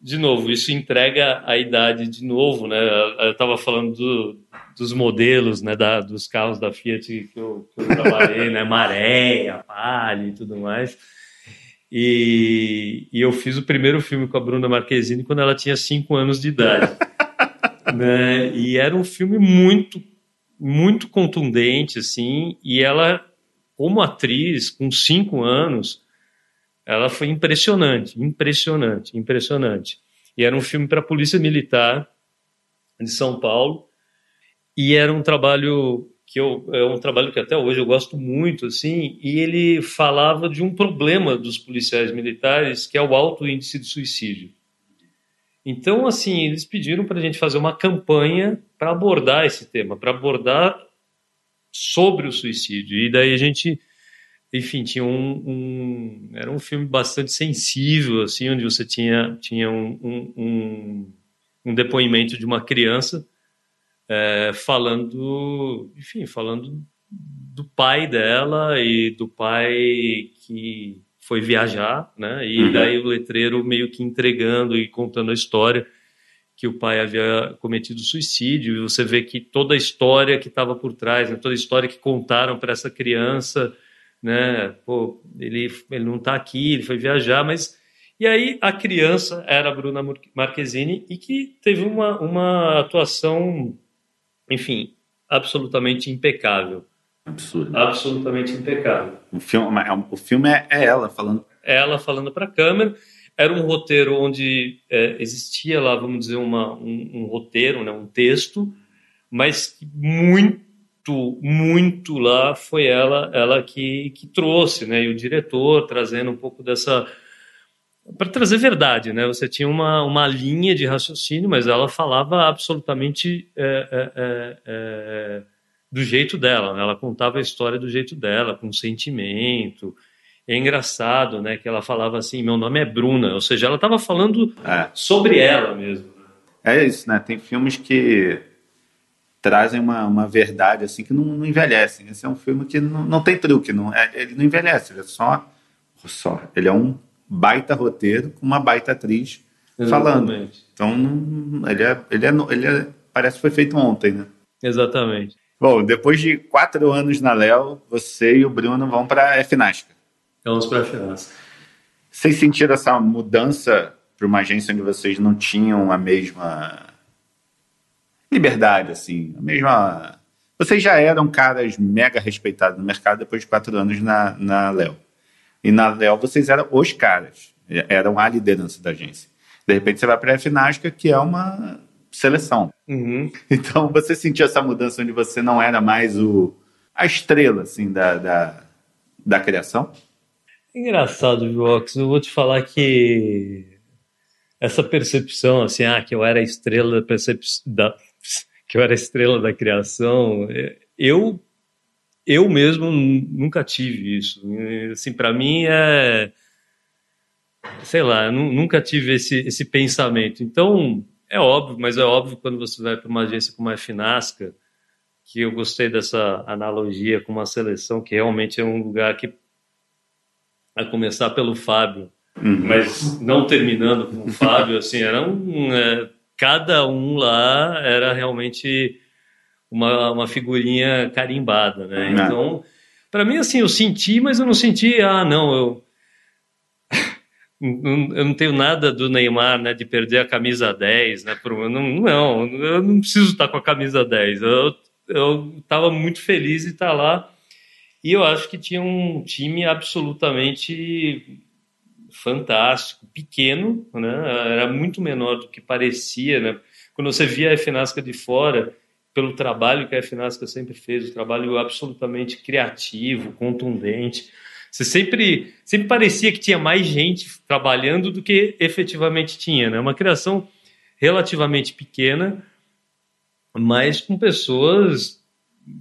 de 0.00 0.18
novo, 0.18 0.50
isso 0.50 0.70
entrega 0.70 1.42
a 1.46 1.56
idade 1.56 2.06
de 2.06 2.24
novo, 2.24 2.68
né? 2.68 2.78
Eu 3.18 3.32
estava 3.32 3.58
falando 3.58 3.92
do, 3.92 4.38
dos 4.78 4.92
modelos, 4.92 5.62
né, 5.62 5.74
da, 5.74 6.00
dos 6.00 6.28
carros 6.28 6.60
da 6.60 6.72
Fiat 6.72 7.30
que 7.32 7.40
eu, 7.40 7.68
que 7.74 7.80
eu 7.80 7.88
trabalhei, 7.88 8.50
né, 8.50 8.62
Maré, 8.62 9.48
a 9.48 9.64
Palio 9.64 10.28
e 10.28 10.32
tudo 10.32 10.56
mais. 10.56 10.96
E, 11.90 13.08
e, 13.12 13.20
eu 13.20 13.32
fiz 13.32 13.56
o 13.56 13.62
primeiro 13.62 14.00
filme 14.00 14.28
com 14.28 14.36
a 14.36 14.40
Bruna 14.40 14.68
Marquezine 14.68 15.24
quando 15.24 15.40
ela 15.40 15.54
tinha 15.54 15.76
cinco 15.76 16.14
anos 16.14 16.40
de 16.40 16.48
idade. 16.48 16.96
né? 17.92 18.54
E 18.54 18.76
era 18.76 18.94
um 18.94 19.04
filme 19.04 19.38
muito, 19.38 20.00
muito 20.58 21.08
contundente, 21.08 21.98
assim, 21.98 22.56
e 22.62 22.80
ela 22.80 23.25
como 23.76 24.00
atriz, 24.00 24.70
com 24.70 24.90
cinco 24.90 25.44
anos, 25.44 26.02
ela 26.84 27.08
foi 27.08 27.26
impressionante, 27.26 28.20
impressionante, 28.20 29.16
impressionante. 29.16 29.98
E 30.36 30.44
era 30.44 30.56
um 30.56 30.60
filme 30.60 30.86
para 30.86 31.00
a 31.00 31.04
Polícia 31.04 31.38
Militar 31.38 32.08
de 33.00 33.10
São 33.10 33.40
Paulo. 33.40 33.88
E 34.76 34.94
era 34.94 35.12
um 35.12 35.22
trabalho 35.22 36.08
que 36.26 36.40
eu 36.40 36.68
é 36.72 36.84
um 36.84 36.98
trabalho 36.98 37.32
que 37.32 37.38
até 37.38 37.56
hoje 37.56 37.80
eu 37.80 37.86
gosto 37.86 38.16
muito, 38.16 38.66
assim. 38.66 39.18
E 39.22 39.40
ele 39.40 39.82
falava 39.82 40.48
de 40.48 40.62
um 40.62 40.74
problema 40.74 41.36
dos 41.36 41.58
policiais 41.58 42.12
militares, 42.12 42.86
que 42.86 42.96
é 42.96 43.02
o 43.02 43.14
alto 43.14 43.46
índice 43.46 43.78
de 43.78 43.86
suicídio. 43.86 44.50
Então, 45.64 46.06
assim, 46.06 46.46
eles 46.46 46.64
pediram 46.64 47.04
para 47.04 47.18
a 47.18 47.22
gente 47.22 47.38
fazer 47.38 47.58
uma 47.58 47.76
campanha 47.76 48.62
para 48.78 48.92
abordar 48.92 49.44
esse 49.44 49.66
tema, 49.66 49.96
para 49.96 50.10
abordar 50.10 50.85
sobre 51.76 52.26
o 52.26 52.32
suicídio. 52.32 52.98
E 52.98 53.10
daí 53.10 53.32
a 53.32 53.36
gente, 53.36 53.80
enfim, 54.52 54.84
tinha 54.84 55.04
um, 55.04 55.32
um, 55.46 56.30
era 56.34 56.50
um 56.50 56.58
filme 56.58 56.86
bastante 56.86 57.32
sensível, 57.32 58.22
assim, 58.22 58.48
onde 58.48 58.64
você 58.64 58.84
tinha, 58.84 59.36
tinha 59.40 59.70
um, 59.70 60.32
um, 60.36 61.12
um 61.64 61.74
depoimento 61.74 62.38
de 62.38 62.44
uma 62.44 62.60
criança 62.60 63.26
é, 64.08 64.52
falando, 64.54 65.92
enfim, 65.96 66.26
falando 66.26 66.82
do 67.10 67.64
pai 67.64 68.06
dela 68.06 68.80
e 68.80 69.10
do 69.10 69.28
pai 69.28 70.30
que 70.46 71.02
foi 71.20 71.40
viajar, 71.40 72.12
né? 72.16 72.46
E 72.46 72.62
uhum. 72.62 72.72
daí 72.72 72.98
o 72.98 73.06
letreiro 73.06 73.64
meio 73.64 73.90
que 73.90 74.02
entregando 74.02 74.76
e 74.76 74.86
contando 74.88 75.30
a 75.30 75.34
história 75.34 75.86
que 76.56 76.66
o 76.66 76.78
pai 76.78 77.00
havia 77.00 77.54
cometido 77.60 78.00
suicídio, 78.00 78.76
e 78.76 78.80
você 78.80 79.04
vê 79.04 79.22
que 79.22 79.38
toda 79.40 79.74
a 79.74 79.76
história 79.76 80.38
que 80.38 80.48
estava 80.48 80.74
por 80.74 80.94
trás, 80.94 81.28
né, 81.28 81.36
toda 81.36 81.52
a 81.52 81.54
história 81.54 81.88
que 81.88 81.98
contaram 81.98 82.58
para 82.58 82.72
essa 82.72 82.90
criança, 82.90 83.76
né, 84.22 84.74
pô, 84.86 85.22
ele, 85.38 85.70
ele 85.90 86.04
não 86.04 86.16
está 86.16 86.34
aqui, 86.34 86.72
ele 86.72 86.82
foi 86.82 86.96
viajar, 86.96 87.44
mas. 87.44 87.78
E 88.18 88.26
aí 88.26 88.58
a 88.62 88.72
criança 88.72 89.44
era 89.46 89.68
a 89.68 89.74
Bruna 89.74 90.00
Marquezine 90.34 91.04
e 91.10 91.18
que 91.18 91.58
teve 91.60 91.82
uma, 91.82 92.18
uma 92.18 92.80
atuação, 92.80 93.78
enfim, 94.50 94.94
absolutamente 95.28 96.10
impecável. 96.10 96.86
Absurdo. 97.26 97.76
Absolutamente 97.76 98.52
impecável. 98.52 99.18
O 99.30 99.38
filme, 99.38 99.80
é 99.82 99.92
o 99.92 100.16
filme 100.16 100.48
é, 100.48 100.66
é 100.70 100.84
ela 100.84 101.10
falando. 101.10 101.44
É 101.62 101.76
ela 101.76 101.98
falando 101.98 102.32
para 102.32 102.46
a 102.46 102.50
câmera 102.50 102.94
era 103.36 103.52
um 103.52 103.62
roteiro 103.62 104.14
onde 104.14 104.78
é, 104.90 105.16
existia 105.20 105.80
lá, 105.80 105.94
vamos 105.94 106.20
dizer, 106.20 106.36
uma, 106.36 106.72
um, 106.74 107.10
um, 107.14 107.24
roteiro, 107.26 107.84
né, 107.84 107.90
um 107.90 108.06
texto, 108.06 108.72
mas 109.30 109.78
muito, 109.94 111.38
muito 111.42 112.18
lá 112.18 112.54
foi 112.54 112.86
ela, 112.86 113.30
ela 113.34 113.62
que, 113.62 114.10
que 114.10 114.26
trouxe, 114.26 114.86
né, 114.86 115.04
e 115.04 115.08
o 115.08 115.14
diretor 115.14 115.86
trazendo 115.86 116.30
um 116.30 116.36
pouco 116.36 116.62
dessa 116.62 117.06
para 118.16 118.28
trazer 118.28 118.58
verdade, 118.58 119.12
né? 119.12 119.26
Você 119.26 119.48
tinha 119.48 119.68
uma, 119.68 120.04
uma 120.04 120.28
linha 120.28 120.76
de 120.76 120.86
raciocínio, 120.86 121.48
mas 121.48 121.66
ela 121.66 121.88
falava 121.88 122.44
absolutamente 122.44 123.50
é, 123.56 123.88
é, 123.90 124.12
é, 124.14 124.58
é 124.64 125.42
do 125.90 126.04
jeito 126.04 126.36
dela. 126.36 126.74
Né? 126.74 126.82
Ela 126.82 126.96
contava 126.96 127.38
a 127.38 127.40
história 127.40 127.78
do 127.78 127.88
jeito 127.88 128.14
dela, 128.14 128.54
com 128.54 128.72
sentimento, 128.72 129.96
é 130.48 130.56
engraçado, 130.56 131.42
né? 131.42 131.56
Que 131.56 131.68
ela 131.68 131.82
falava 131.82 132.18
assim: 132.18 132.42
meu 132.42 132.56
nome 132.56 132.80
é 132.80 132.84
Bruna, 132.84 133.34
ou 133.34 133.40
seja, 133.40 133.66
ela 133.66 133.76
estava 133.76 133.98
falando 133.98 134.54
é. 134.64 134.88
sobre 134.94 135.38
ela 135.38 135.74
mesmo. 135.74 136.06
É 136.62 136.84
isso, 136.84 137.08
né? 137.08 137.18
Tem 137.18 137.38
filmes 137.38 137.76
que 137.76 138.40
trazem 139.42 139.78
uma, 139.80 140.04
uma 140.04 140.26
verdade 140.26 140.84
assim 140.84 141.04
que 141.04 141.12
não, 141.12 141.24
não 141.24 141.46
envelhecem. 141.46 142.08
Esse 142.08 142.26
é 142.26 142.28
um 142.28 142.34
filme 142.34 142.64
que 142.64 142.80
não, 142.80 143.04
não 143.04 143.22
tem 143.22 143.36
truque, 143.38 143.72
não, 143.72 143.94
é, 143.94 144.10
ele 144.14 144.34
não 144.34 144.44
envelhece, 144.44 144.92
ele 144.92 145.00
é 145.00 145.04
só, 145.04 145.48
só. 146.04 146.42
Ele 146.54 146.66
é 146.68 146.72
um 146.72 146.98
baita 147.28 147.74
roteiro 147.74 148.30
com 148.30 148.44
uma 148.44 148.58
baita 148.60 148.92
atriz 148.92 149.44
Exatamente. 149.78 149.90
falando. 149.90 150.50
Então 150.74 150.96
não, 150.96 151.70
ele, 151.70 151.82
é, 151.82 152.00
ele, 152.10 152.26
é, 152.26 152.30
ele 152.50 152.66
é, 152.66 152.86
parece 153.12 153.36
que 153.36 153.42
foi 153.42 153.50
feito 153.50 153.76
ontem, 153.76 154.12
né? 154.12 154.26
Exatamente. 154.62 155.36
Bom, 155.60 155.82
depois 155.82 156.20
de 156.20 156.36
quatro 156.36 156.92
anos 156.92 157.20
na 157.20 157.32
Léo, 157.32 157.80
você 157.88 158.38
e 158.38 158.44
o 158.44 158.50
Bruno 158.50 158.86
vão 158.88 159.06
para 159.06 159.40
a 159.40 159.44
FNASCA. 159.44 159.95
Vamos 160.46 160.66
para 160.66 160.82
a 160.82 160.84
finança. 160.84 161.32
Vocês 162.08 162.36
sentiram 162.36 162.72
essa 162.72 163.00
mudança 163.00 163.92
para 164.16 164.28
uma 164.28 164.38
agência 164.38 164.72
onde 164.72 164.80
vocês 164.80 165.18
não 165.18 165.34
tinham 165.34 165.90
a 165.90 165.98
mesma 165.98 166.86
liberdade, 168.30 168.92
assim, 168.92 169.34
a 169.36 169.42
mesma. 169.42 170.20
Vocês 170.56 170.80
já 170.80 171.00
eram 171.00 171.26
caras 171.26 171.76
mega 171.76 172.20
respeitados 172.20 172.78
no 172.78 172.84
mercado 172.84 173.18
depois 173.18 173.42
de 173.42 173.48
quatro 173.48 173.76
anos 173.76 174.00
na, 174.00 174.36
na 174.38 174.70
Léo. 174.70 174.96
E 175.64 175.72
na 175.72 175.88
Léo 175.88 176.16
vocês 176.16 176.48
eram 176.48 176.68
os 176.70 176.92
caras, 176.92 177.52
eram 177.88 178.16
a 178.16 178.28
liderança 178.28 178.80
da 178.80 178.90
agência. 178.90 179.28
De 179.66 179.74
repente 179.74 179.98
você 179.98 180.06
vai 180.06 180.16
para 180.16 180.36
a 180.36 180.38
Finasca, 180.38 180.92
que 180.92 181.10
é 181.10 181.18
uma 181.18 181.80
seleção. 182.12 182.72
Uhum. 182.86 183.32
Então 183.50 183.88
você 183.88 184.14
sentiu 184.14 184.46
essa 184.46 184.62
mudança 184.62 185.02
onde 185.02 185.10
você 185.10 185.42
não 185.42 185.60
era 185.60 185.80
mais 185.80 186.16
o, 186.16 186.54
a 186.94 187.04
estrela 187.04 187.62
assim, 187.62 187.90
da, 187.90 188.14
da, 188.14 188.62
da 189.26 189.40
criação? 189.40 189.90
Engraçado, 190.76 191.50
Jox. 191.50 191.96
Eu 191.96 192.06
vou 192.06 192.20
te 192.20 192.30
falar 192.30 192.60
que 192.62 193.64
essa 194.60 194.84
percepção, 194.84 195.62
assim, 195.62 195.84
ah, 195.84 196.04
que 196.04 196.14
eu 196.14 196.22
era 196.22 196.38
a 196.38 196.42
estrela 196.42 197.00
da, 197.00 197.06
percep... 197.06 197.40
da... 197.64 197.96
que 198.68 198.76
eu 198.76 198.82
era 198.82 198.92
estrela 198.92 199.40
da 199.40 199.54
criação, 199.54 200.46
eu 200.98 201.40
eu 202.26 202.48
mesmo 202.48 202.90
nunca 202.90 203.64
tive 203.64 204.18
isso. 204.18 204.42
Assim, 204.92 205.14
para 205.14 205.32
mim 205.32 205.64
é 205.64 206.30
sei 207.82 208.02
lá, 208.02 208.30
nunca 208.30 208.80
tive 208.82 209.14
esse, 209.14 209.38
esse 209.46 209.64
pensamento. 209.64 210.42
Então, 210.42 211.04
é 211.30 211.40
óbvio, 211.40 211.78
mas 211.80 211.96
é 211.96 212.04
óbvio 212.04 212.36
quando 212.36 212.58
você 212.58 212.82
vai 212.82 212.96
para 212.98 213.08
uma 213.08 213.22
agência 213.22 213.54
como 213.56 213.70
a 213.70 213.76
Finasca, 213.78 214.54
que 215.24 215.40
eu 215.40 215.52
gostei 215.52 215.88
dessa 215.88 216.44
analogia 216.46 217.20
com 217.20 217.32
uma 217.32 217.46
seleção 217.46 218.02
que 218.02 218.14
realmente 218.14 218.60
é 218.60 218.64
um 218.64 218.82
lugar 218.82 219.16
que 219.16 219.32
a 220.76 220.84
começar 220.84 221.30
pelo 221.30 221.56
Fábio, 221.56 222.12
uhum. 222.36 222.66
mas 222.66 223.18
não 223.20 223.46
terminando 223.46 224.06
com 224.08 224.28
o 224.28 224.32
Fábio, 224.32 224.76
assim, 224.78 225.02
era 225.02 225.26
um, 225.26 225.72
é, 225.72 226.10
cada 226.36 226.86
um 226.86 227.16
lá 227.16 227.80
era 227.82 228.12
realmente 228.12 229.00
uma, 229.70 230.12
uma 230.12 230.28
figurinha 230.28 231.10
carimbada, 231.14 231.86
né? 231.86 232.08
Uhum. 232.08 232.12
Então, 232.12 232.64
para 233.10 233.24
mim, 233.24 233.38
assim, 233.38 233.60
eu 233.60 233.68
senti, 233.68 234.20
mas 234.20 234.38
eu 234.38 234.44
não 234.44 234.52
senti, 234.52 235.00
ah, 235.00 235.24
não, 235.24 235.54
eu 235.54 235.84
eu 238.14 238.24
não 238.24 238.34
tenho 238.34 238.52
nada 238.52 238.92
do 238.92 239.08
Neymar, 239.08 239.58
né, 239.58 239.72
de 239.72 239.86
perder 239.86 240.18
a 240.18 240.28
camisa 240.28 240.74
10, 240.74 241.24
né, 241.24 241.34
por, 241.42 241.70
não, 241.70 241.82
não, 241.82 242.46
eu 242.46 242.82
não 242.82 243.00
preciso 243.00 243.32
estar 243.32 243.48
com 243.48 243.56
a 243.56 243.62
camisa 243.62 244.04
10, 244.04 244.42
eu, 244.42 244.74
eu 245.08 245.54
estava 245.56 245.90
muito 245.90 246.20
feliz 246.20 246.64
de 246.64 246.72
estar 246.72 246.92
lá, 246.92 247.32
e 248.06 248.12
eu 248.12 248.22
acho 248.22 248.48
que 248.48 248.56
tinha 248.56 248.80
um 248.80 249.24
time 249.24 249.64
absolutamente 249.64 251.40
fantástico, 252.12 253.04
pequeno, 253.12 253.84
né, 253.92 254.52
era 254.52 254.72
muito 254.72 255.00
menor 255.00 255.40
do 255.40 255.48
que 255.48 255.60
parecia, 255.60 256.38
né, 256.38 256.60
quando 256.94 257.12
você 257.12 257.26
via 257.26 257.52
a 257.52 257.56
Finasca 257.56 258.00
de 258.00 258.12
fora, 258.12 258.72
pelo 259.12 259.34
trabalho 259.34 259.88
que 259.88 259.96
a 259.96 260.02
Finasca 260.04 260.46
sempre 260.46 260.72
fez, 260.72 261.10
um 261.10 261.14
trabalho 261.14 261.58
absolutamente 261.58 262.36
criativo, 262.36 263.32
contundente, 263.32 264.30
você 264.70 264.84
sempre, 264.84 265.52
sempre 265.64 265.88
parecia 265.88 266.30
que 266.30 266.38
tinha 266.38 266.60
mais 266.60 266.86
gente 266.86 267.26
trabalhando 267.48 268.12
do 268.12 268.22
que 268.22 268.54
efetivamente 268.60 269.36
tinha, 269.36 269.68
né? 269.68 269.80
Uma 269.80 269.94
criação 269.94 270.46
relativamente 270.96 271.72
pequena, 271.72 272.46
mas 273.52 274.00
com 274.00 274.16
pessoas, 274.16 275.20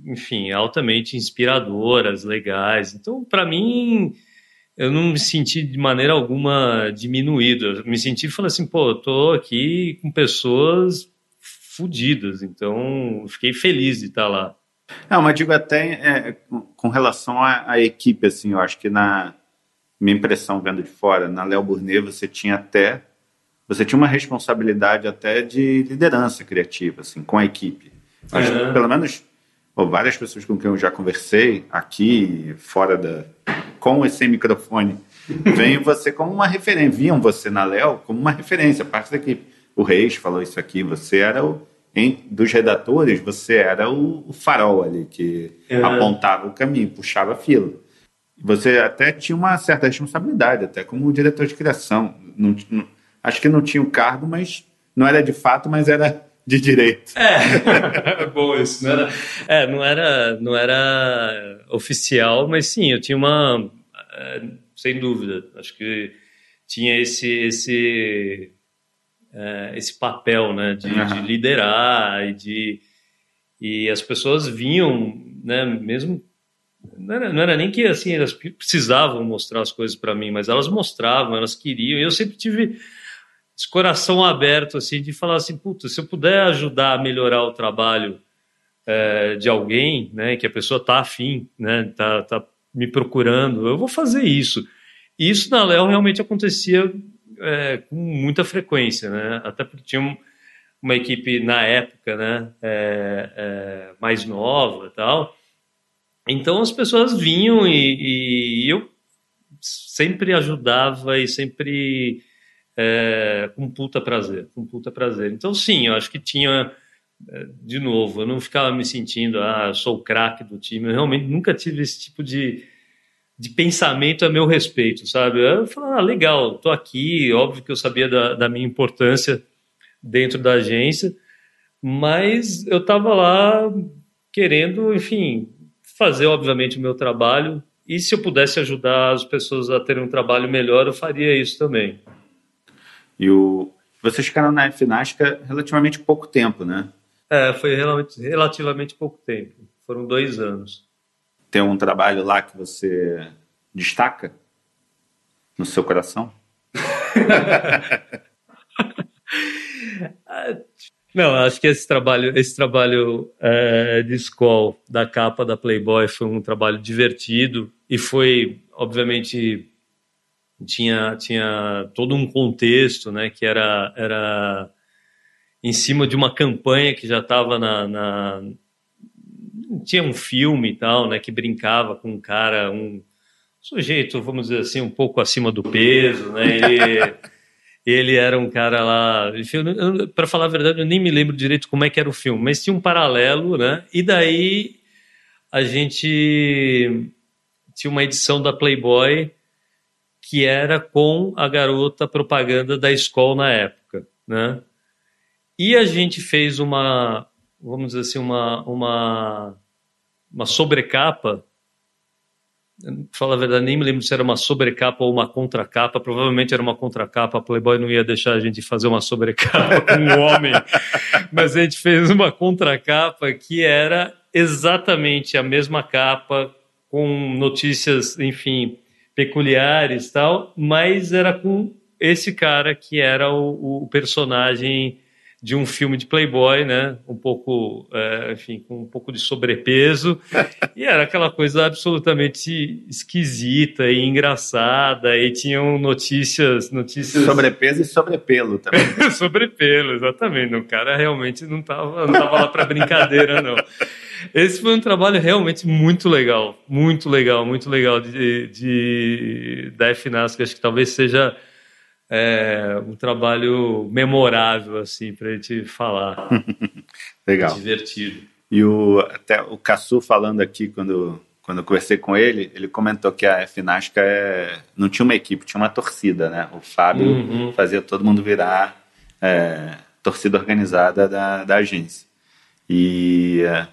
enfim, 0.05 0.51
altamente 0.51 1.15
inspiradoras, 1.17 2.23
legais. 2.23 2.93
Então, 2.93 3.23
para 3.23 3.45
mim, 3.45 4.15
eu 4.77 4.91
não 4.91 5.03
me 5.11 5.19
senti 5.19 5.63
de 5.63 5.77
maneira 5.77 6.13
alguma 6.13 6.91
diminuído. 6.91 7.65
Eu 7.65 7.85
me 7.85 7.97
senti 7.97 8.29
falando 8.29 8.51
assim, 8.51 8.65
pô, 8.65 8.89
eu 8.89 8.95
tô 8.95 9.31
aqui 9.33 9.99
com 10.01 10.11
pessoas 10.11 11.09
fodidas, 11.39 12.41
então 12.41 13.25
fiquei 13.27 13.53
feliz 13.53 13.99
de 13.99 14.05
estar 14.05 14.27
lá. 14.27 14.55
Não, 15.09 15.21
mas 15.21 15.35
digo 15.35 15.51
até 15.51 15.93
é, 15.93 16.37
com 16.75 16.89
relação 16.89 17.41
à, 17.41 17.71
à, 17.71 17.79
equipe, 17.79 18.27
assim, 18.27 18.51
eu 18.51 18.59
acho 18.59 18.77
que 18.77 18.89
na 18.89 19.33
minha 19.99 20.15
impressão 20.15 20.61
vendo 20.61 20.83
de 20.83 20.89
fora, 20.89 21.27
na 21.27 21.43
Léo 21.43 21.63
Burnet 21.63 21.99
você 21.99 22.27
tinha 22.27 22.55
até 22.55 23.01
você 23.67 23.83
tinha 23.83 23.97
uma 23.97 24.07
responsabilidade 24.07 25.07
até 25.07 25.41
de 25.41 25.81
liderança 25.83 26.43
criativa, 26.43 27.01
assim, 27.01 27.23
com 27.23 27.37
a 27.37 27.43
equipe. 27.45 27.91
Mas, 28.31 28.47
uhum. 28.47 28.73
pelo 28.73 28.87
menos 28.87 29.23
várias 29.75 30.15
pessoas 30.15 30.45
com 30.45 30.57
quem 30.57 30.69
eu 30.69 30.77
já 30.77 30.89
conversei 30.89 31.65
aqui, 31.69 32.55
fora 32.57 32.97
da 32.97 33.25
com 33.79 34.03
esse 34.03 34.27
microfone, 34.27 34.97
veem 35.27 35.77
você 35.77 36.11
como 36.11 36.33
uma 36.33 36.47
referência, 36.47 36.97
viam 36.97 37.21
você 37.21 37.51
na 37.51 37.63
Léo 37.63 37.99
como 38.05 38.19
uma 38.19 38.31
referência, 38.31 38.83
parte 38.83 39.11
da 39.11 39.17
equipe. 39.17 39.45
O 39.75 39.83
Reis 39.83 40.15
falou 40.15 40.41
isso 40.41 40.59
aqui, 40.59 40.81
você 40.81 41.19
era 41.19 41.45
o 41.45 41.67
em, 41.95 42.25
dos 42.29 42.51
redatores, 42.51 43.21
você 43.21 43.55
era 43.55 43.89
o, 43.89 44.27
o 44.27 44.33
farol 44.33 44.83
ali, 44.83 45.05
que 45.05 45.51
é. 45.69 45.81
apontava 45.81 46.45
o 46.45 46.53
caminho, 46.53 46.89
puxava 46.89 47.31
a 47.31 47.35
fila. 47.35 47.71
Você 48.43 48.79
até 48.79 49.13
tinha 49.13 49.35
uma 49.35 49.57
certa 49.57 49.87
responsabilidade, 49.87 50.65
até 50.65 50.83
como 50.83 51.11
diretor 51.13 51.45
de 51.45 51.55
criação. 51.55 52.15
Não, 52.35 52.53
não, 52.69 52.85
acho 53.23 53.39
que 53.39 53.47
não 53.47 53.61
tinha 53.61 53.81
o 53.81 53.89
cargo, 53.89 54.27
mas 54.27 54.65
não 54.93 55.07
era 55.07 55.23
de 55.23 55.31
fato, 55.31 55.69
mas 55.69 55.87
era 55.87 56.24
de 56.45 56.59
direito. 56.59 57.13
É, 57.17 58.25
bom 58.27 58.55
isso. 58.55 58.83
Não 58.83 58.91
era, 58.91 59.09
é, 59.47 59.67
não 59.67 59.83
era, 59.83 60.39
não 60.39 60.55
era 60.55 61.65
oficial, 61.69 62.47
mas 62.47 62.67
sim, 62.67 62.91
eu 62.91 63.01
tinha 63.01 63.17
uma, 63.17 63.71
é, 64.13 64.41
sem 64.75 64.99
dúvida, 64.99 65.43
acho 65.55 65.75
que 65.75 66.11
tinha 66.67 66.99
esse, 66.99 67.27
esse 67.27 68.51
é, 69.33 69.73
esse 69.75 69.97
papel 69.99 70.53
né, 70.53 70.75
de, 70.75 70.87
uhum. 70.87 71.21
de, 71.21 71.27
liderar 71.27 72.27
e 72.27 72.33
de 72.33 72.81
e 73.59 73.89
as 73.89 74.01
pessoas 74.01 74.47
vinham, 74.47 75.15
né, 75.43 75.65
mesmo 75.65 76.23
não 76.97 77.15
era, 77.15 77.33
não 77.33 77.41
era, 77.41 77.57
nem 77.57 77.71
que 77.71 77.85
assim 77.85 78.13
elas 78.13 78.33
precisavam 78.33 79.23
mostrar 79.23 79.61
as 79.61 79.71
coisas 79.71 79.95
para 79.95 80.13
mim, 80.13 80.31
mas 80.31 80.49
elas 80.49 80.67
mostravam, 80.67 81.35
elas 81.35 81.55
queriam. 81.55 81.99
E 81.99 82.03
eu 82.03 82.11
sempre 82.11 82.37
tive 82.37 82.79
esse 83.57 83.69
coração 83.69 84.23
aberto 84.23 84.77
assim 84.77 85.01
de 85.01 85.13
falar 85.13 85.35
assim, 85.35 85.57
puta, 85.57 85.87
se 85.87 85.99
eu 85.99 86.05
puder 86.05 86.41
ajudar 86.47 86.93
a 86.93 87.01
melhorar 87.01 87.43
o 87.43 87.53
trabalho 87.53 88.19
é, 88.85 89.35
de 89.35 89.47
alguém, 89.49 90.11
né, 90.13 90.35
que 90.35 90.45
a 90.45 90.49
pessoa 90.49 90.83
tá 90.83 90.99
afim, 90.99 91.47
né, 91.57 91.91
tá, 91.95 92.21
tá 92.23 92.43
me 92.73 92.87
procurando, 92.87 93.67
eu 93.67 93.77
vou 93.77 93.87
fazer 93.87 94.23
isso. 94.23 94.67
E 95.17 95.29
isso 95.29 95.49
na 95.49 95.63
Léo 95.63 95.87
realmente 95.87 96.21
acontecia 96.21 96.93
é, 97.39 97.77
com 97.77 97.95
muita 97.95 98.43
frequência, 98.43 99.09
né? 99.09 99.41
Até 99.45 99.63
porque 99.63 99.85
tinha 99.85 100.17
uma 100.81 100.95
equipe 100.95 101.39
na 101.39 101.61
época, 101.63 102.17
né? 102.17 102.51
É, 102.61 103.91
mais 103.99 104.25
nova, 104.25 104.89
tal. 104.89 105.35
Então 106.27 106.61
as 106.61 106.71
pessoas 106.71 107.17
vinham 107.17 107.65
e, 107.65 108.65
e 108.65 108.69
eu 108.69 108.91
sempre 109.61 110.33
ajudava 110.33 111.17
e 111.17 111.27
sempre 111.27 112.21
é, 112.77 113.49
com 113.55 113.69
puta 113.69 114.01
prazer, 114.01 114.47
com 114.53 114.65
puta 114.65 114.91
prazer. 114.91 115.31
Então 115.31 115.53
sim, 115.53 115.87
eu 115.87 115.93
acho 115.93 116.09
que 116.09 116.19
tinha 116.19 116.71
é, 117.29 117.47
de 117.61 117.79
novo, 117.79 118.21
eu 118.21 118.27
não 118.27 118.39
ficava 118.39 118.75
me 118.75 118.85
sentindo, 118.85 119.39
ah, 119.39 119.65
eu 119.67 119.73
sou 119.73 119.97
o 119.97 120.03
craque 120.03 120.43
do 120.43 120.57
time. 120.57 120.87
Eu 120.87 120.93
realmente 120.93 121.25
nunca 121.25 121.53
tive 121.53 121.81
esse 121.81 121.99
tipo 121.99 122.23
de 122.23 122.63
de 123.37 123.49
pensamento 123.49 124.23
a 124.25 124.29
meu 124.29 124.45
respeito, 124.45 125.05
sabe? 125.05 125.39
Eu 125.39 125.67
falei, 125.67 125.91
ah, 125.91 126.01
legal, 126.01 126.57
tô 126.57 126.71
aqui, 126.71 127.33
óbvio 127.33 127.63
que 127.63 127.71
eu 127.71 127.75
sabia 127.75 128.07
da, 128.07 128.33
da 128.33 128.47
minha 128.47 128.65
importância 128.65 129.43
dentro 130.01 130.39
da 130.39 130.53
agência, 130.53 131.13
mas 131.81 132.65
eu 132.67 132.77
estava 132.77 133.13
lá 133.13 133.73
querendo, 134.31 134.93
enfim, 134.93 135.49
fazer, 135.97 136.27
obviamente, 136.27 136.77
o 136.77 136.81
meu 136.81 136.93
trabalho, 136.93 137.61
e 137.87 137.99
se 137.99 138.15
eu 138.15 138.21
pudesse 138.21 138.59
ajudar 138.59 139.11
as 139.11 139.23
pessoas 139.25 139.69
a 139.69 139.79
terem 139.79 140.03
um 140.03 140.09
trabalho 140.09 140.49
melhor, 140.49 140.87
eu 140.87 140.93
faria 140.93 141.35
isso 141.35 141.57
também. 141.57 141.99
E 143.17 143.29
o... 143.29 143.71
vocês 144.01 144.27
ficaram 144.27 144.51
na 144.51 144.71
FNASCA 144.71 145.41
relativamente 145.45 145.99
pouco 145.99 146.27
tempo, 146.27 146.65
né? 146.65 146.89
É, 147.29 147.53
foi 147.53 147.75
relativamente 147.75 148.95
pouco 148.95 149.19
tempo, 149.25 149.53
foram 149.85 150.05
dois 150.05 150.39
anos 150.39 150.85
tem 151.55 151.61
um 151.61 151.77
trabalho 151.77 152.21
lá 152.21 152.41
que 152.41 152.57
você 152.57 153.31
destaca 153.73 154.33
no 155.57 155.63
seu 155.63 155.85
coração? 155.85 156.33
Não, 161.15 161.33
acho 161.35 161.61
que 161.61 161.67
esse 161.67 161.87
trabalho, 161.87 162.37
esse 162.37 162.53
trabalho 162.57 163.31
é, 163.39 164.03
de 164.03 164.15
escola 164.15 164.75
da 164.89 165.05
capa 165.05 165.45
da 165.45 165.55
Playboy 165.55 166.09
foi 166.09 166.27
um 166.27 166.41
trabalho 166.41 166.77
divertido 166.77 167.71
e 167.89 167.97
foi, 167.97 168.61
obviamente, 168.73 169.71
tinha, 170.63 171.15
tinha 171.17 171.89
todo 171.93 172.15
um 172.15 172.27
contexto, 172.27 173.11
né, 173.11 173.29
que 173.29 173.45
era, 173.45 173.93
era 173.97 174.69
em 175.63 175.73
cima 175.73 176.07
de 176.07 176.15
uma 176.15 176.33
campanha 176.33 176.93
que 176.93 177.07
já 177.07 177.19
estava 177.19 177.57
na, 177.57 177.87
na, 177.87 178.43
tinha 179.83 180.03
um 180.03 180.13
filme 180.13 180.71
e 180.71 180.75
tal, 180.75 181.09
né, 181.09 181.19
que 181.19 181.31
brincava 181.31 181.95
com 181.95 182.11
um 182.11 182.21
cara, 182.21 182.71
um 182.71 183.03
sujeito, 183.59 184.21
vamos 184.21 184.47
dizer 184.47 184.61
assim, 184.61 184.79
um 184.79 184.89
pouco 184.89 185.19
acima 185.19 185.51
do 185.51 185.63
peso, 185.63 186.31
né? 186.31 186.57
Ele, 186.57 187.15
ele 187.83 188.15
era 188.15 188.37
um 188.37 188.47
cara 188.47 188.83
lá, 188.83 189.31
para 190.13 190.27
falar 190.27 190.45
a 190.45 190.49
verdade, 190.49 190.79
eu 190.79 190.85
nem 190.85 190.99
me 190.99 191.09
lembro 191.09 191.35
direito 191.35 191.67
como 191.67 191.83
é 191.83 191.89
que 191.89 191.99
era 191.99 192.07
o 192.07 192.13
filme, 192.13 192.43
mas 192.43 192.63
tinha 192.63 192.75
um 192.75 192.79
paralelo, 192.79 193.57
né? 193.57 193.83
E 193.91 194.03
daí 194.03 194.75
a 195.51 195.63
gente 195.63 197.09
tinha 197.73 197.89
uma 197.89 198.03
edição 198.03 198.41
da 198.41 198.53
Playboy 198.53 199.31
que 200.35 200.45
era 200.45 200.81
com 200.81 201.33
a 201.37 201.47
garota 201.47 202.05
propaganda 202.05 202.77
da 202.77 202.91
escola 202.91 203.35
na 203.37 203.51
época, 203.51 204.05
né? 204.27 204.61
E 205.57 205.77
a 205.77 205.85
gente 205.85 206.19
fez 206.19 206.59
uma, 206.59 207.25
vamos 207.57 207.93
dizer 207.93 208.01
assim, 208.01 208.19
uma, 208.19 208.61
uma 208.63 209.57
uma 210.29 210.45
sobrecapa. 210.45 211.41
Falar 213.13 213.35
a 213.35 213.37
verdade, 213.37 213.63
nem 213.63 213.77
me 213.77 213.85
lembro 213.85 214.01
se 214.01 214.13
era 214.13 214.21
uma 214.21 214.35
sobrecapa 214.35 215.05
ou 215.05 215.13
uma 215.13 215.25
contracapa. 215.25 216.01
Provavelmente 216.01 216.53
era 216.53 216.61
uma 216.61 216.75
contracapa. 216.75 217.37
A 217.37 217.41
Playboy 217.41 217.77
não 217.77 217.89
ia 217.89 218.03
deixar 218.03 218.33
a 218.33 218.39
gente 218.41 218.61
fazer 218.61 218.89
uma 218.89 218.99
sobrecapa 218.99 219.79
com 219.79 219.93
um 219.93 220.19
homem. 220.19 220.51
Mas 221.31 221.55
a 221.55 221.63
gente 221.63 221.77
fez 221.77 222.09
uma 222.09 222.29
contracapa 222.29 223.31
que 223.31 223.63
era 223.63 224.13
exatamente 224.33 225.37
a 225.37 225.43
mesma 225.43 225.81
capa, 225.81 226.53
com 226.89 227.33
notícias, 227.37 228.19
enfim, 228.19 228.77
peculiares 229.15 230.11
tal, 230.11 230.53
mas 230.57 231.13
era 231.13 231.33
com 231.33 231.73
esse 231.99 232.33
cara 232.33 232.75
que 232.75 232.99
era 232.99 233.31
o, 233.31 233.83
o 233.83 233.87
personagem 233.87 234.99
de 235.45 235.55
um 235.55 235.63
filme 235.63 235.95
de 235.95 236.07
Playboy, 236.07 236.65
né? 236.65 236.97
Um 237.07 237.15
pouco, 237.15 237.87
é, 237.93 238.31
enfim, 238.31 238.65
com 238.67 238.81
um 238.81 238.85
pouco 238.87 239.11
de 239.11 239.19
sobrepeso. 239.19 240.19
e 240.75 240.83
era 240.83 241.03
aquela 241.03 241.29
coisa 241.29 241.67
absolutamente 241.67 242.83
esquisita 242.89 243.87
e 243.87 244.03
engraçada. 244.03 245.15
E 245.15 245.31
tinham 245.31 245.77
notícias, 245.77 246.71
notícias. 246.71 247.25
Sobrepeso 247.25 247.83
e 247.83 247.85
sobrepelo 247.85 248.57
também. 248.57 248.81
sobrepelo, 249.11 249.93
exatamente. 249.93 250.55
O 250.55 250.63
cara 250.63 250.97
realmente 250.97 251.45
não 251.45 251.59
estava 251.59 252.07
não 252.07 252.13
tava 252.13 252.31
lá 252.39 252.47
para 252.47 252.65
brincadeira, 252.65 253.39
não. 253.39 253.55
Esse 254.35 254.61
foi 254.61 254.75
um 254.75 254.81
trabalho 254.81 255.17
realmente 255.21 255.65
muito 255.65 256.09
legal, 256.09 256.61
muito 256.67 257.09
legal, 257.09 257.45
muito 257.45 257.69
legal 257.69 258.01
de, 258.01 258.47
de 258.47 259.71
da 259.77 259.95
FNASC. 259.95 260.41
Acho 260.41 260.55
que 260.55 260.59
talvez 260.59 260.89
seja 260.89 261.33
é, 262.09 262.77
um 262.85 262.97
trabalho 262.97 263.87
memorável 263.89 264.77
assim 264.77 265.13
para 265.15 265.29
a 265.29 265.31
gente 265.35 265.63
falar. 265.63 266.27
Legal. 267.25 267.55
Divertido. 267.55 268.23
E 268.51 268.61
o 268.61 268.99
até 268.99 269.41
o 269.41 269.57
Cassu 269.57 270.01
falando 270.01 270.41
aqui 270.41 270.67
quando 270.67 271.21
quando 271.41 271.59
eu 271.59 271.63
conversei 271.63 271.97
com 271.97 272.17
ele, 272.17 272.51
ele 272.53 272.67
comentou 272.67 273.13
que 273.13 273.25
a 273.25 273.47
FNASCA 273.47 274.01
é, 274.01 274.59
não 274.75 274.89
tinha 274.89 275.05
uma 275.05 275.15
equipe, 275.15 275.45
tinha 275.45 275.61
uma 275.61 275.69
torcida, 275.69 276.29
né? 276.29 276.49
O 276.51 276.59
Fábio 276.59 277.07
uhum. 277.07 277.53
fazia 277.53 277.81
todo 277.81 278.03
mundo 278.03 278.21
virar 278.21 278.83
é, 279.21 279.77
torcida 280.03 280.37
organizada 280.37 281.07
da, 281.07 281.45
da 281.45 281.55
agência. 281.55 282.05
E 282.67 283.43
é, 283.45 283.67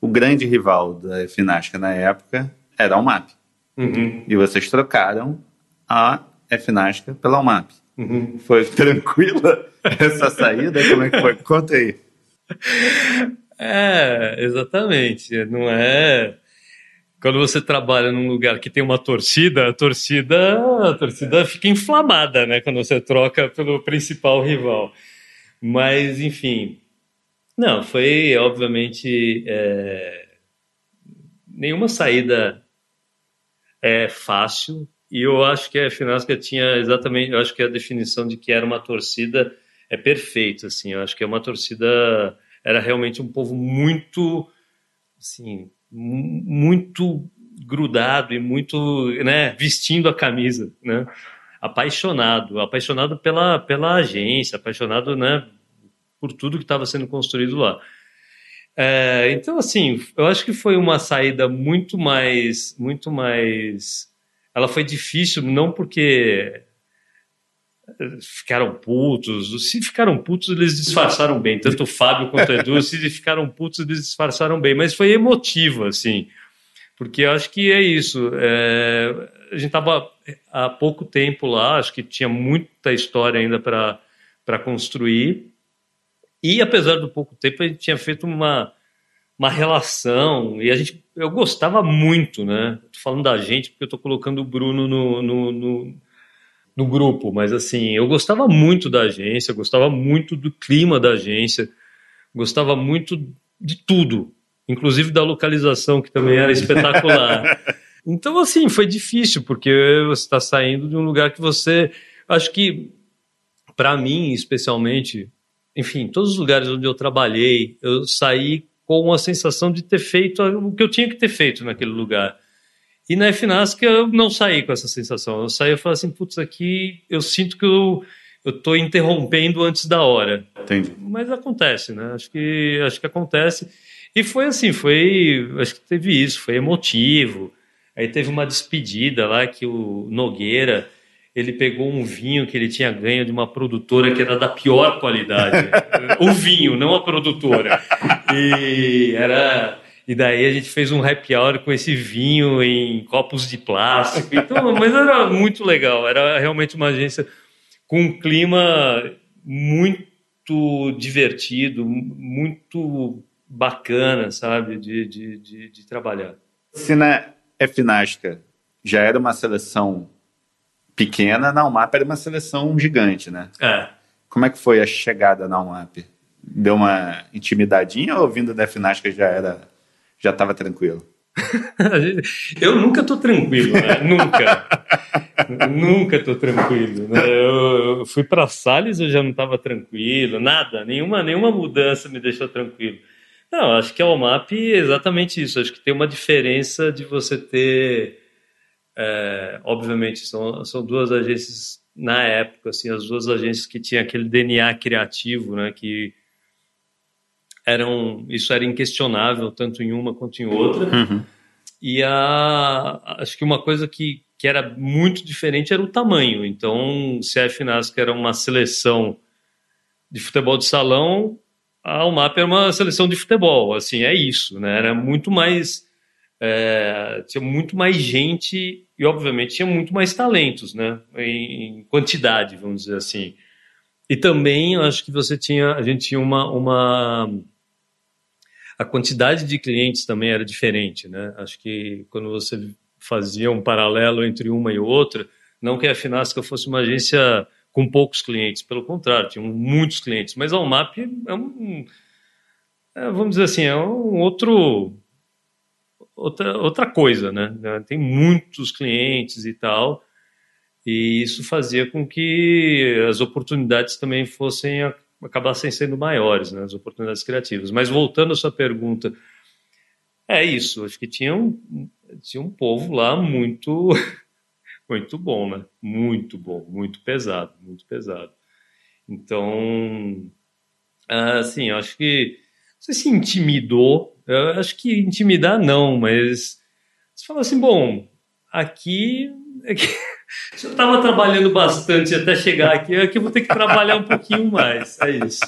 o 0.00 0.08
grande 0.08 0.46
rival 0.46 0.94
da 0.94 1.28
FNASCA 1.28 1.78
na 1.78 1.92
época 1.94 2.50
era 2.78 2.94
a 2.94 2.98
UMAP. 2.98 3.30
Uhum. 3.76 4.24
E 4.26 4.36
vocês 4.36 4.68
trocaram 4.70 5.42
a 5.88 6.20
FNASCA 6.50 7.14
pela 7.14 7.40
UMAP. 7.40 7.70
Uhum. 7.96 8.38
Foi 8.38 8.64
tranquila 8.64 9.66
essa 9.84 10.30
saída? 10.30 10.80
Como 10.88 11.02
é 11.02 11.10
que 11.10 11.20
foi? 11.20 11.36
Conta 11.36 11.74
aí. 11.74 11.96
É, 13.58 14.36
exatamente. 14.38 15.44
Não 15.44 15.68
é. 15.68 16.36
Quando 17.20 17.38
você 17.38 17.60
trabalha 17.60 18.10
num 18.10 18.28
lugar 18.28 18.58
que 18.58 18.70
tem 18.70 18.82
uma 18.82 18.96
torcida, 18.96 19.68
a 19.68 19.72
torcida, 19.74 20.58
a 20.88 20.94
torcida 20.94 21.44
fica 21.44 21.68
inflamada, 21.68 22.46
né? 22.46 22.62
Quando 22.62 22.76
você 22.76 22.98
troca 22.98 23.48
pelo 23.48 23.82
principal 23.82 24.42
rival. 24.42 24.92
Mas, 25.60 26.18
enfim. 26.20 26.78
Não, 27.60 27.82
foi 27.82 28.34
obviamente 28.38 29.44
é, 29.46 30.28
nenhuma 31.46 31.88
saída 31.88 32.64
é 33.82 34.08
fácil 34.08 34.88
e 35.10 35.20
eu 35.26 35.44
acho 35.44 35.70
que 35.70 35.78
a 35.78 35.90
Finasca 35.90 36.38
tinha 36.38 36.78
exatamente, 36.78 37.32
eu 37.32 37.38
acho 37.38 37.54
que 37.54 37.62
a 37.62 37.68
definição 37.68 38.26
de 38.26 38.38
que 38.38 38.50
era 38.50 38.64
uma 38.64 38.80
torcida 38.80 39.54
é 39.90 39.96
perfeita, 39.98 40.68
assim. 40.68 40.94
Eu 40.94 41.02
acho 41.02 41.14
que 41.14 41.22
é 41.22 41.26
uma 41.26 41.38
torcida 41.38 42.34
era 42.64 42.80
realmente 42.80 43.20
um 43.20 43.30
povo 43.30 43.54
muito, 43.54 44.50
assim, 45.18 45.70
muito 45.90 47.30
grudado 47.66 48.32
e 48.32 48.38
muito, 48.38 49.10
né, 49.22 49.54
vestindo 49.58 50.08
a 50.08 50.14
camisa, 50.14 50.72
né? 50.82 51.06
Apaixonado, 51.60 52.58
apaixonado 52.58 53.18
pela 53.18 53.58
pela 53.58 53.96
agência, 53.96 54.56
apaixonado, 54.56 55.14
né, 55.14 55.46
por 56.20 56.32
tudo 56.32 56.58
que 56.58 56.64
estava 56.64 56.84
sendo 56.86 57.06
construído 57.06 57.56
lá. 57.56 57.80
É, 58.76 59.30
então, 59.32 59.58
assim, 59.58 60.00
eu 60.16 60.26
acho 60.26 60.44
que 60.44 60.52
foi 60.52 60.76
uma 60.76 60.98
saída 60.98 61.48
muito 61.48 61.98
mais, 61.98 62.76
muito 62.78 63.10
mais 63.10 64.10
ela 64.54 64.68
foi 64.68 64.84
difícil 64.84 65.42
não 65.42 65.72
porque 65.72 66.62
ficaram 68.20 68.74
putos. 68.74 69.70
Se 69.70 69.80
ficaram 69.82 70.18
putos, 70.18 70.48
eles 70.48 70.76
disfarçaram 70.76 71.40
bem. 71.40 71.58
Tanto 71.58 71.82
o 71.82 71.86
Fábio 71.86 72.30
quanto 72.30 72.50
o 72.50 72.54
Edu, 72.54 72.80
se 72.82 72.98
ficaram 73.10 73.48
putos, 73.48 73.80
eles 73.80 73.98
disfarçaram 73.98 74.60
bem. 74.60 74.74
Mas 74.74 74.94
foi 74.94 75.12
emotivo, 75.12 75.84
assim. 75.84 76.28
Porque 76.96 77.22
eu 77.22 77.32
acho 77.32 77.50
que 77.50 77.72
é 77.72 77.80
isso. 77.80 78.30
É, 78.34 79.28
a 79.52 79.54
gente 79.56 79.66
estava 79.66 80.10
há 80.52 80.68
pouco 80.68 81.04
tempo 81.04 81.46
lá, 81.46 81.78
acho 81.78 81.92
que 81.92 82.02
tinha 82.02 82.28
muita 82.28 82.92
história 82.92 83.40
ainda 83.40 83.58
para 83.58 84.58
construir. 84.64 85.49
E 86.42 86.60
apesar 86.60 86.96
do 86.96 87.08
pouco 87.08 87.36
tempo, 87.36 87.62
a 87.62 87.68
gente 87.68 87.78
tinha 87.78 87.96
feito 87.96 88.26
uma, 88.26 88.72
uma 89.38 89.50
relação 89.50 90.60
e 90.60 90.70
a 90.70 90.76
gente 90.76 91.04
eu 91.20 91.30
gostava 91.30 91.82
muito, 91.82 92.44
né? 92.44 92.78
Tô 92.92 92.98
falando 92.98 93.24
da 93.24 93.36
gente 93.36 93.70
porque 93.70 93.84
eu 93.84 93.88
tô 93.88 93.98
colocando 93.98 94.40
o 94.40 94.44
Bruno 94.44 94.88
no, 94.88 95.20
no, 95.20 95.52
no, 95.52 95.94
no 96.74 96.86
grupo, 96.86 97.32
mas 97.32 97.52
assim, 97.52 97.94
eu 97.94 98.06
gostava 98.08 98.48
muito 98.48 98.88
da 98.88 99.02
agência, 99.02 99.52
gostava 99.52 99.90
muito 99.90 100.34
do 100.34 100.50
clima 100.50 100.98
da 100.98 101.10
agência, 101.10 101.68
gostava 102.34 102.74
muito 102.74 103.22
de 103.60 103.76
tudo, 103.76 104.32
inclusive 104.66 105.10
da 105.10 105.22
localização 105.22 106.00
que 106.00 106.10
também 106.10 106.38
era 106.38 106.52
espetacular. 106.52 107.60
então 108.06 108.38
assim, 108.38 108.68
foi 108.68 108.86
difícil 108.86 109.42
porque 109.42 109.70
você 110.06 110.22
está 110.22 110.40
saindo 110.40 110.88
de 110.88 110.96
um 110.96 111.02
lugar 111.02 111.32
que 111.32 111.40
você, 111.40 111.90
acho 112.26 112.50
que 112.50 112.90
para 113.76 113.96
mim 113.96 114.32
especialmente, 114.32 115.28
enfim, 115.80 116.06
todos 116.06 116.32
os 116.32 116.38
lugares 116.38 116.68
onde 116.68 116.86
eu 116.86 116.94
trabalhei, 116.94 117.76
eu 117.82 118.04
saí 118.04 118.64
com 118.86 119.12
a 119.12 119.18
sensação 119.18 119.72
de 119.72 119.82
ter 119.82 119.98
feito 119.98 120.42
o 120.42 120.72
que 120.72 120.82
eu 120.82 120.90
tinha 120.90 121.08
que 121.08 121.16
ter 121.16 121.28
feito 121.28 121.64
naquele 121.64 121.90
lugar. 121.90 122.36
E 123.08 123.16
na 123.16 123.32
FNASC 123.32 123.82
eu 123.82 124.06
não 124.06 124.30
saí 124.30 124.62
com 124.62 124.72
essa 124.72 124.86
sensação. 124.86 125.42
Eu 125.42 125.48
saí 125.48 125.72
e 125.72 125.76
falei 125.76 125.94
assim, 125.94 126.10
putz, 126.10 126.38
aqui 126.38 127.00
eu 127.08 127.20
sinto 127.20 127.56
que 127.56 127.64
eu 127.64 128.04
eu 128.44 128.52
estou 128.52 128.76
interrompendo 128.76 129.62
antes 129.62 129.86
da 129.86 130.02
hora. 130.02 130.46
Entendi. 130.58 130.92
Mas 130.98 131.30
acontece, 131.30 131.92
né? 131.92 132.12
Acho 132.14 132.30
que 132.30 132.80
acho 132.86 133.00
que 133.00 133.06
acontece. 133.06 133.68
E 134.14 134.24
foi 134.24 134.46
assim, 134.46 134.72
foi, 134.72 135.48
acho 135.58 135.74
que 135.74 135.80
teve 135.82 136.22
isso, 136.22 136.40
foi 136.40 136.56
emotivo. 136.56 137.52
Aí 137.94 138.08
teve 138.08 138.28
uma 138.28 138.46
despedida 138.46 139.26
lá 139.26 139.46
que 139.46 139.66
o 139.66 140.08
Nogueira 140.10 140.88
ele 141.40 141.52
pegou 141.52 141.90
um 141.90 142.04
vinho 142.04 142.46
que 142.46 142.56
ele 142.56 142.68
tinha 142.68 142.92
ganho 142.92 143.24
de 143.24 143.32
uma 143.32 143.46
produtora 143.46 144.14
que 144.14 144.20
era 144.22 144.38
da 144.38 144.48
pior 144.48 145.00
qualidade. 145.00 145.68
o 146.20 146.32
vinho, 146.32 146.76
não 146.76 146.94
a 146.94 147.02
produtora. 147.02 147.80
E 148.34 149.14
era. 149.16 149.78
E 150.06 150.14
daí 150.14 150.44
a 150.44 150.52
gente 150.52 150.68
fez 150.68 150.90
um 150.90 151.02
happy 151.02 151.34
hour 151.34 151.60
com 151.60 151.72
esse 151.72 151.94
vinho 151.94 152.62
em 152.62 153.04
copos 153.04 153.48
de 153.48 153.56
plástico. 153.56 154.34
Então, 154.34 154.72
mas 154.74 154.94
era 154.94 155.28
muito 155.28 155.64
legal. 155.64 156.06
Era 156.08 156.38
realmente 156.38 156.76
uma 156.76 156.88
agência 156.88 157.26
com 157.86 158.00
um 158.02 158.18
clima 158.18 159.12
muito 159.44 160.92
divertido, 160.98 161.84
muito 161.86 163.22
bacana, 163.48 164.30
sabe, 164.30 164.78
de, 164.78 165.06
de, 165.06 165.38
de, 165.38 165.70
de 165.70 165.86
trabalhar. 165.86 166.34
Se 166.72 166.94
na 166.94 167.32
FNASCA 167.58 168.40
já 168.84 169.00
era 169.00 169.18
uma 169.18 169.32
seleção 169.32 170.08
pequena, 171.04 171.50
na 171.50 171.66
UMAP 171.66 171.94
era 171.94 172.04
uma 172.04 172.16
seleção 172.16 172.78
gigante, 172.78 173.30
né? 173.30 173.48
É. 173.58 173.88
Como 174.28 174.44
é 174.44 174.50
que 174.50 174.58
foi 174.58 174.80
a 174.80 174.86
chegada 174.86 175.48
na 175.48 175.58
UMAP? 175.58 176.04
Deu 176.42 176.74
uma 176.74 177.24
intimidadinha 177.32 178.16
ou 178.16 178.28
vindo 178.28 178.52
da 178.52 178.66
FNASCA 178.66 179.10
já 179.10 179.26
era, 179.26 179.60
já 180.18 180.28
estava 180.28 180.52
tranquilo? 180.52 181.02
eu 182.60 182.76
nunca 182.76 183.02
tô 183.02 183.16
tranquilo, 183.16 183.72
né? 183.72 184.02
nunca. 184.02 184.66
nunca 185.70 186.22
tô 186.22 186.34
tranquilo. 186.34 187.08
Né? 187.08 187.18
Eu, 187.24 187.98
eu 188.00 188.06
fui 188.06 188.22
para 188.22 188.46
Salles, 188.46 189.00
eu 189.00 189.08
já 189.08 189.22
não 189.22 189.30
estava 189.30 189.56
tranquilo, 189.56 190.38
nada, 190.38 190.84
nenhuma, 190.84 191.22
nenhuma 191.22 191.50
mudança 191.50 192.10
me 192.10 192.20
deixou 192.20 192.46
tranquilo. 192.46 192.98
Não, 193.50 193.72
acho 193.72 193.94
que 193.94 194.02
a 194.02 194.06
UMAP 194.06 194.52
é 194.52 194.76
exatamente 194.76 195.42
isso. 195.42 195.58
Acho 195.58 195.72
que 195.72 195.80
tem 195.80 195.94
uma 195.94 196.06
diferença 196.06 196.92
de 196.92 197.04
você 197.04 197.38
ter 197.38 198.19
é, 199.02 199.60
obviamente, 199.64 200.26
são, 200.26 200.62
são 200.62 200.84
duas 200.84 201.10
agências, 201.10 201.80
na 201.96 202.22
época, 202.22 202.68
assim, 202.68 202.90
as 202.90 203.08
duas 203.08 203.28
agências 203.28 203.66
que 203.66 203.80
tinham 203.80 204.02
aquele 204.02 204.28
DNA 204.28 204.74
criativo, 204.74 205.56
né, 205.56 205.72
que 205.72 206.12
eram, 207.66 208.26
isso 208.28 208.52
era 208.52 208.62
inquestionável, 208.62 209.50
tanto 209.50 209.82
em 209.82 209.90
uma 209.90 210.14
quanto 210.14 210.40
em 210.40 210.46
outra. 210.46 210.84
Uhum. 210.84 211.24
E 211.80 212.02
a, 212.02 213.00
acho 213.18 213.38
que 213.38 213.44
uma 213.44 213.62
coisa 213.62 213.88
que, 213.88 214.22
que 214.36 214.46
era 214.46 214.68
muito 214.76 215.24
diferente 215.24 215.72
era 215.72 215.80
o 215.80 215.88
tamanho. 215.88 216.44
Então, 216.44 217.20
se 217.22 217.40
a 217.40 217.48
FNASC 217.48 217.96
era 217.96 218.12
uma 218.12 218.34
seleção 218.34 219.16
de 220.10 220.20
futebol 220.20 220.58
de 220.58 220.66
salão, 220.66 221.38
a 221.82 222.04
UMAP 222.04 222.36
era 222.36 222.46
uma 222.46 222.70
seleção 222.70 223.08
de 223.08 223.16
futebol. 223.16 223.74
Assim, 223.74 224.02
é 224.02 224.12
isso, 224.12 224.60
né? 224.60 224.76
Era 224.76 224.94
muito 224.94 225.30
mais 225.30 225.88
é, 226.40 227.22
tinha 227.28 227.42
muito 227.42 227.76
mais 227.76 227.96
gente 227.96 228.86
e, 228.98 229.04
obviamente, 229.04 229.56
tinha 229.56 229.66
muito 229.66 229.92
mais 229.92 230.14
talentos, 230.14 230.72
né? 230.72 231.00
Em, 231.16 231.84
quantidade, 231.84 232.56
vamos 232.56 232.84
dizer 232.84 232.96
assim. 232.96 233.36
E 234.08 234.16
também, 234.16 234.76
acho 234.76 235.04
que 235.04 235.12
você 235.12 235.36
tinha, 235.36 235.74
a 235.74 235.82
gente 235.82 236.08
tinha 236.08 236.18
uma, 236.18 236.50
uma 236.50 237.30
a 238.78 238.84
quantidade 238.84 239.44
de 239.44 239.58
clientes 239.58 240.06
também 240.06 240.30
era 240.30 240.44
diferente, 240.44 241.06
né? 241.06 241.34
Acho 241.36 241.60
que 241.60 242.06
quando 242.08 242.30
você 242.30 242.70
fazia 242.98 243.50
um 243.50 243.60
paralelo 243.60 244.24
entre 244.24 244.48
uma 244.48 244.72
e 244.72 244.78
outra, 244.78 245.28
não 245.60 245.78
que 245.78 245.86
a 245.86 245.94
Finasca 245.94 246.42
fosse 246.42 246.66
uma 246.66 246.78
agência 246.78 247.46
com 247.70 247.88
poucos 247.88 248.22
clientes, 248.22 248.62
pelo 248.62 248.84
contrário, 248.84 249.28
tinham 249.28 249.46
muitos 249.46 250.00
clientes. 250.00 250.34
Mas 250.34 250.52
a 250.52 250.58
UMAP 250.58 250.98
é 251.26 251.34
um, 251.34 251.84
é, 252.94 253.10
vamos 253.10 253.30
dizer 253.30 253.44
assim, 253.44 253.62
é 253.62 253.76
um 253.76 254.18
outro 254.18 254.94
outra, 256.20 256.56
outra 256.58 256.86
coisa, 256.90 257.32
né? 257.32 257.52
Tem 257.86 257.98
muitos 257.98 258.70
clientes 258.70 259.44
e 259.44 259.54
tal, 259.54 260.04
e 260.84 261.22
isso 261.22 261.42
fazia 261.44 261.90
com 261.90 262.06
que 262.06 263.04
as 263.08 263.20
oportunidades 263.20 263.96
também 263.96 264.26
fossem 264.26 264.82
acabassem 265.22 265.70
sendo 265.70 265.98
maiores, 265.98 266.52
né? 266.52 266.62
As 266.62 266.72
oportunidades 266.72 267.22
criativas. 267.22 267.70
Mas 267.70 267.88
voltando 267.88 268.32
à 268.32 268.36
sua 268.36 268.50
pergunta, 268.50 269.12
é 270.26 270.44
isso. 270.44 270.84
Acho 270.84 270.98
que 270.98 271.06
tinha 271.06 271.34
um, 271.34 271.90
tinha 272.22 272.42
um 272.42 272.50
povo 272.50 272.94
lá 272.94 273.20
muito 273.20 273.90
muito 274.88 275.18
bom, 275.18 275.50
né? 275.50 275.64
Muito 275.82 276.38
bom, 276.38 276.64
muito 276.68 277.00
pesado, 277.00 277.54
muito 277.62 277.84
pesado. 277.86 278.32
Então, 279.08 280.30
assim, 281.08 281.70
acho 281.70 281.96
que 281.96 282.38
você 282.78 282.94
se 282.94 283.08
intimidou. 283.08 284.19
Eu 284.32 284.60
acho 284.60 284.76
que 284.76 285.00
intimidar 285.00 285.58
não, 285.58 285.96
mas 285.98 286.58
você 287.14 287.26
fala 287.26 287.40
assim, 287.40 287.58
bom, 287.58 288.08
aqui, 288.52 289.30
aqui 289.68 289.86
eu 290.62 290.70
estava 290.70 291.02
trabalhando 291.02 291.50
bastante 291.50 292.14
até 292.14 292.36
chegar 292.36 292.74
aqui, 292.74 292.94
aqui 292.96 293.18
eu 293.18 293.22
vou 293.22 293.30
ter 293.30 293.42
que 293.42 293.48
trabalhar 293.48 293.96
um 293.96 294.04
pouquinho 294.04 294.50
mais. 294.50 294.98
É 295.00 295.10
isso. 295.10 295.40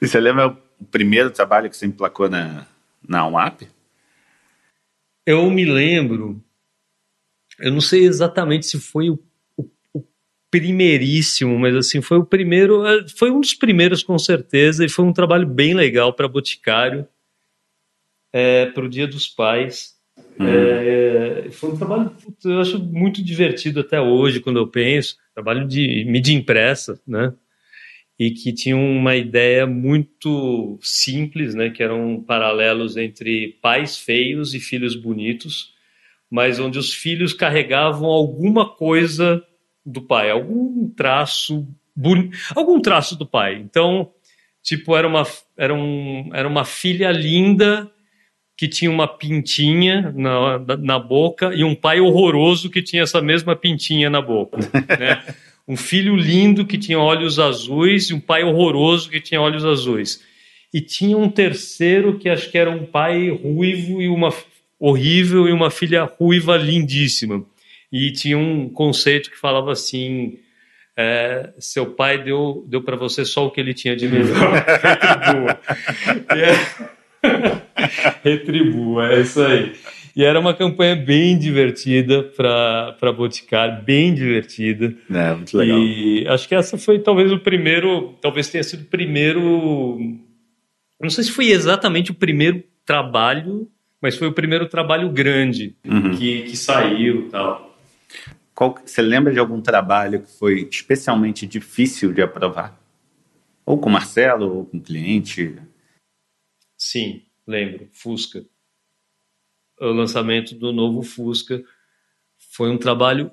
E 0.00 0.06
você 0.06 0.20
lembra 0.20 0.48
o 0.48 0.84
primeiro 0.84 1.30
trabalho 1.30 1.70
que 1.70 1.76
você 1.76 1.86
emplacou 1.86 2.28
na, 2.28 2.66
na 3.06 3.26
UMAP? 3.26 3.62
Eu 5.26 5.50
me 5.50 5.64
lembro 5.64 6.44
eu 7.58 7.72
não 7.72 7.80
sei 7.80 8.04
exatamente 8.04 8.66
se 8.66 8.80
foi 8.80 9.10
o, 9.10 9.18
o, 9.56 9.68
o, 9.92 10.04
primeiríssimo, 10.50 11.58
mas 11.58 11.74
assim, 11.74 12.00
foi 12.00 12.18
o 12.18 12.24
primeiro, 12.24 12.86
é, 12.86 13.06
foi 13.16 13.30
um 13.30 13.40
dos 13.40 13.54
primeiros 13.54 14.02
com 14.02 14.18
certeza, 14.18 14.84
e 14.84 14.88
foi 14.88 15.04
um 15.04 15.12
trabalho 15.12 15.46
bem 15.46 15.74
legal 15.74 16.12
para 16.12 16.28
Boticário, 16.28 17.06
é, 18.34 18.66
para 18.66 18.84
o 18.84 18.88
Dia 18.88 19.06
dos 19.06 19.28
Pais. 19.28 19.94
Uhum. 20.38 20.46
É, 20.46 21.48
foi 21.52 21.70
um 21.70 21.76
trabalho, 21.76 22.10
eu 22.44 22.60
acho 22.60 22.78
muito 22.78 23.22
divertido 23.22 23.80
até 23.80 24.00
hoje, 24.00 24.40
quando 24.40 24.58
eu 24.58 24.66
penso, 24.66 25.16
trabalho 25.32 25.66
de 25.66 26.04
mídia 26.06 26.34
impressa, 26.34 27.00
né? 27.06 27.32
E 28.18 28.30
que 28.30 28.52
tinha 28.52 28.76
uma 28.76 29.16
ideia 29.16 29.66
muito 29.66 30.78
simples, 30.82 31.54
né? 31.54 31.70
Que 31.70 31.82
eram 31.82 32.22
paralelos 32.26 32.96
entre 32.96 33.56
pais 33.62 33.96
feios 33.96 34.54
e 34.54 34.60
filhos 34.60 34.96
bonitos 34.96 35.74
mas 36.34 36.58
onde 36.58 36.80
os 36.80 36.92
filhos 36.92 37.32
carregavam 37.32 38.08
alguma 38.08 38.68
coisa 38.68 39.40
do 39.86 40.02
pai, 40.02 40.32
algum 40.32 40.88
traço, 40.88 41.64
algum 42.56 42.80
traço 42.80 43.16
do 43.16 43.24
pai. 43.24 43.54
Então, 43.54 44.10
tipo, 44.60 44.96
era 44.96 45.06
uma, 45.06 45.22
era, 45.56 45.72
um, 45.72 46.30
era 46.32 46.48
uma 46.48 46.64
filha 46.64 47.12
linda 47.12 47.88
que 48.56 48.68
tinha 48.68 48.90
uma 48.90 49.08
pintinha 49.08 50.12
na, 50.14 50.58
na 50.78 50.98
boca 50.98 51.52
e 51.54 51.64
um 51.64 51.74
pai 51.74 52.00
horroroso 52.00 52.70
que 52.70 52.82
tinha 52.82 53.02
essa 53.02 53.20
mesma 53.20 53.56
pintinha 53.56 54.08
na 54.08 54.20
boca. 54.20 54.58
Né? 54.98 55.22
um 55.66 55.76
filho 55.76 56.14
lindo 56.14 56.66
que 56.66 56.76
tinha 56.76 56.98
olhos 56.98 57.38
azuis 57.38 58.10
e 58.10 58.14
um 58.14 58.20
pai 58.20 58.44
horroroso 58.44 59.08
que 59.08 59.20
tinha 59.20 59.40
olhos 59.40 59.64
azuis. 59.64 60.22
E 60.72 60.80
tinha 60.80 61.16
um 61.16 61.28
terceiro 61.30 62.18
que 62.18 62.28
acho 62.28 62.50
que 62.50 62.58
era 62.58 62.70
um 62.70 62.84
pai 62.84 63.30
ruivo 63.30 64.02
e 64.02 64.08
uma 64.08 64.32
horrível 64.78 65.48
e 65.48 65.52
uma 65.52 65.70
filha 65.70 66.04
ruiva 66.04 66.56
lindíssima. 66.56 67.44
E 67.90 68.12
tinha 68.12 68.36
um 68.36 68.68
conceito 68.68 69.30
que 69.30 69.38
falava 69.38 69.72
assim: 69.72 70.38
é, 70.96 71.50
seu 71.58 71.86
pai 71.86 72.22
deu, 72.22 72.64
deu 72.68 72.82
para 72.82 72.96
você 72.96 73.24
só 73.24 73.46
o 73.46 73.50
que 73.50 73.60
ele 73.60 73.72
tinha 73.72 73.96
de 73.96 74.08
melhor. 74.08 74.34
É, 77.24 77.63
retribua, 78.22 79.12
é 79.12 79.20
isso 79.20 79.42
aí. 79.42 79.74
E 80.16 80.22
era 80.24 80.38
uma 80.38 80.54
campanha 80.54 80.94
bem 80.94 81.36
divertida 81.36 82.22
para 82.22 83.12
Boticário, 83.12 83.82
bem 83.82 84.14
divertida. 84.14 84.94
É, 85.10 85.34
muito 85.34 85.56
legal. 85.56 85.78
E 85.78 86.26
acho 86.28 86.48
que 86.48 86.54
essa 86.54 86.78
foi 86.78 87.00
talvez 87.00 87.32
o 87.32 87.38
primeiro, 87.38 88.14
talvez 88.20 88.48
tenha 88.48 88.62
sido 88.62 88.82
o 88.82 88.86
primeiro. 88.86 89.98
Não 91.00 91.10
sei 91.10 91.24
se 91.24 91.32
foi 91.32 91.50
exatamente 91.50 92.12
o 92.12 92.14
primeiro 92.14 92.62
trabalho 92.86 93.68
mas 94.04 94.18
foi 94.18 94.28
o 94.28 94.34
primeiro 94.34 94.68
trabalho 94.68 95.10
grande 95.10 95.74
uhum. 95.82 96.14
que, 96.14 96.42
que 96.42 96.56
saiu 96.58 97.30
tal. 97.30 97.74
Qual, 98.54 98.78
você 98.84 99.00
lembra 99.00 99.32
de 99.32 99.38
algum 99.38 99.62
trabalho 99.62 100.20
que 100.20 100.30
foi 100.38 100.68
especialmente 100.70 101.46
difícil 101.46 102.12
de 102.12 102.20
aprovar? 102.20 102.78
Ou 103.64 103.78
com 103.78 103.88
Marcelo, 103.88 104.58
ou 104.58 104.66
com 104.66 104.78
cliente? 104.78 105.56
Sim, 106.76 107.22
lembro. 107.46 107.88
Fusca. 107.92 108.44
O 109.80 109.86
lançamento 109.86 110.54
do 110.54 110.72
novo 110.72 111.02
Fusca 111.02 111.62
foi 112.38 112.70
um 112.70 112.78
trabalho 112.78 113.30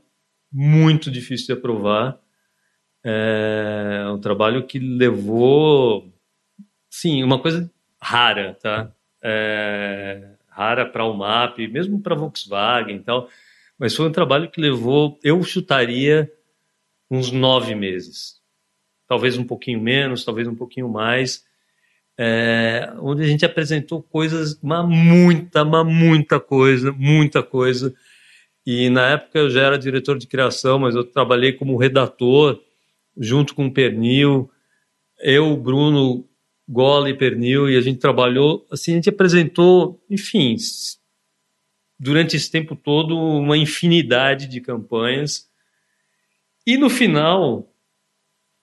muito 0.52 1.12
difícil 1.12 1.48
de 1.48 1.54
aprovar. 1.54 2.20
É 3.04 4.06
um 4.12 4.20
trabalho 4.20 4.66
que 4.66 4.78
levou, 4.78 6.12
sim, 6.90 7.24
uma 7.24 7.40
coisa 7.40 7.72
rara, 8.02 8.56
tá? 8.62 8.92
É, 9.22 10.36
rara 10.48 10.86
para 10.86 11.06
o 11.06 11.14
MAP, 11.14 11.68
mesmo 11.68 12.02
para 12.02 12.16
Volkswagen 12.16 12.98
e 12.98 13.00
tal, 13.00 13.30
mas 13.78 13.96
foi 13.96 14.08
um 14.08 14.12
trabalho 14.12 14.50
que 14.50 14.62
levou, 14.62 15.20
eu 15.24 15.42
chutaria, 15.44 16.32
uns 17.10 17.32
nove 17.32 17.76
meses. 17.76 18.40
Talvez 19.08 19.38
um 19.38 19.44
pouquinho 19.44 19.82
menos, 19.82 20.24
talvez 20.24 20.48
um 20.48 20.56
pouquinho 20.56 20.88
mais, 20.88 21.46
é, 22.18 22.94
onde 23.00 23.24
a 23.24 23.28
gente 23.28 23.46
apresentou 23.46 24.02
coisas, 24.02 24.60
uma 24.62 24.84
muita, 24.84 25.64
uma 25.64 25.84
muita 25.84 26.40
coisa, 26.40 26.92
muita 26.92 27.42
coisa. 27.42 27.94
E 28.66 28.90
na 28.90 29.10
época 29.12 29.40
eu 29.40 29.50
já 29.50 29.62
era 29.62 29.80
diretor 29.80 30.18
de 30.18 30.28
criação, 30.28 30.80
mas 30.80 30.96
eu 30.96 31.04
trabalhei 31.04 31.54
como 31.54 31.78
redator, 31.78 32.60
junto 33.18 33.56
com 33.56 33.68
o 33.68 33.74
Pernil. 33.74 34.50
Eu, 35.20 35.56
Bruno, 35.58 36.28
Gola 36.68 37.10
e 37.10 37.14
Pernil, 37.14 37.70
e 37.70 37.76
a 37.76 37.82
gente 37.82 38.00
trabalhou, 38.00 38.66
assim, 38.72 38.94
a 38.94 38.96
gente 38.96 39.10
apresentou, 39.10 40.04
enfim, 40.10 40.56
durante 42.00 42.36
esse 42.36 42.50
tempo 42.50 42.76
todo, 42.76 43.18
uma 43.18 43.58
infinidade 43.58 44.48
de 44.48 44.62
campanhas. 44.62 45.50
E 46.66 46.78
no 46.78 46.90
final, 46.90 47.71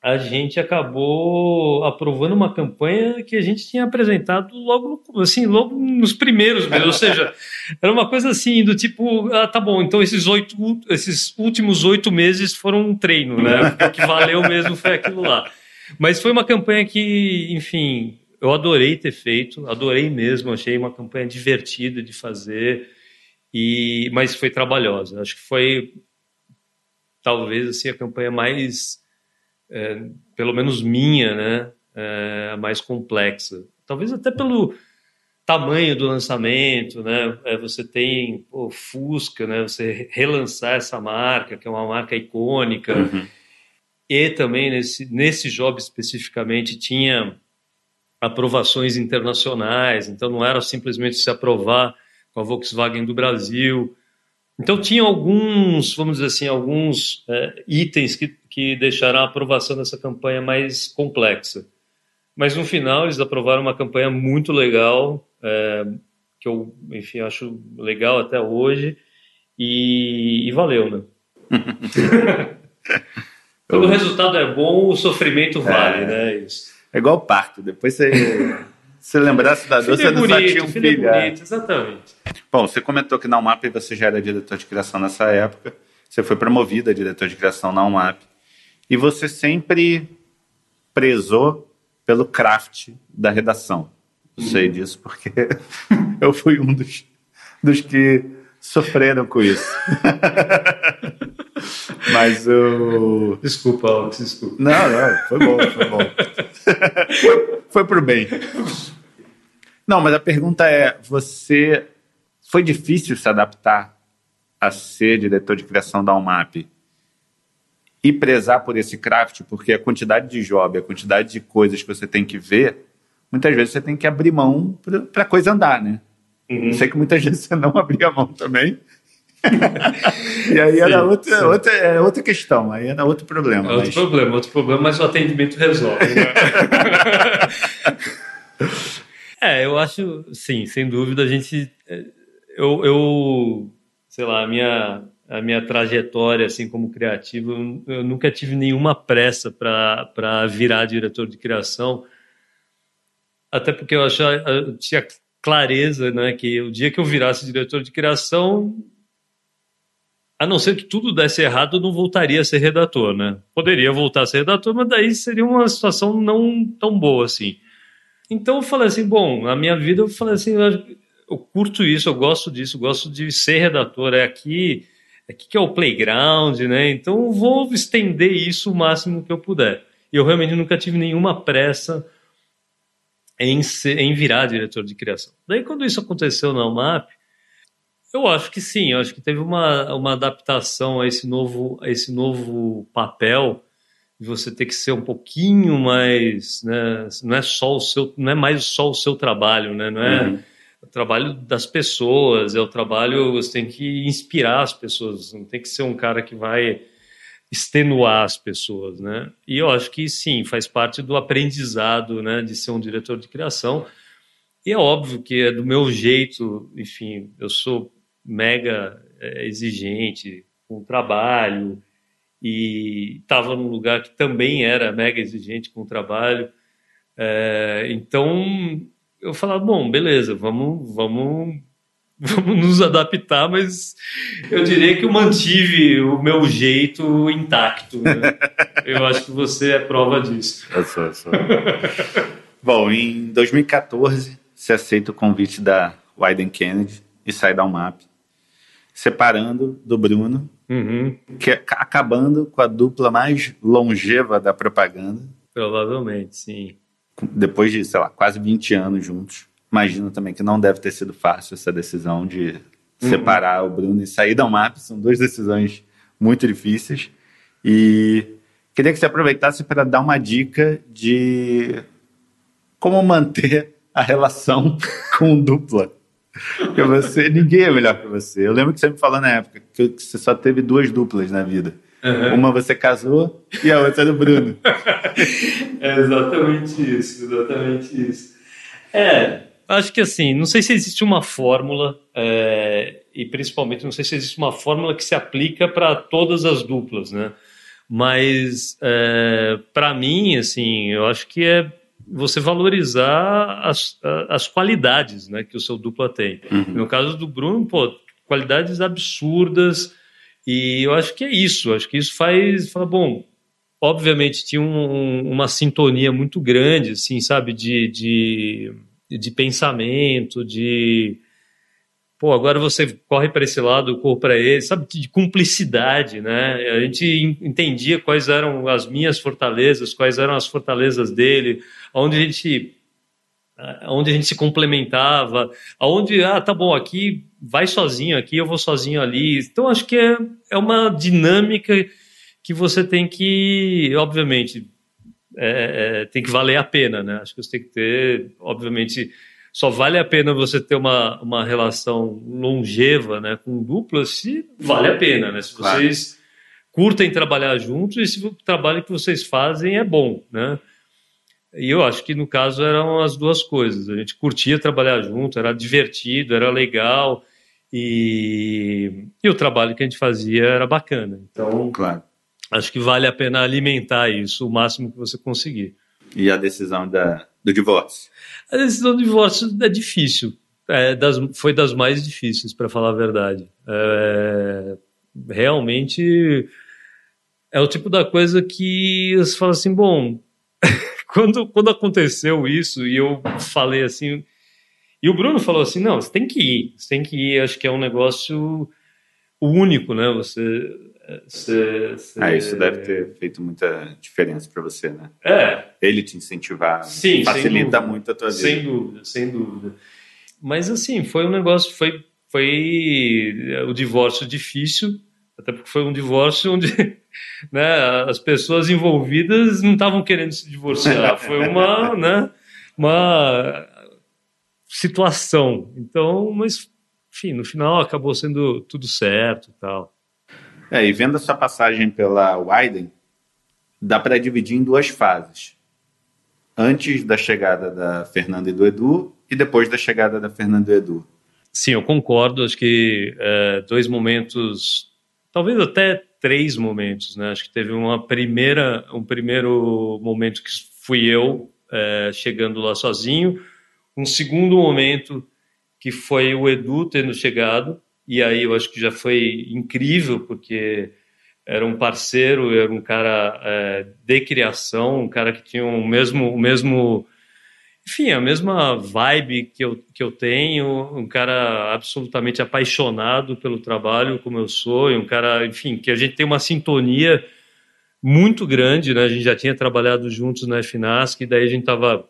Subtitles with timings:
[0.03, 6.13] a gente acabou aprovando uma campanha que a gente tinha apresentado logo, assim, logo nos
[6.13, 7.35] primeiros meses, ou seja,
[7.83, 10.57] era uma coisa assim do tipo, ah, tá bom, então esses oito,
[10.89, 13.77] esses últimos oito meses foram um treino, né?
[13.89, 15.51] O que valeu mesmo foi aquilo lá.
[15.99, 21.27] Mas foi uma campanha que, enfim, eu adorei ter feito, adorei mesmo, achei uma campanha
[21.27, 22.89] divertida de fazer,
[23.53, 25.21] e mas foi trabalhosa.
[25.21, 25.95] Acho que foi
[27.23, 28.99] talvez assim a campanha mais,
[29.71, 30.03] é,
[30.37, 33.65] pelo menos minha, né, é, a mais complexa.
[33.87, 34.75] Talvez até pelo
[35.45, 37.39] tamanho do lançamento, né?
[37.45, 39.63] É, você tem o Fusca, né?
[39.63, 42.95] Você relançar essa marca, que é uma marca icônica.
[42.95, 43.27] Uhum
[44.09, 47.37] e também nesse, nesse job especificamente tinha
[48.21, 51.95] aprovações internacionais, então não era simplesmente se aprovar
[52.33, 53.95] com a Volkswagen do Brasil.
[54.59, 58.29] Então tinha alguns, vamos dizer assim, alguns é, itens que,
[58.59, 61.65] que deixaram a aprovação dessa campanha mais complexa.
[62.35, 65.87] Mas no final eles aprovaram uma campanha muito legal, é,
[66.41, 68.99] que eu, enfim, acho legal até hoje,
[69.57, 71.03] e, e valeu, né?
[73.69, 76.37] Quando o resultado é bom, o sofrimento vale, é, né?
[76.39, 76.75] Isso.
[76.93, 77.63] É igual parto.
[77.63, 78.59] Depois você,
[78.99, 80.97] se lembrasse da dor, você não bonito, tinha um filho.
[80.97, 82.17] filho é bonito, exatamente.
[82.51, 85.77] Bom, você comentou que na UMAP você já era diretor de criação nessa época.
[86.11, 88.27] Você foi promovido a diretor de criação na UMAP.
[88.89, 90.09] E você sempre
[90.95, 91.71] prezou
[92.07, 93.91] pelo craft da redação.
[94.37, 95.31] Eu sei disso porque
[96.21, 97.05] eu fui um dos,
[97.63, 98.25] dos que
[98.61, 99.69] sofreram com isso.
[102.13, 103.39] Mas o.
[103.43, 104.57] Desculpa, Alex, desculpa.
[104.59, 105.99] Não, não, foi bom, foi bom.
[107.21, 108.29] foi, foi pro bem.
[109.87, 111.87] Não, mas a pergunta é: você.
[112.51, 113.95] Foi difícil se adaptar
[114.61, 116.67] a ser diretor de criação da UMAP
[118.03, 121.89] e prezar por esse craft, porque a quantidade de job, a quantidade de coisas que
[121.89, 122.87] você tem que ver,
[123.31, 124.79] muitas vezes você tem que abrir mão
[125.13, 126.01] para a coisa andar, né?
[126.51, 126.73] Uhum.
[126.73, 128.79] Sei que muitas vezes você não abria mão também.
[130.53, 131.45] e aí era sim, outra, sim.
[131.45, 133.69] outra, é outra questão, aí era outro problema.
[133.69, 133.95] É outro mas...
[133.95, 136.07] problema, outro problema, mas o atendimento resolve.
[136.07, 136.33] Né?
[139.41, 141.71] é, eu acho, sim, sem dúvida, a gente.
[141.87, 142.05] É,
[142.57, 143.71] eu, eu
[144.09, 148.95] sei lá, a minha, a minha trajetória assim como criativo, eu, eu nunca tive nenhuma
[148.95, 152.07] pressa para virar diretor de criação,
[153.53, 155.07] até porque eu, achava, eu tinha
[155.43, 158.75] clareza né, que o dia que eu virasse diretor de criação,
[160.41, 163.39] a não ser que tudo desse errado, eu não voltaria a ser redator, né?
[163.55, 167.59] Poderia voltar a ser redator, mas daí seria uma situação não tão boa assim.
[168.31, 170.55] Então eu falei assim, bom, na minha vida eu falei assim,
[171.29, 174.87] eu curto isso, eu gosto disso, eu gosto de ser redator, é aqui,
[175.29, 176.91] aqui que é o playground, né?
[176.91, 179.85] Então vou estender isso o máximo que eu puder.
[180.13, 182.07] E eu realmente nunca tive nenhuma pressa
[183.39, 185.33] em, ser, em virar diretor de criação.
[185.47, 187.11] Daí, quando isso aconteceu na UMAP,
[188.13, 191.91] eu acho que sim, eu acho que teve uma, uma adaptação a esse novo, a
[191.91, 193.63] esse novo papel
[194.19, 198.33] de você ter que ser um pouquinho mais, né, não é só o seu, não
[198.33, 200.43] é mais só o seu trabalho, né, não é uhum.
[200.83, 205.61] O trabalho das pessoas, é o trabalho, você tem que inspirar as pessoas, não tem
[205.61, 206.83] que ser um cara que vai
[207.51, 209.33] extenuar as pessoas, né?
[209.47, 213.29] E eu acho que sim, faz parte do aprendizado, né, de ser um diretor de
[213.29, 213.87] criação.
[214.65, 217.93] E é óbvio que é do meu jeito, enfim, eu sou
[218.25, 221.83] mega é, exigente com o trabalho
[222.43, 226.53] e estava num lugar que também era mega exigente com o trabalho.
[227.17, 228.87] É, então
[229.21, 231.61] eu falava, bom, beleza, vamos, vamos
[232.19, 233.95] vamos nos adaptar, mas
[234.51, 237.99] eu diria que eu mantive o meu jeito intacto.
[237.99, 238.37] Né?
[238.85, 240.67] eu acho que você é prova disso.
[240.75, 241.33] Eu sou, eu sou.
[242.61, 248.01] Bom, em 2014, você aceita o convite da Wyden Kennedy e sai da UMAP,
[248.93, 251.17] separando do Bruno, uhum.
[251.39, 255.23] que é, acabando com a dupla mais longeva da propaganda.
[255.55, 256.77] Provavelmente, sim.
[257.23, 261.13] Depois de, sei lá, quase 20 anos juntos imagino também que não deve ter sido
[261.13, 262.61] fácil essa decisão de
[263.03, 263.09] uhum.
[263.09, 264.79] separar o Bruno e sair da UMAP.
[264.79, 265.85] São duas decisões
[266.19, 267.11] muito difíceis.
[267.65, 268.27] E
[268.75, 271.83] queria que você aproveitasse para dar uma dica de
[272.81, 274.79] como manter a relação
[275.19, 275.93] com dupla.
[276.57, 278.47] Porque você, ninguém é melhor que você.
[278.47, 281.43] Eu lembro que você me falou na época que você só teve duas duplas na
[281.43, 281.75] vida.
[282.03, 282.35] Uhum.
[282.35, 284.57] Uma você casou e a outra é do Bruno.
[285.81, 288.39] é exatamente isso, exatamente isso.
[288.93, 294.03] É, Acho que assim, não sei se existe uma fórmula, é, e principalmente não sei
[294.03, 297.33] se existe uma fórmula que se aplica para todas as duplas, né?
[297.87, 301.71] Mas é, para mim, assim, eu acho que é
[302.11, 303.99] você valorizar as,
[304.31, 306.41] as qualidades né, que o seu dupla tem.
[306.51, 306.65] Uhum.
[306.69, 307.95] No caso do Bruno, pô,
[308.25, 309.95] qualidades absurdas,
[310.51, 313.25] e eu acho que é isso, acho que isso faz, fala, bom,
[313.81, 318.75] obviamente tinha um, uma sintonia muito grande, assim, sabe, de, de
[319.11, 321.17] de pensamento, de
[322.19, 326.55] pô, agora você corre para esse lado, eu corro para ele, sabe, de cumplicidade, né?
[326.73, 331.63] A gente entendia quais eram as minhas fortalezas, quais eram as fortalezas dele,
[331.95, 332.75] onde a gente
[333.89, 338.59] onde a gente se complementava, aonde, ah, tá bom, aqui vai sozinho, aqui eu vou
[338.59, 339.39] sozinho ali.
[339.39, 340.17] Então acho que é,
[340.51, 341.75] é uma dinâmica
[342.43, 344.71] que você tem que, obviamente,
[345.37, 347.19] é, é, tem que valer a pena, né?
[347.21, 349.11] Acho que você tem que ter, obviamente,
[349.53, 354.89] só vale a pena você ter uma, uma relação longeva, né, com duplas, se vale
[354.89, 355.43] a pena, né?
[355.43, 356.23] Se vocês claro.
[356.73, 360.59] curtem trabalhar juntos e se o trabalho que vocês fazem é bom, né?
[361.55, 363.89] E eu acho que no caso eram as duas coisas.
[363.89, 367.25] A gente curtia trabalhar junto, era divertido, era legal
[367.73, 371.21] e, e o trabalho que a gente fazia era bacana.
[371.31, 372.03] Então, claro
[372.51, 375.77] acho que vale a pena alimentar isso o máximo que você conseguir.
[376.17, 378.11] E a decisão da, do divórcio?
[378.51, 380.33] A decisão do divórcio é difícil.
[380.67, 383.51] É das, foi das mais difíceis, para falar a verdade.
[383.67, 384.77] É,
[385.31, 386.49] realmente
[387.51, 390.21] é o tipo da coisa que você fala assim, bom,
[391.09, 394.25] quando, quando aconteceu isso e eu falei assim,
[395.03, 397.59] e o Bruno falou assim, não, você tem que ir, você tem que ir, acho
[397.59, 398.69] que é um negócio
[399.41, 400.13] único, né?
[400.13, 400.77] Você,
[401.27, 402.23] você, você...
[402.23, 405.11] Ah, isso deve ter feito muita diferença para você, né?
[405.25, 405.65] É.
[405.81, 408.41] Ele te incentivar, Sim, facilita muito a tua vida.
[408.41, 409.75] Sem dúvida, sem dúvida.
[410.43, 413.35] Mas assim, foi um negócio, foi, foi
[413.67, 415.01] o divórcio difícil,
[415.39, 416.69] até porque foi um divórcio onde
[417.53, 421.17] né, as pessoas envolvidas não estavam querendo se divorciar.
[421.21, 422.31] Foi uma, né,
[422.77, 423.67] uma
[424.67, 425.73] situação.
[425.77, 426.69] Então, mas,
[427.15, 429.95] enfim, no final acabou sendo tudo certo e tal.
[430.71, 432.93] É, e vendo a sua passagem pela Wyden,
[433.81, 435.57] dá para dividir em duas fases.
[436.57, 440.81] Antes da chegada da Fernanda e do Edu e depois da chegada da Fernanda e
[440.81, 441.07] do Edu.
[441.53, 442.45] Sim, eu concordo.
[442.45, 444.88] Acho que é, dois momentos,
[445.33, 447.31] talvez até três momentos, né?
[447.31, 450.51] Acho que teve uma primeira, um primeiro momento que
[450.83, 453.43] fui eu é, chegando lá sozinho,
[453.97, 455.27] um segundo momento
[455.81, 460.93] que foi o Edu tendo chegado e aí eu acho que já foi incrível porque
[461.47, 466.33] era um parceiro, era um cara é, de criação, um cara que tinha o mesmo,
[466.33, 467.07] o mesmo
[467.89, 474.19] enfim, a mesma vibe que eu, que eu tenho, um cara absolutamente apaixonado pelo trabalho,
[474.19, 477.25] como eu sou, e um cara, enfim, que a gente tem uma sintonia
[478.03, 479.05] muito grande, né?
[479.05, 482.07] A gente já tinha trabalhado juntos na FNASC, e daí a gente estava,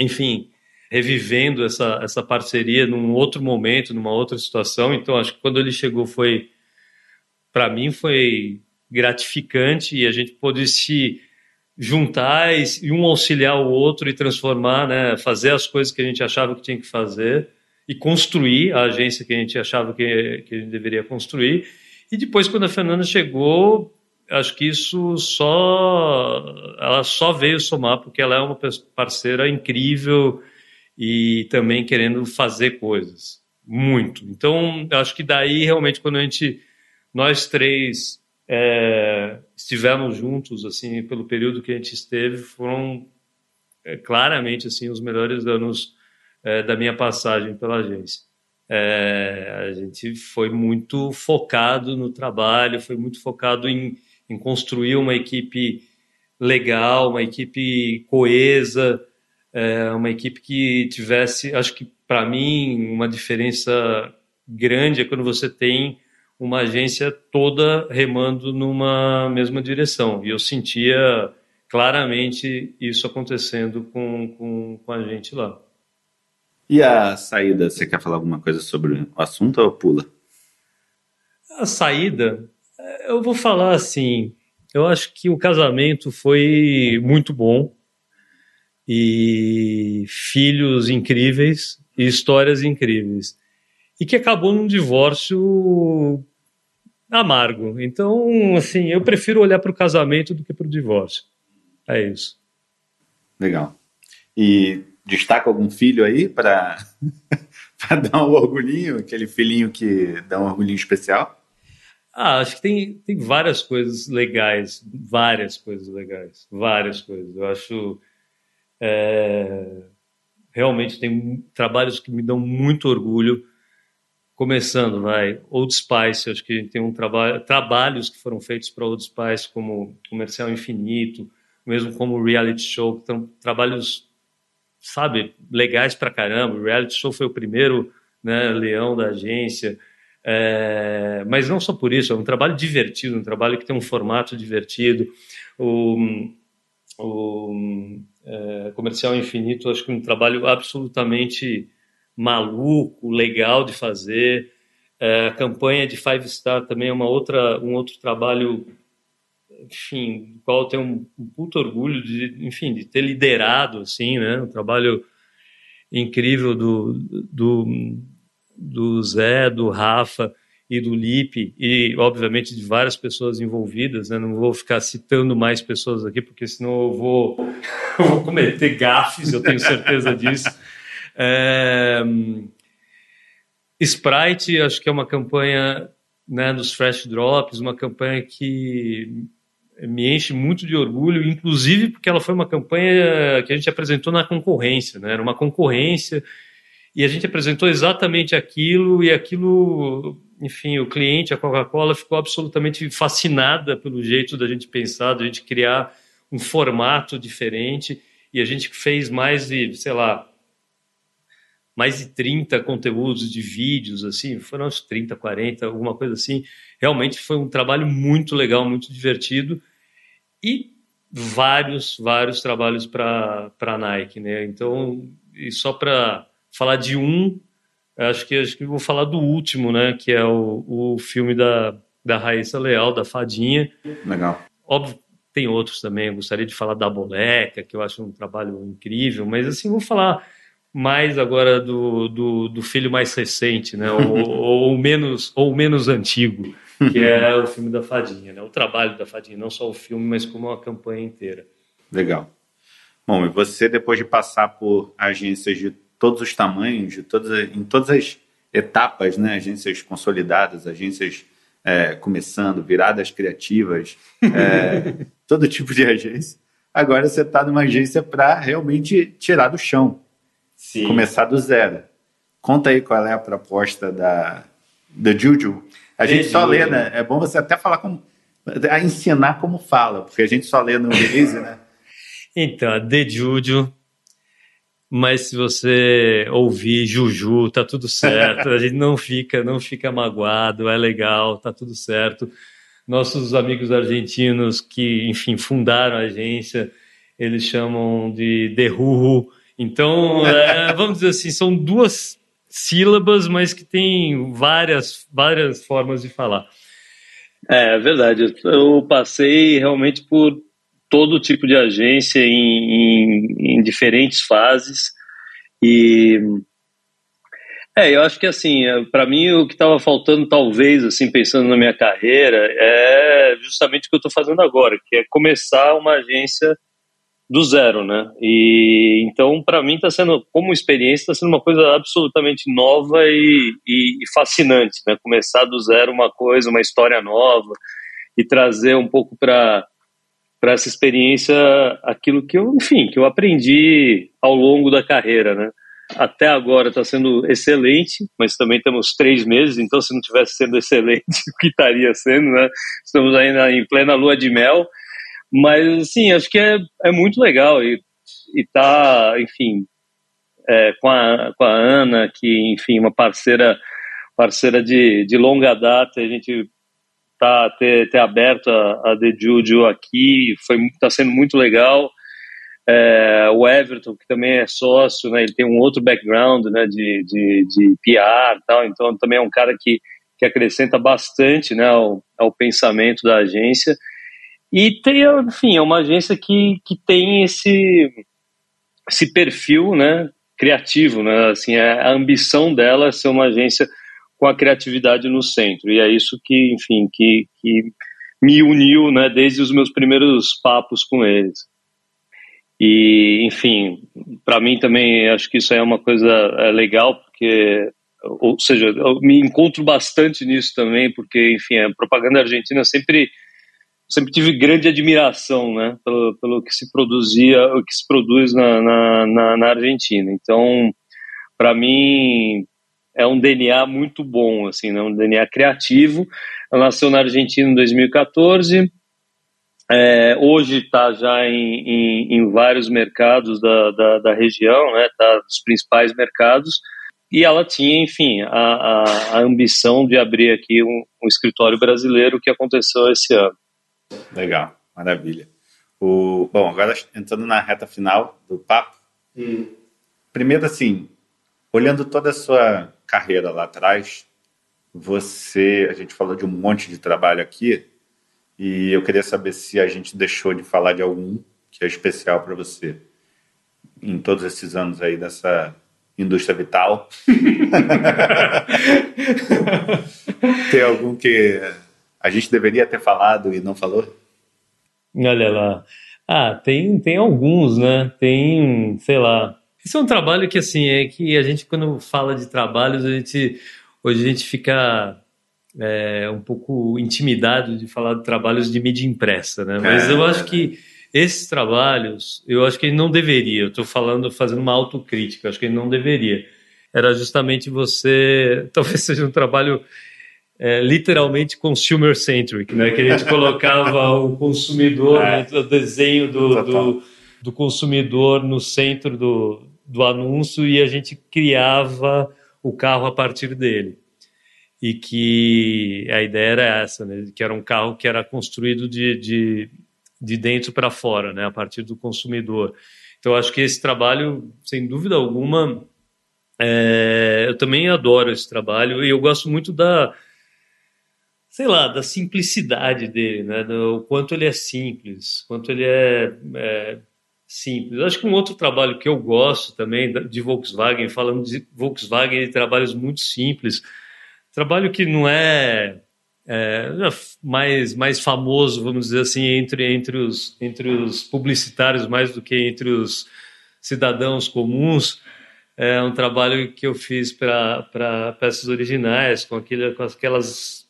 [0.00, 0.50] enfim,
[0.90, 4.92] revivendo essa, essa parceria num outro momento, numa outra situação.
[4.92, 6.50] Então, acho que quando ele chegou foi,
[7.52, 11.20] para mim, foi gratificante e a gente pôde se
[11.78, 16.22] juntar e um auxiliar o outro e transformar, né, fazer as coisas que a gente
[16.24, 17.50] achava que tinha que fazer
[17.88, 21.68] e construir a agência que a gente achava que, que a gente deveria construir.
[22.10, 23.94] E depois, quando a Fernanda chegou,
[24.28, 26.44] acho que isso só
[26.78, 28.58] ela só veio somar porque ela é uma
[28.94, 30.42] parceira incrível
[30.98, 34.24] e também querendo fazer coisas muito.
[34.24, 36.60] Então, acho que daí realmente quando a gente
[37.14, 38.17] nós três
[38.48, 43.06] é, estivemos juntos assim pelo período que a gente esteve foram
[43.84, 45.94] é, claramente assim os melhores anos
[46.42, 48.22] é, da minha passagem pela agência.
[48.70, 53.96] É, a gente foi muito focado no trabalho foi muito focado em,
[54.28, 55.82] em construir uma equipe
[56.38, 59.02] legal uma equipe coesa
[59.52, 64.14] é, uma equipe que tivesse acho que para mim uma diferença
[64.46, 65.98] grande é quando você tem
[66.38, 70.24] uma agência toda remando numa mesma direção.
[70.24, 71.32] E eu sentia
[71.68, 75.60] claramente isso acontecendo com, com, com a gente lá.
[76.68, 80.04] E a saída, você quer falar alguma coisa sobre o assunto ou pula?
[81.58, 82.48] A saída,
[83.06, 84.34] eu vou falar assim,
[84.72, 87.74] eu acho que o casamento foi muito bom
[88.86, 93.36] e filhos incríveis e histórias incríveis
[94.00, 96.24] e que acabou num divórcio
[97.10, 97.80] amargo.
[97.80, 101.24] Então, assim, eu prefiro olhar para o casamento do que para o divórcio.
[101.86, 102.38] É isso.
[103.40, 103.74] Legal.
[104.36, 106.76] E destaca algum filho aí para
[108.10, 111.34] dar um orgulhinho, aquele filhinho que dá um orgulhinho especial?
[112.12, 117.34] Ah, acho que tem, tem várias coisas legais, várias coisas legais, várias coisas.
[117.34, 118.00] Eu acho
[118.80, 119.82] é,
[120.52, 123.44] realmente tem trabalhos que me dão muito orgulho
[124.38, 129.02] começando, vai, Old Spice, acho que tem um trabalho, trabalhos que foram feitos para Old
[129.02, 131.28] Spice, como Comercial Infinito,
[131.66, 134.08] mesmo como Reality Show, então, trabalhos,
[134.78, 136.54] sabe, legais pra caramba.
[136.54, 139.76] O Reality Show foi o primeiro né, leão da agência,
[140.22, 143.80] é, mas não só por isso, é um trabalho divertido, um trabalho que tem um
[143.80, 145.04] formato divertido.
[145.58, 145.96] O,
[146.96, 151.68] o é, Comercial Infinito, acho que é um trabalho absolutamente
[152.18, 154.52] maluco, legal de fazer.
[154.98, 158.66] É, a campanha de Five Star também é uma outra, um outro trabalho,
[159.70, 164.18] enfim, do qual eu tenho um, um puto orgulho de, enfim, de ter liderado, assim,
[164.18, 164.42] né?
[164.42, 165.04] Um trabalho
[165.92, 166.92] incrível do,
[167.32, 167.66] do,
[168.56, 170.34] do Zé, do Rafa
[170.68, 174.10] e do Lipe e, obviamente, de várias pessoas envolvidas.
[174.10, 174.18] Né?
[174.18, 177.36] Não vou ficar citando mais pessoas aqui, porque senão eu vou,
[177.98, 180.48] eu vou cometer gafes, eu tenho certeza disso.
[181.18, 182.02] É,
[183.80, 185.88] Sprite, acho que é uma campanha
[186.26, 189.26] né, dos Fresh Drops, uma campanha que
[189.82, 194.12] me enche muito de orgulho, inclusive porque ela foi uma campanha que a gente apresentou
[194.12, 195.12] na concorrência, né?
[195.12, 196.22] era uma concorrência
[196.94, 202.88] e a gente apresentou exatamente aquilo e aquilo enfim, o cliente, a Coca-Cola, ficou absolutamente
[202.90, 205.92] fascinada pelo jeito da gente pensar, da gente criar
[206.30, 208.00] um formato diferente.
[208.32, 210.27] E a gente fez mais de, sei lá,
[211.78, 216.42] mais de 30 conteúdos de vídeos, assim, foram uns 30, 40, alguma coisa assim.
[216.80, 219.62] Realmente foi um trabalho muito legal, muito divertido.
[220.42, 220.72] E
[221.08, 224.44] vários, vários trabalhos para a Nike, né?
[224.44, 227.38] Então, e só para falar de um,
[227.96, 229.92] acho que acho que vou falar do último, né?
[229.92, 233.70] Que é o, o filme da, da Raíssa Leal, da Fadinha.
[234.04, 234.42] Legal.
[234.66, 234.98] Óbvio,
[235.32, 236.08] tem outros também.
[236.08, 239.78] Eu gostaria de falar da Boleca, que eu acho um trabalho incrível, mas assim, vou
[239.78, 240.26] falar
[240.72, 243.90] mais agora do, do, do filho mais recente, né?
[243.92, 246.54] ou, ou, menos, ou menos antigo,
[246.92, 248.42] que é o filme da Fadinha, né?
[248.42, 251.46] O trabalho da Fadinha, não só o filme, mas como a campanha inteira.
[251.90, 252.30] Legal.
[253.06, 257.64] Bom, e você, depois de passar por agências de todos os tamanhos, de todas, em
[257.64, 258.18] todas as
[258.52, 259.36] etapas, né?
[259.36, 261.24] agências consolidadas, agências
[261.64, 266.38] é, começando, viradas criativas, é, todo tipo de agência.
[266.72, 270.00] Agora você está numa agência para realmente tirar do chão,
[270.58, 270.88] Sim.
[270.88, 271.84] começar do zero.
[272.42, 274.42] Conta aí qual é a proposta da,
[274.90, 275.62] da Juju.
[275.96, 276.90] A gente só lê, né?
[276.92, 278.02] É bom você até falar como.
[278.68, 281.58] A ensinar como fala, porque a gente só lê no release, né?
[282.36, 283.72] Então, The Juju.
[284.90, 288.48] Mas se você ouvir Juju, tá tudo certo.
[288.48, 292.30] A gente não fica, não fica magoado, é legal, tá tudo certo.
[292.86, 296.70] Nossos amigos argentinos que, enfim, fundaram a agência,
[297.18, 299.28] eles chamam de Derrujo.
[299.58, 306.08] Então, é, vamos dizer assim, são duas sílabas, mas que tem várias, várias formas de
[306.08, 306.46] falar.
[307.50, 308.34] É, é verdade.
[308.44, 310.40] Eu passei realmente por
[310.88, 314.92] todo tipo de agência em, em, em diferentes fases
[315.62, 316.18] e
[317.76, 321.48] é, eu acho que assim, é, para mim o que estava faltando talvez assim pensando
[321.48, 325.92] na minha carreira é justamente o que eu estou fazendo agora, que é começar uma
[325.92, 326.56] agência
[327.28, 328.10] do zero, né?
[328.20, 333.52] E então para mim está sendo como experiência está sendo uma coisa absolutamente nova e,
[333.66, 334.96] e, e fascinante, né?
[335.02, 337.52] Começar do zero uma coisa, uma história nova
[338.16, 339.66] e trazer um pouco para
[340.40, 341.36] para essa experiência
[341.82, 345.50] aquilo que eu, enfim, que eu aprendi ao longo da carreira, né?
[345.96, 350.56] Até agora está sendo excelente, mas também temos três meses, então se não tivesse sendo
[350.58, 352.48] excelente, o que estaria sendo, né?
[352.84, 354.66] Estamos ainda em plena lua de mel,
[355.32, 357.80] mas assim, acho que é, é muito legal e,
[358.34, 359.66] e tá, enfim,
[360.48, 363.58] é, com, a, com a Ana, que, enfim, uma parceira
[364.16, 366.50] parceira de, de longa data, a gente
[367.20, 371.88] tá, ter, ter aberto a, a The Juju aqui, foi está sendo muito legal.
[372.68, 377.04] É, o Everton, que também é sócio, né, ele tem um outro background né, de,
[377.06, 379.78] de, de PR tal, então também é um cara que,
[380.18, 383.74] que acrescenta bastante né, ao, ao pensamento da agência.
[384.52, 387.90] E tem, enfim, é uma agência que, que tem esse,
[388.90, 393.68] esse perfil né, criativo, né, assim, é, a ambição dela é ser uma agência
[394.16, 395.70] com a criatividade no centro.
[395.70, 397.62] E é isso que, enfim, que, que
[398.22, 401.40] me uniu, né, desde os meus primeiros papos com eles.
[402.60, 403.78] E, enfim,
[404.24, 407.70] para mim também acho que isso é uma coisa é, legal, porque,
[408.02, 413.08] ou seja, eu me encontro bastante nisso também, porque, enfim, a propaganda argentina sempre
[413.88, 418.60] sempre tive grande admiração, né, pelo, pelo que se produzia, o que se produz na,
[418.60, 420.12] na, na, na Argentina.
[420.12, 420.70] Então,
[421.36, 422.44] para mim,
[422.96, 424.82] é um DNA muito bom, assim, né?
[424.82, 426.04] um DNA criativo.
[426.52, 428.70] Ela nasceu na Argentina em 2014.
[429.70, 434.88] É, hoje está já em, em, em, vários mercados da, da, da região, né?
[434.98, 436.60] Tá nos principais mercados.
[437.12, 442.20] E ela tinha, enfim, a, a, a ambição de abrir aqui um, um, escritório brasileiro
[442.20, 443.36] que aconteceu esse ano.
[444.12, 445.28] Legal, maravilha.
[445.80, 448.76] O, bom, agora entrando na reta final do papo.
[449.16, 449.54] Hum.
[450.12, 450.88] Primeiro, assim,
[451.52, 454.06] olhando toda a sua carreira lá atrás,
[454.74, 457.66] você, a gente falou de um monte de trabalho aqui,
[458.38, 461.18] e eu queria saber se a gente deixou de falar de algum
[461.50, 462.76] que é especial para você
[463.80, 465.54] em todos esses anos aí dessa
[465.96, 466.88] indústria vital.
[470.50, 471.40] Tem algum que
[472.00, 473.96] a gente deveria ter falado e não falou?
[474.94, 475.64] Olha lá.
[476.06, 477.92] Ah, tem, tem alguns, né?
[477.98, 482.14] Tem, sei lá, esse é um trabalho que, assim, é que a gente, quando fala
[482.14, 483.38] de trabalhos, a gente,
[483.82, 484.98] hoje a gente fica
[485.58, 489.58] é, um pouco intimidado de falar de trabalhos de mídia impressa, né?
[489.58, 490.58] Mas é, eu acho que
[490.94, 493.42] esses trabalhos, eu acho que ele não deveria.
[493.42, 496.24] Eu estou falando, fazendo uma autocrítica, acho que ele não deveria.
[496.72, 499.62] Era justamente você, talvez seja um trabalho
[500.38, 502.70] é, literalmente consumer centric, né?
[502.70, 505.22] Que a gente colocava o consumidor, é.
[505.22, 505.38] né?
[505.38, 506.82] o desenho do, do,
[507.22, 512.08] do, consumidor no centro do, do anúncio e a gente criava
[512.40, 513.78] o carro a partir dele.
[514.62, 517.10] E que a ideia era essa, né?
[517.14, 519.50] Que era um carro que era construído de, de,
[520.00, 521.26] de dentro para fora, né?
[521.26, 522.54] A partir do consumidor.
[523.00, 525.64] Então, acho que esse trabalho, sem dúvida alguma,
[526.40, 529.94] é, eu também adoro esse trabalho e eu gosto muito da,
[531.28, 533.44] sei lá, da simplicidade dele, né?
[533.44, 536.78] Do quanto ele é simples, quanto ele é, é
[537.26, 537.80] simples.
[537.80, 542.32] Acho que um outro trabalho que eu gosto também de Volkswagen, falando de Volkswagen, de
[542.32, 543.62] trabalhos muito simples,
[544.32, 545.80] trabalho que não é,
[546.26, 546.70] é,
[547.22, 552.36] mais mais famoso, vamos dizer assim, entre entre os entre os publicitários mais do que
[552.36, 553.06] entre os
[553.60, 555.00] cidadãos comuns.
[555.56, 560.67] É um trabalho que eu fiz para peças originais, com, aquele, com aquelas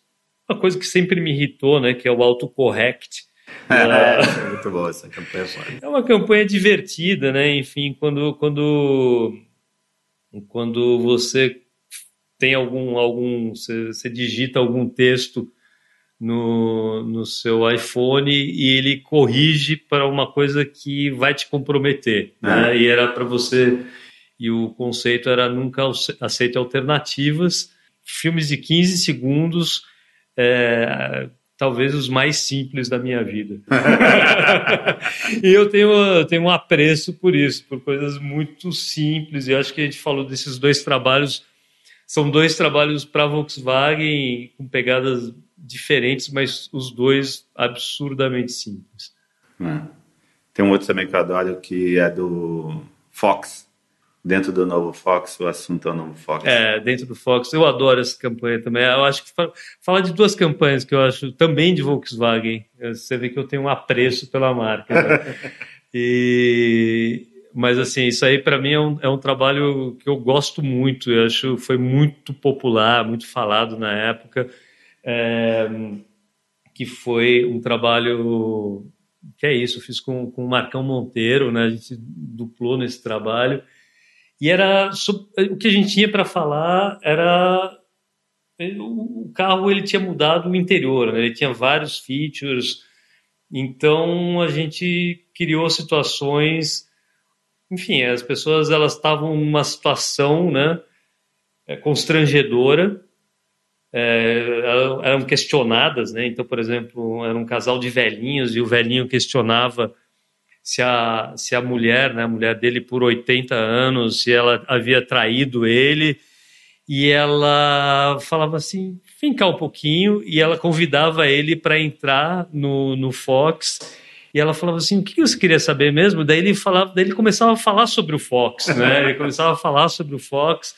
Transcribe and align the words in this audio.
uma 0.48 0.58
coisa 0.58 0.78
que 0.78 0.86
sempre 0.86 1.20
me 1.20 1.32
irritou, 1.32 1.80
né, 1.80 1.94
que 1.94 2.08
é 2.08 2.12
o 2.12 2.22
autocorrect. 2.22 3.26
É, 3.70 4.20
é 4.20 4.48
muito 4.50 4.70
boa 4.70 4.90
essa 4.90 5.08
campanha. 5.08 5.46
É 5.80 5.88
uma 5.88 6.02
campanha 6.02 6.44
divertida, 6.44 7.32
né? 7.32 7.54
Enfim, 7.54 7.96
quando 7.98 8.34
quando 8.34 9.38
quando 10.48 10.98
você 11.00 11.62
tem 12.38 12.54
algum 12.54 12.98
algum 12.98 13.54
você, 13.54 13.86
você 13.86 14.10
digita 14.10 14.58
algum 14.58 14.86
texto 14.86 15.50
no, 16.20 17.02
no 17.04 17.24
seu 17.24 17.70
iPhone 17.70 18.30
e 18.30 18.76
ele 18.76 19.00
corrige 19.00 19.76
para 19.76 20.06
uma 20.06 20.30
coisa 20.30 20.64
que 20.64 21.10
vai 21.10 21.34
te 21.34 21.48
comprometer, 21.48 22.34
né? 22.42 22.72
É. 22.72 22.78
E 22.78 22.86
era 22.86 23.08
para 23.08 23.24
você 23.24 23.84
e 24.38 24.50
o 24.50 24.70
conceito 24.70 25.28
era 25.28 25.48
nunca 25.48 25.82
aceite 26.20 26.56
alternativas. 26.56 27.72
Filmes 28.04 28.48
de 28.48 28.56
15 28.56 28.98
segundos 28.98 29.82
é, 30.40 31.28
talvez 31.56 31.92
os 31.92 32.08
mais 32.08 32.36
simples 32.36 32.88
da 32.88 32.96
minha 32.96 33.24
vida. 33.24 33.60
e 35.42 35.48
eu 35.48 35.68
tenho, 35.68 35.90
eu 35.90 36.24
tenho 36.24 36.42
um 36.42 36.50
apreço 36.50 37.12
por 37.12 37.34
isso, 37.34 37.64
por 37.64 37.80
coisas 37.80 38.18
muito 38.18 38.70
simples. 38.70 39.48
E 39.48 39.54
acho 39.54 39.74
que 39.74 39.80
a 39.80 39.84
gente 39.84 39.98
falou 39.98 40.24
desses 40.24 40.56
dois 40.56 40.84
trabalhos. 40.84 41.44
São 42.06 42.30
dois 42.30 42.56
trabalhos 42.56 43.04
para 43.04 43.26
Volkswagen 43.26 44.52
com 44.56 44.66
pegadas 44.68 45.34
diferentes, 45.58 46.28
mas 46.28 46.70
os 46.72 46.92
dois 46.92 47.44
absurdamente 47.54 48.52
simples. 48.52 49.12
É. 49.60 49.80
Tem 50.54 50.64
um 50.64 50.70
outro 50.70 50.86
também 50.86 51.06
que 51.06 51.14
eu 51.14 51.20
adoro 51.20 51.60
que 51.60 51.98
é 51.98 52.08
do 52.08 52.82
Fox, 53.10 53.67
dentro 54.28 54.52
do 54.52 54.66
novo 54.66 54.92
Fox, 54.92 55.40
o 55.40 55.46
assunto 55.46 55.88
é 55.88 55.90
o 55.90 55.94
novo 55.94 56.14
Fox. 56.14 56.44
É, 56.44 56.78
dentro 56.78 57.06
do 57.06 57.14
Fox. 57.14 57.50
Eu 57.50 57.64
adoro 57.64 57.98
essa 57.98 58.16
campanha 58.16 58.60
também. 58.60 58.84
Eu 58.84 59.04
acho 59.04 59.24
que 59.24 59.32
falar 59.80 60.02
de 60.02 60.12
duas 60.12 60.34
campanhas 60.34 60.84
que 60.84 60.94
eu 60.94 61.00
acho 61.00 61.32
também 61.32 61.74
de 61.74 61.80
Volkswagen. 61.80 62.66
Você 62.78 63.16
vê 63.16 63.30
que 63.30 63.38
eu 63.38 63.48
tenho 63.48 63.62
um 63.62 63.68
apreço 63.68 64.30
pela 64.30 64.52
marca. 64.52 64.94
Né? 64.94 65.34
e 65.94 67.26
mas 67.54 67.78
assim, 67.78 68.06
isso 68.06 68.24
aí 68.26 68.38
para 68.38 68.58
mim 68.58 68.72
é 68.72 68.78
um, 68.78 68.98
é 69.00 69.08
um 69.08 69.16
trabalho 69.16 69.96
que 69.98 70.08
eu 70.08 70.16
gosto 70.16 70.62
muito. 70.62 71.10
Eu 71.10 71.24
acho 71.24 71.56
foi 71.56 71.78
muito 71.78 72.34
popular, 72.34 73.04
muito 73.04 73.26
falado 73.26 73.78
na 73.78 73.92
época. 73.92 74.46
É, 75.02 75.70
que 76.74 76.84
foi 76.84 77.46
um 77.46 77.60
trabalho 77.62 78.86
que 79.38 79.46
é 79.46 79.54
isso, 79.54 79.78
eu 79.78 79.82
fiz 79.82 79.98
com, 79.98 80.30
com 80.30 80.44
o 80.44 80.48
Marcão 80.48 80.82
Monteiro, 80.82 81.50
né? 81.50 81.64
A 81.64 81.70
gente 81.70 81.96
duplou 81.98 82.76
nesse 82.76 83.02
trabalho 83.02 83.62
e 84.40 84.48
era 84.48 84.90
o 85.50 85.56
que 85.56 85.68
a 85.68 85.70
gente 85.70 85.92
tinha 85.92 86.10
para 86.10 86.24
falar 86.24 86.98
era 87.02 87.76
o 88.78 89.30
carro 89.34 89.70
ele 89.70 89.82
tinha 89.82 90.00
mudado 90.00 90.50
o 90.50 90.56
interior, 90.56 91.12
né? 91.12 91.20
ele 91.20 91.34
tinha 91.34 91.52
vários 91.52 91.98
features, 91.98 92.82
então 93.52 94.40
a 94.40 94.48
gente 94.48 95.24
criou 95.34 95.70
situações, 95.70 96.88
enfim, 97.70 98.02
as 98.02 98.22
pessoas 98.22 98.70
elas 98.70 98.94
estavam 98.94 99.36
numa 99.36 99.62
situação, 99.62 100.50
né, 100.50 100.80
é, 101.66 101.76
constrangedora, 101.76 103.00
é, 103.92 104.60
eram 105.02 105.24
questionadas, 105.24 106.12
né? 106.12 106.26
Então, 106.26 106.44
por 106.44 106.58
exemplo, 106.58 107.24
era 107.24 107.36
um 107.36 107.46
casal 107.46 107.78
de 107.78 107.88
velhinhos 107.88 108.54
e 108.54 108.60
o 108.60 108.66
velhinho 108.66 109.08
questionava 109.08 109.94
se 110.68 110.82
a, 110.82 111.32
se 111.34 111.54
a 111.54 111.62
mulher, 111.62 112.12
né, 112.12 112.24
a 112.24 112.28
mulher 112.28 112.54
dele 112.54 112.78
por 112.78 113.02
80 113.02 113.54
anos, 113.54 114.22
se 114.22 114.30
ela 114.30 114.62
havia 114.68 115.00
traído 115.00 115.66
ele, 115.66 116.20
e 116.86 117.08
ela 117.08 118.18
falava 118.20 118.58
assim, 118.58 119.00
vem 119.18 119.32
cá 119.32 119.46
um 119.46 119.56
pouquinho, 119.56 120.22
e 120.22 120.42
ela 120.42 120.58
convidava 120.58 121.26
ele 121.26 121.56
para 121.56 121.80
entrar 121.80 122.46
no, 122.52 122.94
no 122.96 123.10
Fox, 123.12 123.78
e 124.34 124.38
ela 124.38 124.52
falava 124.52 124.76
assim, 124.76 124.98
o 124.98 125.02
que 125.02 125.22
você 125.22 125.38
queria 125.38 125.58
saber 125.58 125.90
mesmo? 125.90 126.22
Daí 126.22 126.36
ele 126.36 126.52
falava, 126.54 126.92
daí 126.94 127.06
ele 127.06 127.14
começava 127.14 127.52
a 127.52 127.56
falar 127.56 127.86
sobre 127.86 128.14
o 128.14 128.18
Fox, 128.18 128.66
né? 128.76 129.04
Ele 129.08 129.14
começava 129.14 129.54
a 129.54 129.56
falar 129.56 129.88
sobre 129.88 130.14
o 130.14 130.18
Fox, 130.18 130.74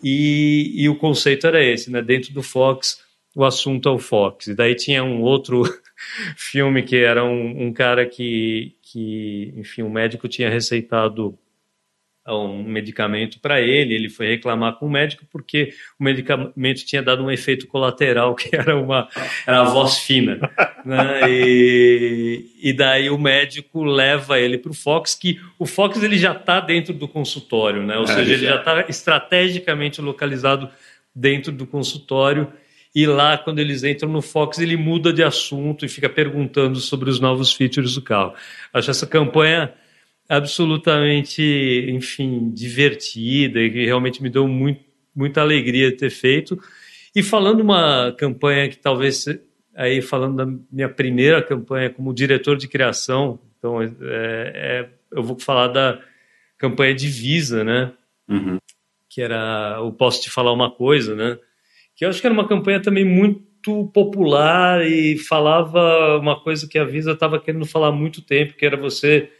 e, 0.00 0.70
e 0.72 0.88
o 0.88 0.94
conceito 0.94 1.48
era 1.48 1.60
esse, 1.60 1.90
né? 1.90 2.00
Dentro 2.00 2.32
do 2.32 2.44
Fox, 2.44 3.00
o 3.34 3.44
assunto 3.44 3.88
é 3.88 3.92
o 3.92 3.98
Fox. 3.98 4.46
E 4.46 4.54
daí 4.54 4.76
tinha 4.76 5.02
um 5.02 5.20
outro 5.20 5.64
filme 6.38 6.84
que 6.84 6.94
era 6.94 7.24
um, 7.24 7.66
um 7.66 7.72
cara 7.72 8.06
que, 8.06 8.75
que, 8.92 9.52
enfim, 9.56 9.82
o 9.82 9.90
médico 9.90 10.28
tinha 10.28 10.48
receitado 10.48 11.36
um 12.28 12.64
medicamento 12.64 13.38
para 13.38 13.60
ele, 13.60 13.94
ele 13.94 14.08
foi 14.08 14.26
reclamar 14.26 14.74
com 14.74 14.86
o 14.86 14.90
médico 14.90 15.24
porque 15.30 15.72
o 15.98 16.02
medicamento 16.02 16.84
tinha 16.84 17.00
dado 17.00 17.24
um 17.24 17.30
efeito 17.30 17.68
colateral 17.68 18.34
que 18.36 18.54
era 18.54 18.76
uma 18.76 19.08
era 19.46 19.60
a 19.60 19.64
voz 19.64 19.98
fina, 19.98 20.38
né? 20.84 21.20
e, 21.28 22.50
e 22.60 22.72
daí 22.72 23.10
o 23.10 23.18
médico 23.18 23.84
leva 23.84 24.40
ele 24.40 24.58
para 24.58 24.72
o 24.72 24.74
Fox 24.74 25.14
que 25.14 25.40
o 25.56 25.66
Fox 25.66 26.02
ele 26.02 26.18
já 26.18 26.32
está 26.32 26.58
dentro 26.58 26.92
do 26.92 27.06
consultório, 27.06 27.84
né? 27.84 27.96
Ou 27.96 28.04
é, 28.04 28.08
seja, 28.08 28.32
ele 28.32 28.44
já 28.44 28.56
está 28.56 28.86
estrategicamente 28.88 30.00
localizado 30.00 30.68
dentro 31.14 31.52
do 31.52 31.66
consultório 31.66 32.52
e 32.96 33.04
lá, 33.04 33.36
quando 33.36 33.58
eles 33.58 33.84
entram 33.84 34.10
no 34.10 34.22
Fox, 34.22 34.58
ele 34.58 34.74
muda 34.74 35.12
de 35.12 35.22
assunto 35.22 35.84
e 35.84 35.88
fica 35.88 36.08
perguntando 36.08 36.80
sobre 36.80 37.10
os 37.10 37.20
novos 37.20 37.52
features 37.52 37.94
do 37.94 38.00
carro. 38.00 38.32
Acho 38.72 38.90
essa 38.90 39.06
campanha 39.06 39.70
absolutamente, 40.26 41.42
enfim, 41.90 42.50
divertida 42.54 43.60
e 43.60 43.70
que 43.70 43.84
realmente 43.84 44.22
me 44.22 44.30
deu 44.30 44.48
muito, 44.48 44.80
muita 45.14 45.42
alegria 45.42 45.94
ter 45.94 46.08
feito. 46.08 46.58
E 47.14 47.22
falando 47.22 47.60
uma 47.60 48.14
campanha 48.16 48.66
que 48.66 48.78
talvez, 48.78 49.26
aí 49.74 50.00
falando 50.00 50.36
da 50.36 50.46
minha 50.72 50.88
primeira 50.88 51.42
campanha 51.42 51.90
como 51.90 52.14
diretor 52.14 52.56
de 52.56 52.66
criação, 52.66 53.38
então 53.58 53.82
é, 53.82 53.90
é, 54.00 54.88
eu 55.12 55.22
vou 55.22 55.38
falar 55.38 55.68
da 55.68 56.00
campanha 56.56 56.94
de 56.94 57.08
Visa, 57.08 57.62
né? 57.62 57.92
Uhum. 58.26 58.56
Que 59.06 59.20
era 59.20 59.82
o 59.82 59.92
Posso 59.92 60.22
Te 60.22 60.30
Falar 60.30 60.54
Uma 60.54 60.70
Coisa, 60.70 61.14
né? 61.14 61.38
Que 61.96 62.04
eu 62.04 62.10
acho 62.10 62.20
que 62.20 62.26
era 62.26 62.34
uma 62.34 62.46
campanha 62.46 62.80
também 62.80 63.04
muito 63.04 63.90
popular 63.92 64.86
e 64.86 65.16
falava 65.16 66.18
uma 66.18 66.38
coisa 66.38 66.68
que 66.68 66.78
a 66.78 66.84
Visa 66.84 67.12
estava 67.12 67.40
querendo 67.40 67.64
falar 67.64 67.88
há 67.88 67.92
muito 67.92 68.22
tempo, 68.22 68.54
que 68.54 68.66
era 68.66 68.76
você 68.76 69.30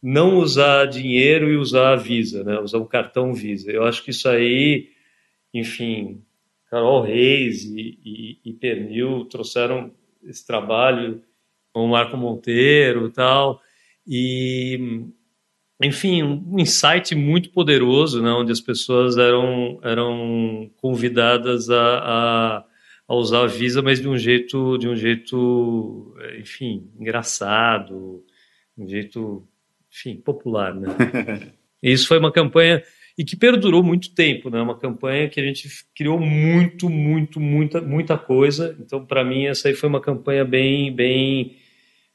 não 0.00 0.36
usar 0.38 0.84
dinheiro 0.84 1.50
e 1.50 1.56
usar 1.56 1.94
a 1.94 1.96
Visa, 1.96 2.44
né? 2.44 2.60
usar 2.60 2.78
o 2.78 2.86
cartão 2.86 3.32
Visa. 3.32 3.72
Eu 3.72 3.84
acho 3.84 4.04
que 4.04 4.10
isso 4.10 4.28
aí, 4.28 4.90
enfim, 5.52 6.22
Carol 6.70 7.00
Reis 7.00 7.64
e, 7.64 7.98
e, 8.04 8.38
e 8.44 8.52
Pernil 8.52 9.24
trouxeram 9.24 9.90
esse 10.22 10.46
trabalho 10.46 11.22
com 11.72 11.84
o 11.84 11.88
Marco 11.88 12.16
Monteiro 12.16 13.06
e 13.06 13.12
tal, 13.12 13.60
e 14.06 15.08
enfim, 15.82 16.22
um 16.22 16.58
insight 16.58 17.14
muito 17.14 17.50
poderoso, 17.50 18.22
né, 18.22 18.30
onde 18.30 18.50
as 18.50 18.60
pessoas 18.60 19.16
eram, 19.16 19.78
eram 19.82 20.70
convidadas 20.76 21.70
a, 21.70 21.98
a, 21.98 22.64
a, 23.06 23.14
usar 23.14 23.42
a 23.42 23.46
Visa, 23.46 23.80
mas 23.80 24.00
de 24.00 24.08
um 24.08 24.18
jeito, 24.18 24.76
de 24.76 24.88
um 24.88 24.96
jeito, 24.96 26.14
enfim, 26.38 26.90
engraçado, 26.98 28.24
um 28.76 28.88
jeito, 28.88 29.46
enfim, 29.90 30.16
popular, 30.16 30.74
né? 30.74 30.88
E 31.80 31.92
isso 31.92 32.08
foi 32.08 32.18
uma 32.18 32.32
campanha 32.32 32.82
e 33.18 33.24
que 33.24 33.36
perdurou 33.36 33.82
muito 33.82 34.14
tempo, 34.14 34.48
né? 34.48 34.60
Uma 34.60 34.78
campanha 34.78 35.28
que 35.28 35.40
a 35.40 35.44
gente 35.44 35.68
criou 35.94 36.20
muito, 36.20 36.88
muito, 36.88 37.40
muita, 37.40 37.80
muita 37.80 38.16
coisa. 38.16 38.76
Então, 38.80 39.04
para 39.04 39.24
mim, 39.24 39.46
essa 39.46 39.68
aí 39.68 39.74
foi 39.74 39.88
uma 39.88 40.00
campanha 40.00 40.44
bem, 40.44 40.94
bem, 40.94 41.56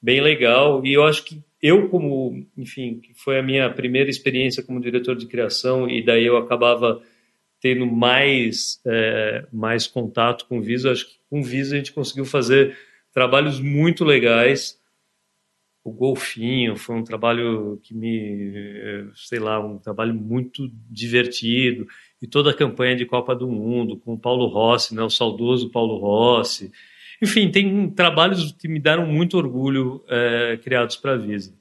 bem 0.02 0.22
legal. 0.22 0.86
E 0.86 0.94
eu 0.94 1.04
acho 1.04 1.26
que 1.26 1.42
eu, 1.64 1.90
como, 1.90 2.46
enfim, 2.56 3.02
foi 3.16 3.40
a 3.40 3.44
minha 3.44 3.70
primeira 3.72 4.10
experiência 4.10 4.62
como 4.62 4.80
diretor 4.80 5.16
de 5.16 5.26
criação 5.26 5.90
e 5.90 6.04
daí 6.04 6.26
eu 6.26 6.38
acabava 6.38 7.02
tendo 7.60 7.88
mais, 7.88 8.80
é, 8.86 9.48
mais 9.52 9.88
contato 9.88 10.46
com 10.46 10.60
o 10.60 10.62
Visa. 10.62 10.92
Acho 10.92 11.08
que 11.08 11.16
com 11.30 11.40
o 11.40 11.44
Visa 11.44 11.74
a 11.74 11.78
gente 11.78 11.94
conseguiu 11.94 12.26
fazer 12.26 12.78
trabalhos 13.12 13.60
muito 13.60 14.04
legais 14.04 14.80
o 15.84 15.92
golfinho 15.92 16.78
foi 16.78 16.96
um 16.96 17.04
trabalho 17.04 17.78
que 17.84 17.94
me, 17.94 19.12
sei 19.16 19.38
lá, 19.38 19.60
um 19.60 19.78
trabalho 19.78 20.14
muito 20.14 20.72
divertido 20.90 21.86
e 22.22 22.28
toda 22.28 22.52
a 22.52 22.56
campanha 22.56 22.96
de 22.96 23.06
Copa 23.06 23.36
do 23.36 23.50
Mundo 23.50 23.98
com 23.98 24.14
o 24.14 24.20
Paulo 24.20 24.48
Rossi, 24.48 24.96
né, 24.96 25.04
o 25.04 25.10
saudoso 25.10 25.70
Paulo 25.70 25.98
Rossi. 25.98 26.72
Enfim, 27.24 27.50
tem 27.50 27.90
trabalhos 27.90 28.52
que 28.52 28.68
me 28.68 28.82
deram 28.82 29.06
muito 29.06 29.38
orgulho 29.38 30.04
é, 30.10 30.60
criados 30.62 30.98
para 30.98 31.14
a 31.14 31.18
Visa. 31.18 31.54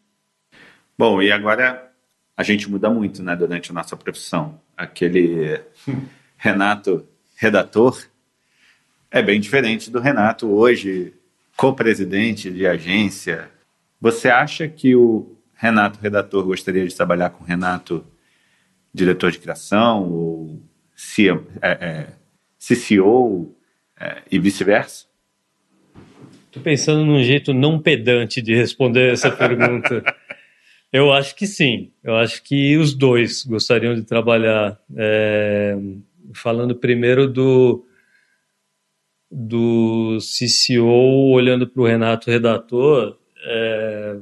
Bom, 0.98 1.22
e 1.22 1.30
agora 1.30 1.93
a 2.36 2.43
gente 2.43 2.68
muda 2.68 2.90
muito, 2.90 3.22
né, 3.22 3.36
durante 3.36 3.70
a 3.70 3.74
nossa 3.74 3.97
profissão. 3.97 4.60
Aquele 4.76 5.60
Renato 6.36 7.06
redator 7.36 8.05
é 9.09 9.22
bem 9.22 9.39
diferente 9.39 9.89
do 9.89 10.01
Renato 10.01 10.51
hoje 10.51 11.14
co-presidente 11.56 12.51
de 12.51 12.66
agência, 12.66 13.48
você 14.01 14.28
acha 14.28 14.66
que 14.66 14.97
o 14.97 15.36
Renato, 15.55 16.01
redator, 16.01 16.44
gostaria 16.44 16.84
de 16.84 16.93
trabalhar 16.93 17.30
com 17.30 17.44
o 17.44 17.47
Renato, 17.47 18.05
diretor 18.93 19.30
de 19.30 19.39
criação, 19.39 20.10
ou 20.10 20.60
CEO, 20.97 21.47
é, 21.60 21.70
é, 21.70 22.09
CCO 22.59 23.55
é, 23.97 24.22
e 24.28 24.40
vice-versa? 24.40 25.11
Estou 26.52 26.62
pensando 26.62 27.02
num 27.06 27.22
jeito 27.22 27.54
não 27.54 27.80
pedante 27.80 28.42
de 28.42 28.54
responder 28.54 29.10
essa 29.14 29.30
pergunta. 29.34 30.04
Eu 30.92 31.10
acho 31.10 31.34
que 31.34 31.46
sim. 31.46 31.90
Eu 32.04 32.14
acho 32.14 32.42
que 32.42 32.76
os 32.76 32.92
dois 32.92 33.42
gostariam 33.42 33.94
de 33.94 34.02
trabalhar. 34.02 34.78
É, 34.94 35.74
falando 36.34 36.76
primeiro 36.76 37.26
do, 37.26 37.86
do 39.30 40.18
CCO 40.18 41.32
olhando 41.32 41.66
para 41.66 41.80
o 41.80 41.86
Renato 41.86 42.30
redator, 42.30 43.18
é, 43.46 44.18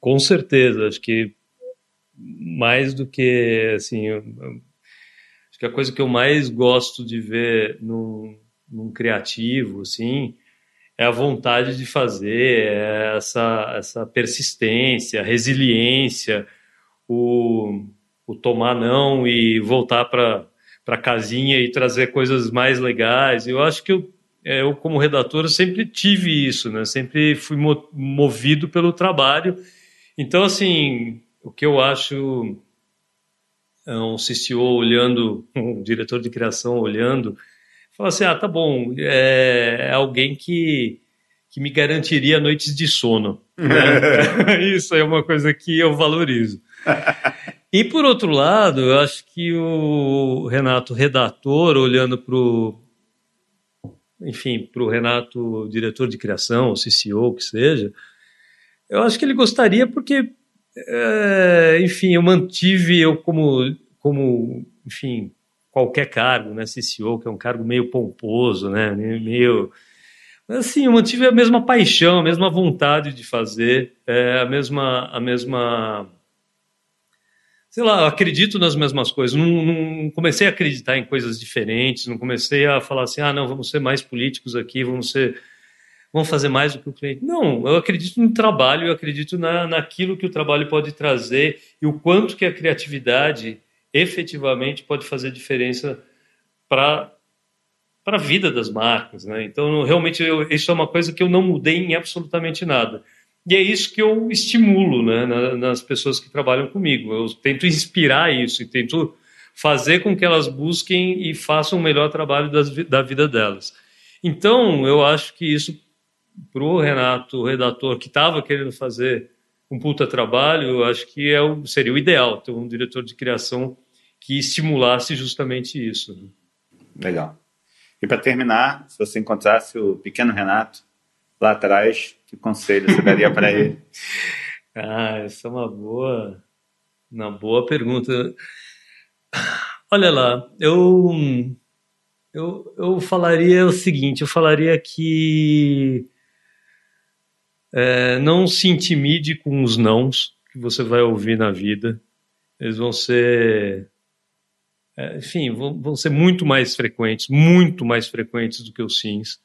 com 0.00 0.18
certeza, 0.18 0.88
acho 0.88 1.00
que 1.02 1.34
mais 2.16 2.94
do 2.94 3.06
que 3.06 3.74
assim, 3.76 4.08
acho 4.08 5.58
que 5.58 5.66
a 5.66 5.70
coisa 5.70 5.92
que 5.92 6.00
eu 6.00 6.08
mais 6.08 6.48
gosto 6.48 7.04
de 7.04 7.20
ver 7.20 7.76
num, 7.82 8.38
num 8.66 8.90
criativo, 8.90 9.82
assim, 9.82 10.34
é 10.98 11.04
a 11.04 11.10
vontade 11.10 11.76
de 11.76 11.86
fazer, 11.86 12.68
é 12.68 13.16
essa, 13.16 13.74
essa 13.76 14.06
persistência, 14.06 15.22
resiliência, 15.22 16.46
o, 17.08 17.84
o 18.26 18.34
tomar 18.34 18.74
não 18.74 19.26
e 19.26 19.60
voltar 19.60 20.06
para 20.06 20.46
para 20.84 20.96
casinha 20.96 21.58
e 21.58 21.72
trazer 21.72 22.12
coisas 22.12 22.48
mais 22.48 22.78
legais. 22.78 23.48
Eu 23.48 23.60
acho 23.60 23.82
que 23.82 23.90
eu 23.90 24.08
é, 24.44 24.62
eu 24.62 24.76
como 24.76 24.96
redator 24.96 25.48
sempre 25.48 25.84
tive 25.84 26.30
isso, 26.46 26.70
né? 26.70 26.84
Sempre 26.84 27.34
fui 27.34 27.56
movido 27.92 28.68
pelo 28.68 28.92
trabalho. 28.92 29.56
Então, 30.16 30.44
assim, 30.44 31.20
o 31.42 31.50
que 31.50 31.66
eu 31.66 31.80
acho 31.80 32.56
é, 33.84 33.96
um 33.96 34.14
CCO 34.14 34.76
olhando, 34.76 35.44
um 35.56 35.82
diretor 35.82 36.20
de 36.20 36.30
criação 36.30 36.78
olhando, 36.78 37.36
fala 37.96 38.08
assim, 38.08 38.24
ah, 38.24 38.34
tá 38.34 38.46
bom, 38.46 38.94
é, 38.98 39.88
é 39.88 39.92
alguém 39.92 40.34
que, 40.34 41.00
que 41.50 41.60
me 41.60 41.70
garantiria 41.70 42.40
noites 42.40 42.74
de 42.74 42.86
sono. 42.86 43.42
Né? 43.58 44.62
isso 44.76 44.94
é 44.94 45.02
uma 45.02 45.22
coisa 45.22 45.54
que 45.54 45.78
eu 45.78 45.96
valorizo. 45.96 46.60
E 47.72 47.82
por 47.84 48.04
outro 48.04 48.30
lado, 48.30 48.82
eu 48.82 49.00
acho 49.00 49.24
que 49.32 49.54
o 49.54 50.46
Renato, 50.46 50.92
redator, 50.92 51.78
olhando 51.78 52.18
para 52.18 52.34
o 52.34 52.78
enfim, 54.20 54.68
para 54.72 54.82
o 54.82 54.88
Renato, 54.88 55.68
diretor 55.70 56.08
de 56.08 56.18
criação, 56.18 56.68
ou 56.68 56.74
CCO, 56.74 57.34
que 57.34 57.44
seja, 57.44 57.92
eu 58.88 59.02
acho 59.02 59.18
que 59.18 59.24
ele 59.24 59.34
gostaria 59.34 59.86
porque, 59.86 60.32
é, 60.76 61.78
enfim, 61.82 62.14
eu 62.14 62.22
mantive 62.22 62.98
eu 62.98 63.16
como, 63.16 63.76
como, 63.98 64.66
enfim, 64.86 65.32
qualquer 65.76 66.06
cargo, 66.06 66.54
né, 66.54 66.64
CCO, 66.64 67.18
que 67.18 67.28
é 67.28 67.30
um 67.30 67.36
cargo 67.36 67.62
meio 67.62 67.90
pomposo, 67.90 68.70
né, 68.70 68.92
meio, 68.92 69.70
assim, 70.48 70.86
eu 70.86 70.92
mantive 70.92 71.26
a 71.26 71.30
mesma 71.30 71.66
paixão, 71.66 72.18
a 72.18 72.22
mesma 72.22 72.48
vontade 72.48 73.12
de 73.12 73.22
fazer, 73.22 73.92
é, 74.06 74.40
a 74.40 74.46
mesma, 74.46 75.10
a 75.12 75.20
mesma 75.20 76.08
sei 77.68 77.84
lá, 77.84 78.08
acredito 78.08 78.58
nas 78.58 78.74
mesmas 78.74 79.12
coisas. 79.12 79.36
Não, 79.36 79.46
não, 79.46 80.10
comecei 80.12 80.46
a 80.46 80.50
acreditar 80.50 80.96
em 80.96 81.04
coisas 81.04 81.38
diferentes, 81.38 82.06
não 82.06 82.16
comecei 82.16 82.64
a 82.64 82.80
falar 82.80 83.02
assim, 83.02 83.20
ah, 83.20 83.34
não, 83.34 83.46
vamos 83.46 83.68
ser 83.68 83.78
mais 83.78 84.00
políticos 84.00 84.56
aqui, 84.56 84.82
vamos 84.82 85.10
ser. 85.10 85.38
Vamos 86.10 86.30
fazer 86.30 86.48
mais 86.48 86.72
do 86.72 86.78
que 86.78 86.88
o 86.88 86.92
cliente. 86.94 87.22
Não, 87.22 87.68
eu 87.68 87.76
acredito 87.76 88.18
no 88.18 88.32
trabalho, 88.32 88.86
eu 88.86 88.92
acredito 88.92 89.36
na, 89.36 89.66
naquilo 89.66 90.16
que 90.16 90.24
o 90.24 90.30
trabalho 90.30 90.66
pode 90.68 90.92
trazer 90.92 91.60
e 91.82 91.86
o 91.86 91.92
quanto 91.98 92.34
que 92.34 92.46
a 92.46 92.52
criatividade 92.52 93.60
efetivamente 94.00 94.82
pode 94.82 95.06
fazer 95.06 95.30
diferença 95.30 96.02
para 96.68 97.12
para 98.04 98.18
a 98.18 98.20
vida 98.20 98.52
das 98.52 98.70
marcas, 98.70 99.24
né? 99.24 99.42
Então, 99.42 99.82
realmente, 99.82 100.22
eu, 100.22 100.48
isso 100.48 100.70
é 100.70 100.74
uma 100.74 100.86
coisa 100.86 101.12
que 101.12 101.20
eu 101.20 101.28
não 101.28 101.42
mudei 101.42 101.78
em 101.78 101.96
absolutamente 101.96 102.64
nada. 102.64 103.02
E 103.44 103.56
é 103.56 103.60
isso 103.60 103.92
que 103.92 104.00
eu 104.00 104.30
estimulo 104.30 105.04
né, 105.04 105.26
nas 105.56 105.82
pessoas 105.82 106.20
que 106.20 106.30
trabalham 106.30 106.68
comigo. 106.68 107.12
Eu 107.12 107.26
tento 107.34 107.66
inspirar 107.66 108.32
isso 108.32 108.62
e 108.62 108.66
tento 108.66 109.12
fazer 109.52 110.04
com 110.04 110.16
que 110.16 110.24
elas 110.24 110.46
busquem 110.46 111.28
e 111.28 111.34
façam 111.34 111.80
o 111.80 111.82
melhor 111.82 112.08
trabalho 112.08 112.48
das, 112.48 112.70
da 112.70 113.02
vida 113.02 113.26
delas. 113.26 113.74
Então, 114.22 114.86
eu 114.86 115.04
acho 115.04 115.34
que 115.34 115.44
isso, 115.44 115.76
para 116.52 116.62
o 116.62 116.80
Renato, 116.80 117.38
o 117.38 117.44
redator, 117.44 117.98
que 117.98 118.06
estava 118.06 118.40
querendo 118.40 118.70
fazer 118.70 119.30
um 119.70 119.80
puta 119.80 120.06
trabalho, 120.06 120.68
eu 120.68 120.84
acho 120.84 121.12
que 121.12 121.32
é 121.32 121.40
o, 121.40 121.66
seria 121.66 121.92
o 121.92 121.98
ideal 121.98 122.40
ter 122.40 122.52
um 122.52 122.68
diretor 122.68 123.02
de 123.02 123.14
criação 123.14 123.76
que 124.20 124.38
estimulasse 124.38 125.14
justamente 125.14 125.84
isso. 125.84 126.14
Né? 126.14 126.28
Legal. 127.04 127.38
E 128.02 128.06
para 128.06 128.18
terminar, 128.18 128.88
se 128.88 128.98
você 128.98 129.18
encontrasse 129.18 129.78
o 129.78 129.96
pequeno 129.96 130.32
Renato 130.32 130.82
lá 131.40 131.52
atrás, 131.52 132.16
que 132.26 132.36
conselho 132.36 132.90
você 132.90 133.02
daria 133.02 133.32
para 133.32 133.50
ele? 133.52 133.78
Ah, 134.78 135.20
essa 135.20 135.48
é 135.48 135.50
uma 135.50 135.66
boa, 135.66 136.44
uma 137.10 137.30
boa 137.30 137.64
pergunta. 137.64 138.12
Olha 139.90 140.10
lá, 140.10 140.50
eu, 140.60 141.10
eu, 142.34 142.74
eu 142.76 143.00
falaria 143.00 143.64
o 143.64 143.72
seguinte: 143.72 144.20
eu 144.20 144.26
falaria 144.26 144.78
que 144.78 146.06
é, 147.72 148.18
não 148.18 148.46
se 148.46 148.68
intimide 148.68 149.34
com 149.36 149.62
os 149.62 149.78
nãos 149.78 150.36
que 150.52 150.58
você 150.58 150.82
vai 150.82 151.00
ouvir 151.00 151.38
na 151.38 151.50
vida. 151.50 152.00
Eles 152.60 152.76
vão 152.78 152.92
ser, 152.92 153.90
enfim, 155.16 155.50
vão, 155.50 155.80
vão 155.80 155.96
ser 155.96 156.10
muito 156.10 156.46
mais 156.46 156.74
frequentes, 156.74 157.28
muito 157.28 157.84
mais 157.84 158.08
frequentes 158.08 158.62
do 158.62 158.72
que 158.72 158.82
os 158.82 158.98
sims. 158.98 159.38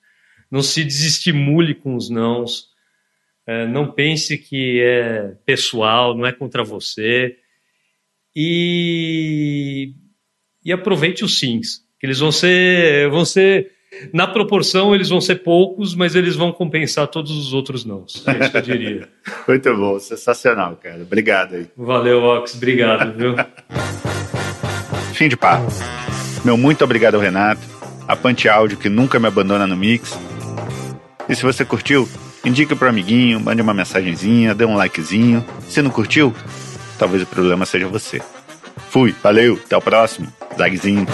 Não 0.49 0.61
se 0.61 0.83
desestimule 0.83 1.75
com 1.75 1.95
os 1.95 2.09
nãos. 2.09 2.69
É, 3.45 3.65
não 3.67 3.91
pense 3.91 4.37
que 4.37 4.81
é 4.81 5.33
pessoal, 5.45 6.15
não 6.15 6.25
é 6.25 6.31
contra 6.31 6.63
você. 6.63 7.37
E, 8.35 9.93
e 10.63 10.71
aproveite 10.71 11.23
os 11.23 11.37
sims, 11.37 11.85
que 11.99 12.05
eles 12.05 12.19
vão 12.19 12.31
ser, 12.31 13.09
vão 13.09 13.25
ser, 13.25 13.71
na 14.13 14.25
proporção, 14.25 14.95
eles 14.95 15.09
vão 15.09 15.19
ser 15.19 15.43
poucos, 15.43 15.93
mas 15.93 16.15
eles 16.15 16.35
vão 16.35 16.51
compensar 16.51 17.07
todos 17.07 17.31
os 17.31 17.53
outros 17.53 17.83
não. 17.83 18.05
É 18.25 18.39
isso 18.39 18.51
que 18.51 18.57
eu 18.57 18.61
diria. 18.61 19.09
Muito 19.47 19.75
bom, 19.75 19.99
sensacional, 19.99 20.77
cara. 20.77 21.01
Obrigado 21.01 21.55
aí. 21.55 21.67
Valeu, 21.75 22.23
Ox, 22.23 22.55
obrigado, 22.55 23.17
viu? 23.17 23.35
Fim 25.21 25.29
de 25.29 25.37
papo. 25.37 25.71
Meu 26.43 26.57
muito 26.57 26.83
obrigado 26.83 27.13
ao 27.13 27.21
Renato, 27.21 27.61
a 28.07 28.15
Pante 28.15 28.49
Áudio 28.49 28.75
que 28.75 28.89
nunca 28.89 29.19
me 29.19 29.27
abandona 29.27 29.67
no 29.67 29.77
mix. 29.77 30.17
E 31.29 31.35
se 31.35 31.43
você 31.43 31.63
curtiu, 31.63 32.09
Indica 32.43 32.75
pro 32.75 32.89
amiguinho, 32.89 33.39
mande 33.39 33.61
uma 33.61 33.71
mensagenzinha, 33.71 34.55
dê 34.55 34.65
um 34.65 34.75
likezinho. 34.75 35.45
Se 35.69 35.79
não 35.79 35.91
curtiu, 35.91 36.33
talvez 36.97 37.21
o 37.21 37.27
problema 37.27 37.67
seja 37.67 37.87
você. 37.87 38.19
Fui, 38.89 39.13
valeu, 39.21 39.59
até 39.63 39.77
o 39.77 39.81
próximo. 39.81 40.27
Zagzinho. 40.57 41.05